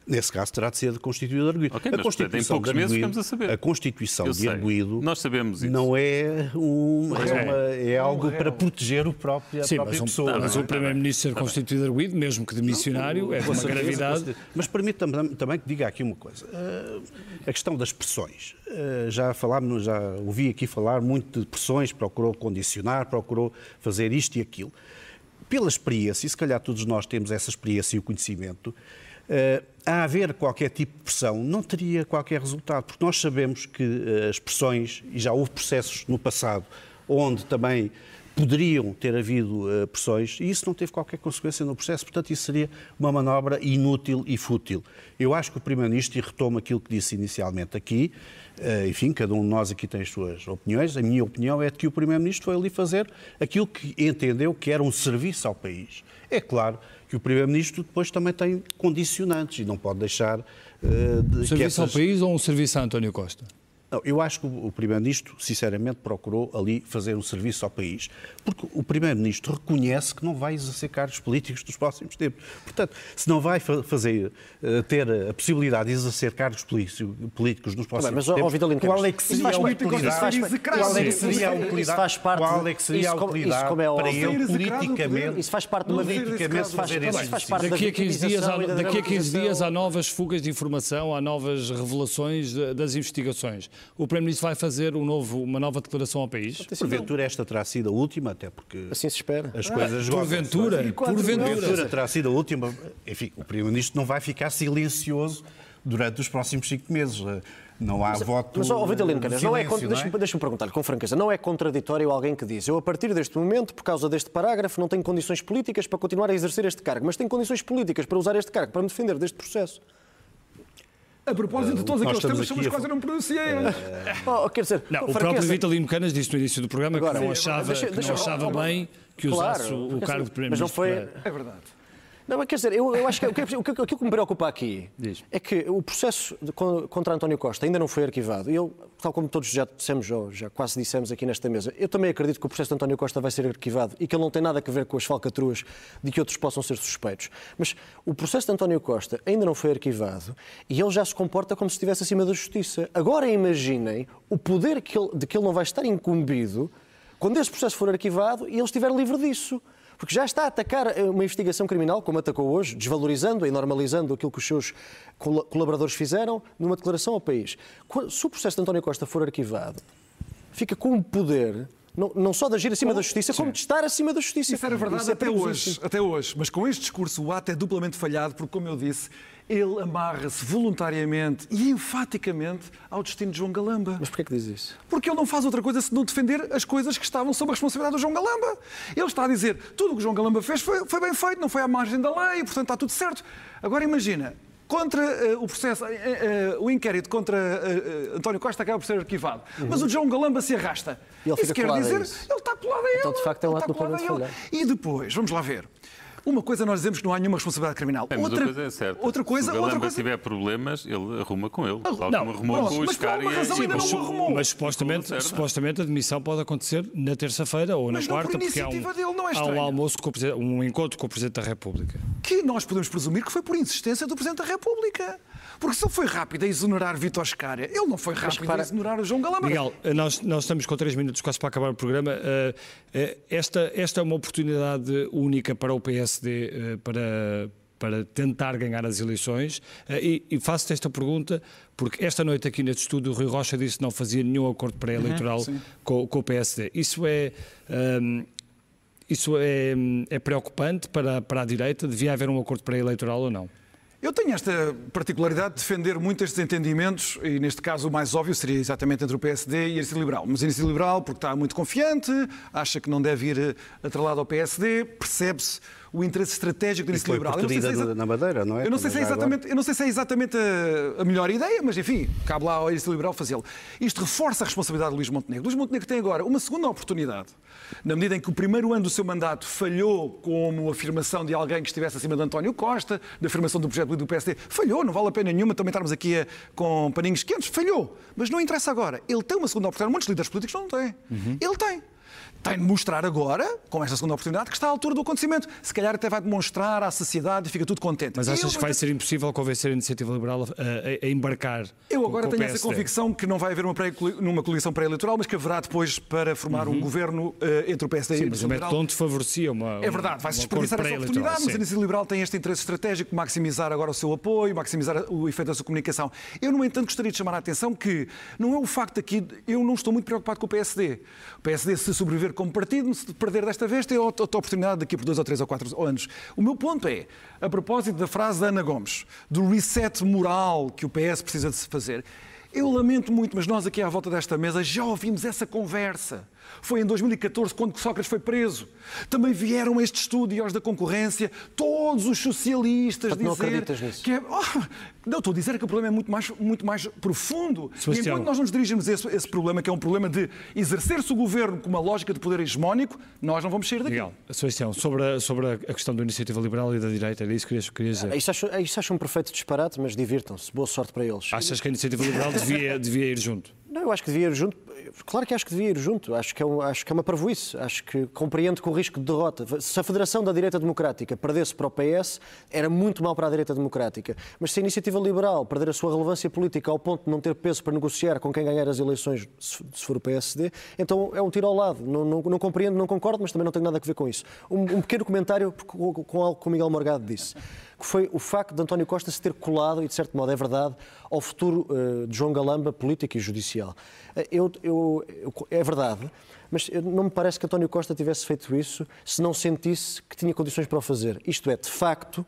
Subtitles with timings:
[0.05, 1.77] Nesse caso terá de ser constituído arguído.
[1.77, 3.49] Okay, a Constituição em poucos meses ficamos a saber.
[3.49, 5.71] A Constituição de arguído Nós sabemos isso.
[5.71, 10.09] não é, um, é, uma, é algo para proteger o próprio, a Sim, própria mas
[10.09, 10.37] pessoa.
[10.37, 14.35] Um, mas o Primeiro-Ministro ser constituído arguído, mesmo que de missionário, não, é uma gravidade.
[14.53, 16.45] Mas permita-me também que diga aqui uma coisa.
[16.45, 17.03] Uh,
[17.47, 18.55] a questão das pressões.
[18.67, 24.35] Uh, já falámos, já ouvi aqui falar muito de pressões, procurou condicionar, procurou fazer isto
[24.37, 24.71] e aquilo.
[25.49, 28.73] Pela experiência, e se calhar todos nós temos essa experiência e o conhecimento,
[29.85, 34.29] a haver qualquer tipo de pressão, não teria qualquer resultado, porque nós sabemos que uh,
[34.29, 36.65] as pressões, e já houve processos no passado,
[37.07, 37.91] onde também
[38.35, 42.43] poderiam ter havido uh, pressões e isso não teve qualquer consequência no processo, portanto isso
[42.43, 42.69] seria
[42.99, 44.83] uma manobra inútil e fútil.
[45.19, 48.11] Eu acho que o Primeiro-Ministro, e retomo aquilo que disse inicialmente aqui,
[48.87, 51.77] enfim, cada um de nós aqui tem as suas opiniões, a minha opinião é de
[51.77, 56.03] que o Primeiro-Ministro foi ali fazer aquilo que entendeu que era um serviço ao país.
[56.29, 56.79] É claro
[57.13, 60.39] que o Primeiro-Ministro depois também tem condicionantes e não pode deixar...
[60.39, 61.79] Uh, de, um serviço essas...
[61.79, 63.45] ao país ou um serviço a António Costa?
[63.93, 68.09] Não, eu acho que o Primeiro-Ministro, sinceramente, procurou ali fazer um serviço ao país.
[68.43, 72.43] Porque o Primeiro-Ministro reconhece que não vai exercer cargos políticos nos próximos tempos.
[72.63, 74.31] Portanto, se não vai fazer,
[74.63, 79.11] eh, ter a possibilidade de exercer cargos políticos nos próximos mas, tempos, Vitalino, qual é
[79.11, 80.39] que seria a utilidade?
[80.41, 81.95] Qual é que seria a utilidade?
[81.95, 85.39] Faz parte qual é que seria a utilidade é para ele politicamente?
[85.39, 88.57] Isso faz parte de uma politicamente fazer esse faz parte Daqui a 15 dias, há,
[88.57, 94.07] daqui a 15 dias há novas fugas de informação, há novas revelações das investigações o
[94.07, 96.65] Primeiro-Ministro vai fazer um novo, uma nova declaração ao país?
[96.65, 98.87] Porventura esta terá sido a última, até porque...
[98.91, 99.51] Assim se espera.
[99.55, 100.07] As coisas...
[100.07, 101.13] Ah, porventura, porventura.
[101.13, 102.73] Porventura terá sido a última.
[103.05, 105.43] Enfim, o Primeiro-Ministro não vai ficar silencioso
[105.83, 107.21] durante os próximos cinco meses.
[107.79, 108.59] Não há mas, voto.
[108.59, 112.35] Mas, ó, Vitalino Canas, não é, deixa-me deixa perguntar-lhe com franqueza, não é contraditório alguém
[112.35, 115.87] que diz eu, a partir deste momento, por causa deste parágrafo, não tenho condições políticas
[115.87, 118.81] para continuar a exercer este cargo, mas tenho condições políticas para usar este cargo, para
[118.81, 119.81] me defender deste processo?
[121.25, 123.39] A propósito de todos aqueles temas sobre os quais eu não pronunciei.
[124.25, 127.25] Oh, quer dizer, não, o próprio Vitalino Canas disse no início do programa Agora, que
[127.25, 130.49] não achava, que não achava bem que usasse claro, o cargo de Primeiro-Ministro.
[130.49, 130.89] Mas não foi.
[131.23, 131.57] É verdade.
[132.27, 134.89] Não, mas quer dizer, eu, eu acho que, o que, aquilo que me preocupa aqui
[134.97, 135.23] Diz.
[135.29, 138.49] é que o processo de, contra António Costa ainda não foi arquivado.
[138.49, 138.71] E eu,
[139.01, 142.39] tal como todos já dissemos, ou já quase dissemos aqui nesta mesa, eu também acredito
[142.39, 144.63] que o processo de António Costa vai ser arquivado e que ele não tem nada
[144.65, 145.63] a ver com as falcatruas
[146.01, 147.29] de que outros possam ser suspeitos.
[147.57, 150.35] Mas o processo de António Costa ainda não foi arquivado
[150.69, 152.89] e ele já se comporta como se estivesse acima da justiça.
[152.93, 156.71] Agora imaginem o poder que ele, de que ele não vai estar incumbido
[157.19, 159.61] quando esse processo for arquivado e ele estiver livre disso
[160.03, 164.29] porque já está a atacar uma investigação criminal, como atacou hoje, desvalorizando e normalizando aquilo
[164.29, 164.73] que os seus
[165.17, 167.57] colaboradores fizeram numa declaração ao país.
[168.09, 169.81] Se o processo de António Costa for arquivado,
[170.51, 173.85] fica com o poder não, não, só de agir acima da justiça, como de estar
[173.85, 174.53] acima da justiça.
[174.53, 176.35] Isso era verdade Isso é até hoje, até hoje.
[176.37, 179.09] Mas com este discurso o ato é duplamente falhado, porque, como eu disse,
[179.49, 183.97] ele amarra-se voluntariamente e enfaticamente ao destino de João Galamba.
[183.99, 184.77] Mas porquê que diz isso?
[184.89, 187.95] Porque ele não faz outra coisa senão defender as coisas que estavam sob a responsabilidade
[187.95, 188.57] do João Galamba.
[188.95, 191.39] Ele está a dizer tudo o que o João Galamba fez foi, foi bem feito,
[191.39, 193.23] não foi à margem da lei, portanto está tudo certo.
[193.61, 194.33] Agora imagina,
[194.67, 197.37] contra uh, o processo, uh, uh, o inquérito contra
[198.15, 199.41] António Costa acaba por ser arquivado.
[199.59, 199.67] Uhum.
[199.69, 200.99] Mas o João Galamba se arrasta.
[201.25, 202.99] E ele isso quer dizer, ele está colado a ele.
[202.99, 205.67] Então, de facto, é um ato do E depois, vamos lá ver.
[206.25, 208.07] Uma coisa nós dizemos que não há nenhuma responsabilidade criminal.
[208.09, 209.05] É, outra coisa é certa.
[209.05, 209.95] Outra coisa, Se o outra coisa...
[209.95, 211.81] tiver problemas, ele arruma com ele.
[211.83, 213.45] Não, como arrumou não, com o Oscar e a...
[213.45, 213.91] Sim, mas,
[214.33, 218.69] mas supostamente, supostamente a demissão pode acontecer na terça-feira ou na mas quarta, porque há
[218.69, 221.41] um, dele, não é há um almoço, com o, um encontro com o Presidente da
[221.41, 221.99] República.
[222.21, 225.19] Que nós podemos presumir que foi por insistência do Presidente da República.
[225.59, 228.61] Porque se ele foi rápido a exonerar Vitor Scária, ele não foi rápido para...
[228.61, 229.47] a exonerar o João Galamba.
[229.47, 232.11] Miguel, nós, nós estamos com três minutos quase para acabar o programa.
[232.13, 232.55] Eh,
[232.93, 237.49] eh, esta, esta é uma oportunidade única para o PSD eh, para,
[237.79, 239.61] para tentar ganhar as eleições.
[239.89, 241.41] E, e faço-te esta pergunta
[241.75, 244.77] porque esta noite aqui neste estúdio o Rui Rocha disse que não fazia nenhum acordo
[244.77, 246.71] pré-eleitoral uhum, com, com, o PSD.
[246.73, 247.31] Isso é...
[247.69, 248.25] Um, ehm,
[249.09, 249.73] isso é,
[250.09, 251.87] é preocupante para, para a direita?
[251.87, 253.49] Devia haver um acordo pré-eleitoral ou não?
[254.03, 258.35] Eu tenho esta particularidade de defender muito estes entendimentos, e neste caso o mais óbvio
[258.35, 260.25] seria exatamente entre o PSD e a Iniciativa Liberal.
[260.27, 262.11] Mas a Iniciativa Liberal, porque está muito confiante,
[262.51, 265.61] acha que não deve ir eh, atrelado ao PSD, percebe-se
[265.93, 267.37] o interesse estratégico da Iniciativa Liberal.
[267.37, 268.65] Eu não sei se é na Madeira, não é?
[268.65, 271.29] Eu não sei se é exatamente, eu não sei se é exatamente a, a melhor
[271.29, 273.45] ideia, mas enfim, cabe lá ao Iniciativa Liberal fazê-lo.
[273.79, 275.45] Isto reforça a responsabilidade de Luís Montenegro.
[275.45, 277.29] Luís Montenegro tem agora uma segunda oportunidade
[277.85, 281.61] na medida em que o primeiro ano do seu mandato falhou como afirmação de alguém
[281.61, 285.09] que estivesse acima de António Costa, da afirmação do projeto do PSD, falhou, não vale
[285.09, 287.95] a pena nenhuma também estarmos aqui a, com paninhos quentes, falhou.
[288.15, 288.99] Mas não interessa agora.
[289.07, 290.95] Ele tem uma segunda oportunidade, muitos líderes políticos não têm.
[291.11, 291.37] Uhum.
[291.39, 291.83] Ele tem
[292.43, 295.47] tem de mostrar agora, com esta segunda oportunidade, que está à altura do acontecimento.
[295.61, 298.17] Se calhar até vai demonstrar à sociedade e fica tudo contente.
[298.17, 301.65] Mas achas eu, que vai ser impossível convencer a iniciativa liberal a, a, a embarcar?
[301.89, 305.25] Eu agora tenho essa convicção que não vai haver uma, pré, numa coligação pré-eleitoral, mas
[305.25, 306.75] que haverá depois para formar uhum.
[306.75, 307.35] um governo uh,
[307.71, 309.79] entre o PSD sim, e o Mas o método favorecia uma.
[309.81, 311.45] É verdade, vai-se desperdiçar essa oportunidade, sim.
[311.45, 315.29] mas a iniciativa liberal tem este interesse estratégico, maximizar agora o seu apoio, maximizar o
[315.29, 316.11] efeito da sua comunicação.
[316.41, 319.63] Eu, no entanto, gostaria de chamar a atenção que não é o facto aqui, eu
[319.63, 320.99] não estou muito preocupado com o PSD.
[321.37, 325.05] O PSD, se sobreviver como partido, se perder desta vez, tem outra oportunidade daqui por
[325.05, 326.07] dois ou três ou quatro anos.
[326.35, 327.07] O meu ponto é,
[327.39, 331.55] a propósito da frase da Ana Gomes, do reset moral que o PS precisa de
[331.55, 332.03] se fazer,
[332.53, 336.27] eu lamento muito, mas nós aqui à volta desta mesa já ouvimos essa conversa.
[336.61, 338.67] Foi em 2014 quando Sócrates foi preso.
[339.09, 343.45] Também vieram a este estudo e aos da concorrência todos os socialistas Portanto, não dizer
[343.45, 344.03] acreditas nisso?
[344.03, 344.21] que é...
[344.33, 344.61] Oh,
[345.05, 347.69] não, estou a dizer que o problema é muito mais, muito mais profundo.
[347.75, 348.15] E Sebastião.
[348.15, 351.15] enquanto nós nos dirigimos a esse, esse problema, que é um problema de exercer-se o
[351.15, 353.91] governo com uma lógica de poder hegemónico, nós não vamos sair daqui.
[353.91, 357.45] Miguel, Sebastião, sobre a, sobre a questão da iniciativa liberal e da direita, era isso
[357.45, 358.15] que querias, querias dizer.
[358.15, 360.51] Isto acho, isto acho um perfeito disparate, mas divirtam-se.
[360.53, 361.29] Boa sorte para eles.
[361.33, 363.53] Achas que a iniciativa liberal devia, devia ir junto?
[363.73, 364.55] Não, eu acho que devia ir junto.
[365.03, 366.13] Claro que acho que devia ir junto.
[366.13, 367.57] Acho que é, um, acho que é uma parvoíce.
[367.57, 369.59] Acho que compreendo com o risco de derrota.
[369.59, 372.21] Se a Federação da Direita Democrática perdesse para o PS,
[372.51, 374.15] era muito mal para a Direita Democrática.
[374.39, 377.33] Mas se a Iniciativa Liberal perder a sua relevância política ao ponto de não ter
[377.33, 381.21] peso para negociar com quem ganhar as eleições, se se for o PSD, então é
[381.21, 381.83] um tiro ao lado.
[381.83, 384.23] Não, não, não compreendo, não concordo, mas também não tenho nada a ver com isso.
[384.51, 387.33] Um, um pequeno comentário com, com algo que o Miguel Morgado disse
[387.83, 390.35] que foi o facto de António Costa se ter colado, e de certo modo é
[390.37, 390.73] verdade,
[391.11, 393.75] ao futuro eh, de João Galamba político e judicial.
[394.15, 396.09] Eh, eu- eu- eu- é verdade,
[396.49, 400.33] mas não me parece que António Costa tivesse feito isso se não sentisse que tinha
[400.33, 401.21] condições para o fazer.
[401.27, 402.25] Isto é, de facto,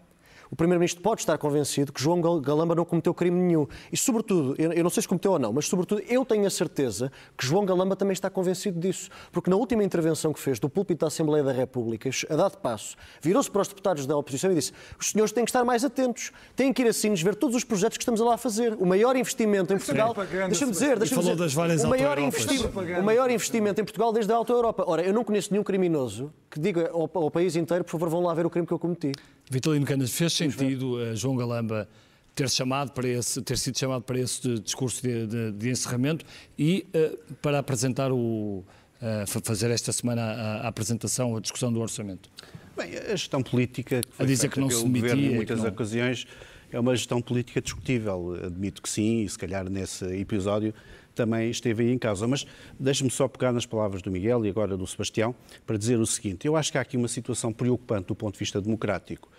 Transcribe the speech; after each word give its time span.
o 0.56 0.58
Primeiro-Ministro 0.58 1.04
pode 1.04 1.20
estar 1.20 1.38
convencido 1.38 1.92
que 1.92 2.02
João 2.02 2.22
Gal- 2.22 2.40
Galamba 2.40 2.74
não 2.74 2.86
cometeu 2.86 3.14
crime 3.14 3.38
nenhum. 3.38 3.68
E, 3.92 3.98
sobretudo, 3.98 4.56
eu 4.58 4.82
não 4.86 4.90
sei 4.90 5.02
se 5.02 5.08
cometeu 5.08 5.34
ou 5.34 5.40
não, 5.40 5.52
mas, 5.52 5.68
sobretudo, 5.68 6.02
eu 6.08 6.24
tenho 6.24 6.48
a 6.48 6.50
certeza 6.50 7.12
que 7.38 7.46
João 7.46 7.66
Galamba 7.66 7.94
também 7.94 8.14
está 8.14 8.30
convencido 8.30 8.80
disso. 8.80 9.10
Porque 9.34 9.50
na 9.50 9.58
última 9.58 9.84
intervenção 9.84 10.32
que 10.32 10.40
fez 10.40 10.58
do 10.58 10.70
púlpito 10.70 11.02
da 11.02 11.08
Assembleia 11.08 11.44
da 11.44 11.52
República, 11.52 12.10
a 12.30 12.36
dado 12.38 12.58
passo, 12.60 12.96
virou-se 13.22 13.52
para 13.52 13.64
os 13.64 13.68
deputados 13.68 14.06
da 14.06 14.16
oposição 14.16 14.50
e 14.50 14.56
disse 14.56 14.72
os 14.98 15.10
senhores 15.10 15.34
têm 15.34 15.44
que 15.44 15.50
estar 15.50 15.66
mais 15.66 15.84
atentos, 15.84 16.32
têm 16.56 16.72
que 16.72 16.84
ir 16.84 16.88
assim 16.88 17.14
ver 17.16 17.36
todos 17.36 17.54
os 17.54 17.66
projetos 17.66 17.98
que 17.98 18.04
estamos 18.04 18.22
lá 18.22 18.36
a 18.36 18.38
fazer. 18.38 18.78
O 18.80 18.86
maior 18.86 19.18
investimento 19.18 19.74
em 19.74 19.78
Portugal... 19.78 20.16
Deixa-me 20.48 20.72
dizer, 20.72 20.98
deixa-me 20.98 21.22
falou 21.22 21.36
dizer, 21.36 21.44
das 21.44 21.54
várias 21.54 21.84
o 21.84 21.90
maior, 21.90 22.18
o 22.18 23.04
maior 23.04 23.30
investimento 23.30 23.82
em 23.82 23.84
Portugal 23.84 24.14
desde 24.14 24.32
a 24.32 24.38
Auto-Europa. 24.38 24.86
Ora, 24.88 25.02
eu 25.02 25.14
não 25.14 25.26
conheço 25.26 25.52
nenhum 25.52 25.66
criminoso 25.66 26.32
que 26.50 26.62
diga 26.62 26.90
ao, 26.94 27.10
ao 27.14 27.30
país 27.30 27.58
inteiro, 27.58 27.84
por 27.84 27.92
favor, 27.92 28.08
vão 28.08 28.22
lá 28.24 28.34
ver 28.34 28.46
o 28.46 28.50
crime 28.50 28.66
que 28.66 28.72
eu 28.72 28.80
cometi. 28.80 29.12
Vitalino 29.50 29.86
Canas, 29.86 30.12
fez 30.12 30.34
sentido 30.52 30.98
a 30.98 31.16
João 31.16 31.36
Galamba 31.36 31.88
ter, 32.34 32.50
chamado 32.50 32.92
para 32.92 33.08
esse, 33.08 33.42
ter 33.42 33.58
sido 33.58 33.78
chamado 33.80 34.02
para 34.04 34.20
esse 34.20 34.60
discurso 34.60 35.02
de, 35.02 35.26
de- 35.28 35.52
de 35.54 35.70
encerramento 35.70 36.26
e 36.60 36.86
eh, 36.94 37.18
para 37.42 37.60
apresentar 37.60 38.12
o. 38.12 38.64
eh, 39.02 39.26
fa- 39.28 39.42
fazer 39.44 39.72
esta 39.72 39.92
semana 39.92 40.22
a, 40.22 40.62
a 40.62 40.68
apresentação, 40.68 41.36
a 41.38 41.40
discussão 41.40 41.72
do 41.72 41.80
orçamento. 41.80 42.30
Bem, 42.78 42.94
a 42.98 43.16
gestão 43.16 43.42
política 43.42 44.02
que 44.02 44.12
foi 44.16 44.26
A 44.26 44.28
dizer 44.28 44.50
que 44.50 44.60
não 44.60 44.70
se 44.70 44.84
demitia 44.84 45.10
governo 45.12 45.32
em 45.32 45.36
muitas 45.36 45.60
não- 45.62 45.70
ocasiões 45.70 46.28
é 46.72 46.78
uma 46.80 46.94
gestão 46.96 47.22
política 47.22 47.62
discutível. 47.62 48.38
Admito 48.44 48.82
que 48.82 48.90
sim, 48.90 49.22
e 49.24 49.30
se 49.30 49.38
calhar 49.40 49.70
nesse 49.70 50.04
episódio 50.20 50.74
também 51.14 51.50
esteve 51.50 51.84
aí 51.84 51.92
em 51.94 51.98
causa. 51.98 52.28
Mas 52.28 52.46
deixe-me 52.78 53.10
só 53.10 53.30
pegar 53.30 53.54
nas 53.54 53.66
palavras 53.66 54.02
do 54.02 54.12
Miguel 54.12 54.46
e 54.46 54.50
agora 54.50 54.76
do 54.76 54.86
Sebastião 54.86 55.34
para 55.66 55.78
dizer 55.78 55.98
o 56.00 56.06
seguinte: 56.06 56.46
eu 56.46 56.58
acho 56.58 56.70
que 56.70 56.78
há 56.78 56.82
aqui 56.82 56.98
uma 56.98 57.08
situação 57.08 57.54
preocupante 57.54 58.08
do 58.10 58.16
ponto 58.16 58.34
de 58.34 58.40
vista 58.40 58.60
democrático. 58.60 59.30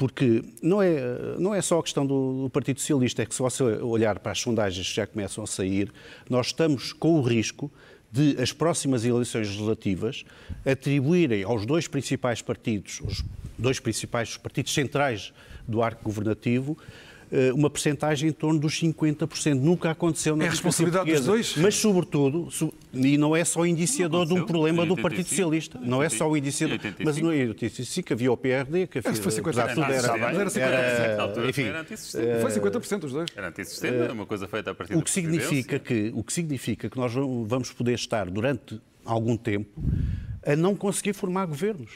Porque 0.00 0.42
não 0.62 0.80
é, 0.80 0.98
não 1.38 1.54
é 1.54 1.60
só 1.60 1.78
a 1.78 1.82
questão 1.82 2.06
do, 2.06 2.44
do 2.44 2.48
Partido 2.48 2.80
Socialista, 2.80 3.22
é 3.22 3.26
que 3.26 3.34
se 3.34 3.42
você 3.42 3.62
olhar 3.62 4.18
para 4.18 4.32
as 4.32 4.40
sondagens 4.40 4.88
que 4.88 4.94
já 4.94 5.06
começam 5.06 5.44
a 5.44 5.46
sair, 5.46 5.92
nós 6.26 6.46
estamos 6.46 6.94
com 6.94 7.18
o 7.18 7.20
risco 7.20 7.70
de 8.10 8.34
as 8.40 8.50
próximas 8.50 9.04
eleições 9.04 9.48
legislativas 9.48 10.24
atribuírem 10.64 11.42
aos 11.42 11.66
dois 11.66 11.86
principais 11.86 12.40
partidos, 12.40 13.02
os 13.04 13.22
dois 13.58 13.78
principais 13.78 14.38
partidos 14.38 14.72
centrais 14.72 15.34
do 15.68 15.82
arco 15.82 16.02
governativo, 16.02 16.78
uma 17.54 17.70
percentagem 17.70 18.28
em 18.28 18.32
torno 18.32 18.58
dos 18.58 18.80
50%. 18.80 19.54
Nunca 19.54 19.90
aconteceu 19.90 20.34
na 20.36 20.44
É 20.44 20.48
a 20.48 20.50
responsabilidade 20.50 21.12
dos 21.12 21.24
dois? 21.24 21.56
Mas, 21.56 21.74
sobretudo, 21.76 22.50
su- 22.50 22.72
e 22.92 23.16
não 23.16 23.36
é 23.36 23.44
só 23.44 23.64
indiciador 23.64 24.26
de 24.26 24.34
um 24.34 24.44
problema 24.44 24.84
Em 24.84 24.88
do 24.88 24.94
Partido 24.96 25.18
85. 25.20 25.28
Socialista. 25.36 25.78
Não 25.80 26.02
é 26.02 26.08
só 26.08 26.28
o 26.28 26.36
indiciador. 26.36 26.74
Em 26.74 26.78
85. 26.78 27.04
Mas 27.08 27.22
no 27.22 27.28
85 27.28 28.12
havia 28.12 28.32
o 28.32 28.36
PRD, 28.36 28.86
que 28.88 28.98
havia, 28.98 29.14
foi 29.14 29.32
50%. 29.32 29.40
apesar 29.40 29.66
de 29.68 29.74
tudo, 29.74 29.84
Era 30.60 31.48
enfim, 31.48 31.62
era 31.62 31.80
antissistema. 31.80 32.40
Foi 32.40 32.50
50% 32.50 33.04
os 33.04 33.12
dois. 33.12 33.30
Era 33.36 33.48
antissistema, 33.48 34.04
é 34.06 34.12
uma 34.12 34.26
coisa 34.26 34.48
feita 34.48 34.70
a 34.70 34.74
partir 34.74 34.96
o 34.96 35.02
que 35.02 35.10
significa 35.10 35.78
que 35.78 36.10
o 36.14 36.22
que 36.24 36.32
significa 36.32 36.90
que 36.90 36.96
nós 36.96 37.12
vamos 37.14 37.70
poder 37.72 37.94
estar 37.94 38.28
durante 38.30 38.80
algum 39.04 39.36
tempo 39.36 39.82
a 40.44 40.56
não 40.56 40.74
conseguir 40.74 41.12
formar 41.12 41.46
governos. 41.46 41.90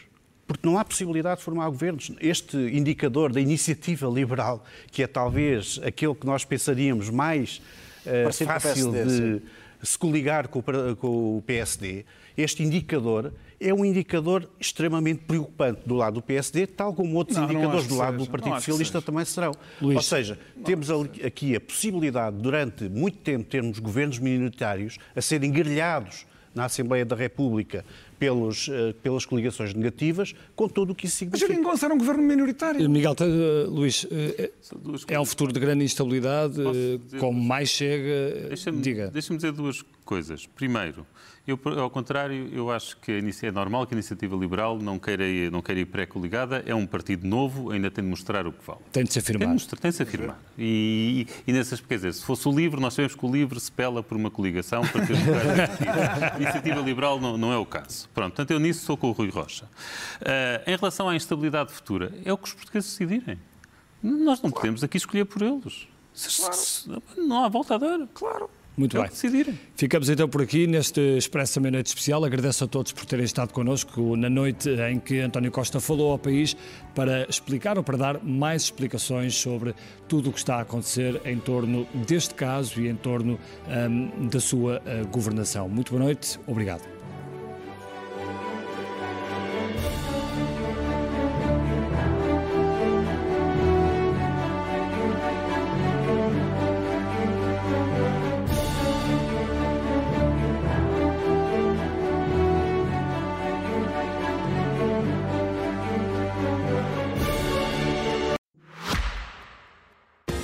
Porque 0.46 0.66
não 0.66 0.78
há 0.78 0.84
possibilidade 0.84 1.38
de 1.38 1.44
formar 1.44 1.68
governos. 1.70 2.12
Este 2.20 2.56
indicador 2.56 3.32
da 3.32 3.40
iniciativa 3.40 4.06
liberal, 4.08 4.64
que 4.90 5.02
é 5.02 5.06
talvez 5.06 5.80
aquele 5.82 6.14
que 6.14 6.26
nós 6.26 6.44
pensaríamos 6.44 7.08
mais 7.10 7.62
o 8.04 8.32
fácil 8.44 8.92
PSD, 8.92 9.38
de 9.38 9.42
se 9.82 9.98
coligar 9.98 10.48
com 10.48 10.58
o, 10.60 10.96
com 10.96 11.38
o 11.38 11.42
PSD, 11.46 12.04
este 12.36 12.62
indicador 12.62 13.32
é 13.60 13.72
um 13.72 13.84
indicador 13.84 14.46
extremamente 14.60 15.22
preocupante 15.24 15.80
do 15.86 15.94
lado 15.94 16.14
do 16.14 16.22
PSD, 16.22 16.66
tal 16.66 16.92
como 16.92 17.14
outros 17.16 17.38
Não, 17.38 17.44
não 17.46 17.52
indicadores 17.54 17.84
que 17.84 17.88
do 17.88 17.96
lado 17.96 18.12
seja. 18.14 18.24
do 18.26 18.30
Partido 18.30 18.50
Não 18.50 18.56
Socialista 18.58 18.98
seja. 18.98 19.06
também 19.06 19.24
serão. 19.24 19.52
Luís. 19.80 19.96
Ou 19.96 20.02
seja, 20.02 20.38
temos 20.64 20.90
ali- 20.90 21.22
aqui 21.24 21.54
a 21.56 21.60
possibilidade, 21.60 22.36
durante 22.36 22.84
muito 22.88 23.18
tempo, 23.18 23.44
termos 23.44 23.78
governos 23.78 24.18
minoritários 24.18 24.98
a 25.16 25.22
serem 25.22 25.50
grelhados 25.50 26.26
na 26.54 26.66
Assembleia 26.66 27.04
da 27.04 27.16
República 27.16 27.84
pelos, 28.24 28.68
eh, 28.70 28.94
pelas 29.02 29.26
coligações 29.26 29.74
negativas, 29.74 30.34
com 30.56 30.66
tudo 30.68 30.92
o 30.92 30.94
que 30.94 31.06
isso 31.06 31.16
Mas 31.30 31.38
significa. 31.40 31.52
Jeringonça 31.52 31.86
era 31.86 31.94
um 31.94 31.98
governo 31.98 32.22
minoritário. 32.22 32.88
Miguel, 32.88 33.14
eh, 33.20 33.66
Luís, 33.68 34.06
eh, 34.10 34.50
São 34.62 34.78
duas 34.78 35.04
é 35.08 35.20
um 35.20 35.24
futuro 35.26 35.52
de 35.52 35.60
grande 35.60 35.84
instabilidade, 35.84 36.54
dizer- 36.54 37.00
como 37.20 37.38
mais 37.42 37.68
chega, 37.68 38.48
Deixa-me 38.48 38.80
diga. 38.80 39.08
deixa 39.08 39.32
dizer 39.36 39.52
duas 39.52 39.82
coisas. 40.04 40.46
Primeiro, 40.46 41.06
eu, 41.46 41.58
ao 41.78 41.90
contrário, 41.90 42.48
eu 42.52 42.70
acho 42.70 42.96
que 42.98 43.12
a 43.12 43.18
é 43.18 43.52
normal 43.52 43.86
que 43.86 43.94
a 43.94 43.96
Iniciativa 43.96 44.34
Liberal 44.36 44.78
não 44.78 44.98
queira 44.98 45.26
ir, 45.26 45.50
não 45.50 45.60
queira 45.62 45.80
ir 45.80 45.84
pré-coligada. 45.86 46.62
É 46.66 46.74
um 46.74 46.86
partido 46.86 47.26
novo, 47.26 47.70
ainda 47.70 47.90
tem 47.90 48.02
de 48.04 48.08
mostrar 48.10 48.46
o 48.46 48.52
que 48.52 48.64
vale. 48.66 48.80
Tem 48.92 49.04
de 49.04 49.12
se 49.12 49.20
Tem 49.20 49.24
de, 49.24 49.36
afirmar. 49.36 49.52
mostrar, 49.54 49.78
tem 49.78 49.90
de 49.90 49.96
se 49.96 50.02
afirmar. 50.02 50.42
E, 50.58 51.26
e, 51.46 51.50
e 51.50 51.52
nessas, 51.54 51.80
quer 51.80 51.96
dizer, 51.96 52.14
se 52.14 52.22
fosse 52.24 52.46
o 52.48 52.52
LIVRE, 52.52 52.80
nós 52.80 52.94
sabemos 52.94 53.14
que 53.14 53.26
o 53.26 53.30
LIVRE 53.32 53.60
se 53.60 53.70
pela 53.72 54.02
por 54.02 54.16
uma 54.16 54.30
coligação 54.30 54.82
para 54.86 55.06
ter 55.06 55.12
lugar 55.14 56.32
a 56.34 56.36
Iniciativa 56.40 56.80
Liberal 56.80 57.20
não, 57.20 57.36
não 57.38 57.52
é 57.52 57.56
o 57.58 57.66
caso. 57.66 58.08
Pronto, 58.14 58.28
portanto, 58.34 58.50
eu 58.52 58.60
nisso 58.60 58.84
sou 58.86 58.96
com 58.96 59.08
o 59.08 59.12
Rui 59.12 59.28
Rocha. 59.28 59.68
Ah, 60.24 60.62
em 60.66 60.76
relação 60.76 61.08
à 61.08 61.16
instabilidade 61.16 61.72
futura, 61.72 62.12
é 62.24 62.32
o 62.32 62.38
que 62.38 62.46
os 62.48 62.54
portugueses 62.54 62.90
decidirem. 62.90 63.38
Nós 64.02 64.40
não 64.40 64.50
podemos 64.50 64.84
aqui 64.84 64.96
escolher 64.96 65.24
por 65.24 65.42
eles. 65.42 65.88
Se- 66.12 66.88
Não 67.16 67.44
há 67.44 67.48
volta 67.48 67.74
a 67.74 67.78
dar. 67.78 67.98
Claro. 68.14 68.48
Muito 68.76 68.96
É 68.96 69.00
o 69.00 69.02
bem. 69.02 69.08
que 69.08 69.14
decidirem. 69.14 69.58
Ficamos 69.76 70.08
então 70.08 70.28
por 70.28 70.42
aqui 70.42 70.66
neste 70.66 71.00
Expresso 71.16 71.54
da 71.56 71.60
Meia-Noite 71.62 71.86
Especial. 71.86 72.24
Agradeço 72.24 72.64
a 72.64 72.66
todos 72.66 72.90
por 72.92 73.04
terem 73.06 73.24
estado 73.24 73.52
connosco 73.52 74.16
na 74.16 74.28
noite 74.28 74.68
em 74.68 74.98
que 74.98 75.20
António 75.20 75.50
Costa 75.52 75.80
falou 75.80 76.10
ao 76.10 76.18
país 76.18 76.56
para 76.94 77.24
explicar 77.30 77.78
ou 77.78 77.84
para 77.84 77.96
dar 77.96 78.22
mais 78.24 78.62
explicações 78.64 79.34
sobre 79.36 79.74
tudo 80.08 80.30
o 80.30 80.32
que 80.32 80.38
está 80.40 80.56
a 80.56 80.60
acontecer 80.62 81.20
em 81.24 81.38
torno 81.38 81.86
deste 82.06 82.34
caso 82.34 82.80
e 82.80 82.88
em 82.88 82.96
torno 82.96 83.38
hum, 83.88 84.28
da 84.28 84.40
sua 84.40 84.82
ah, 84.84 85.04
governação. 85.04 85.68
Muito 85.68 85.92
boa 85.92 86.02
noite. 86.04 86.38
Obrigado. 86.46 86.93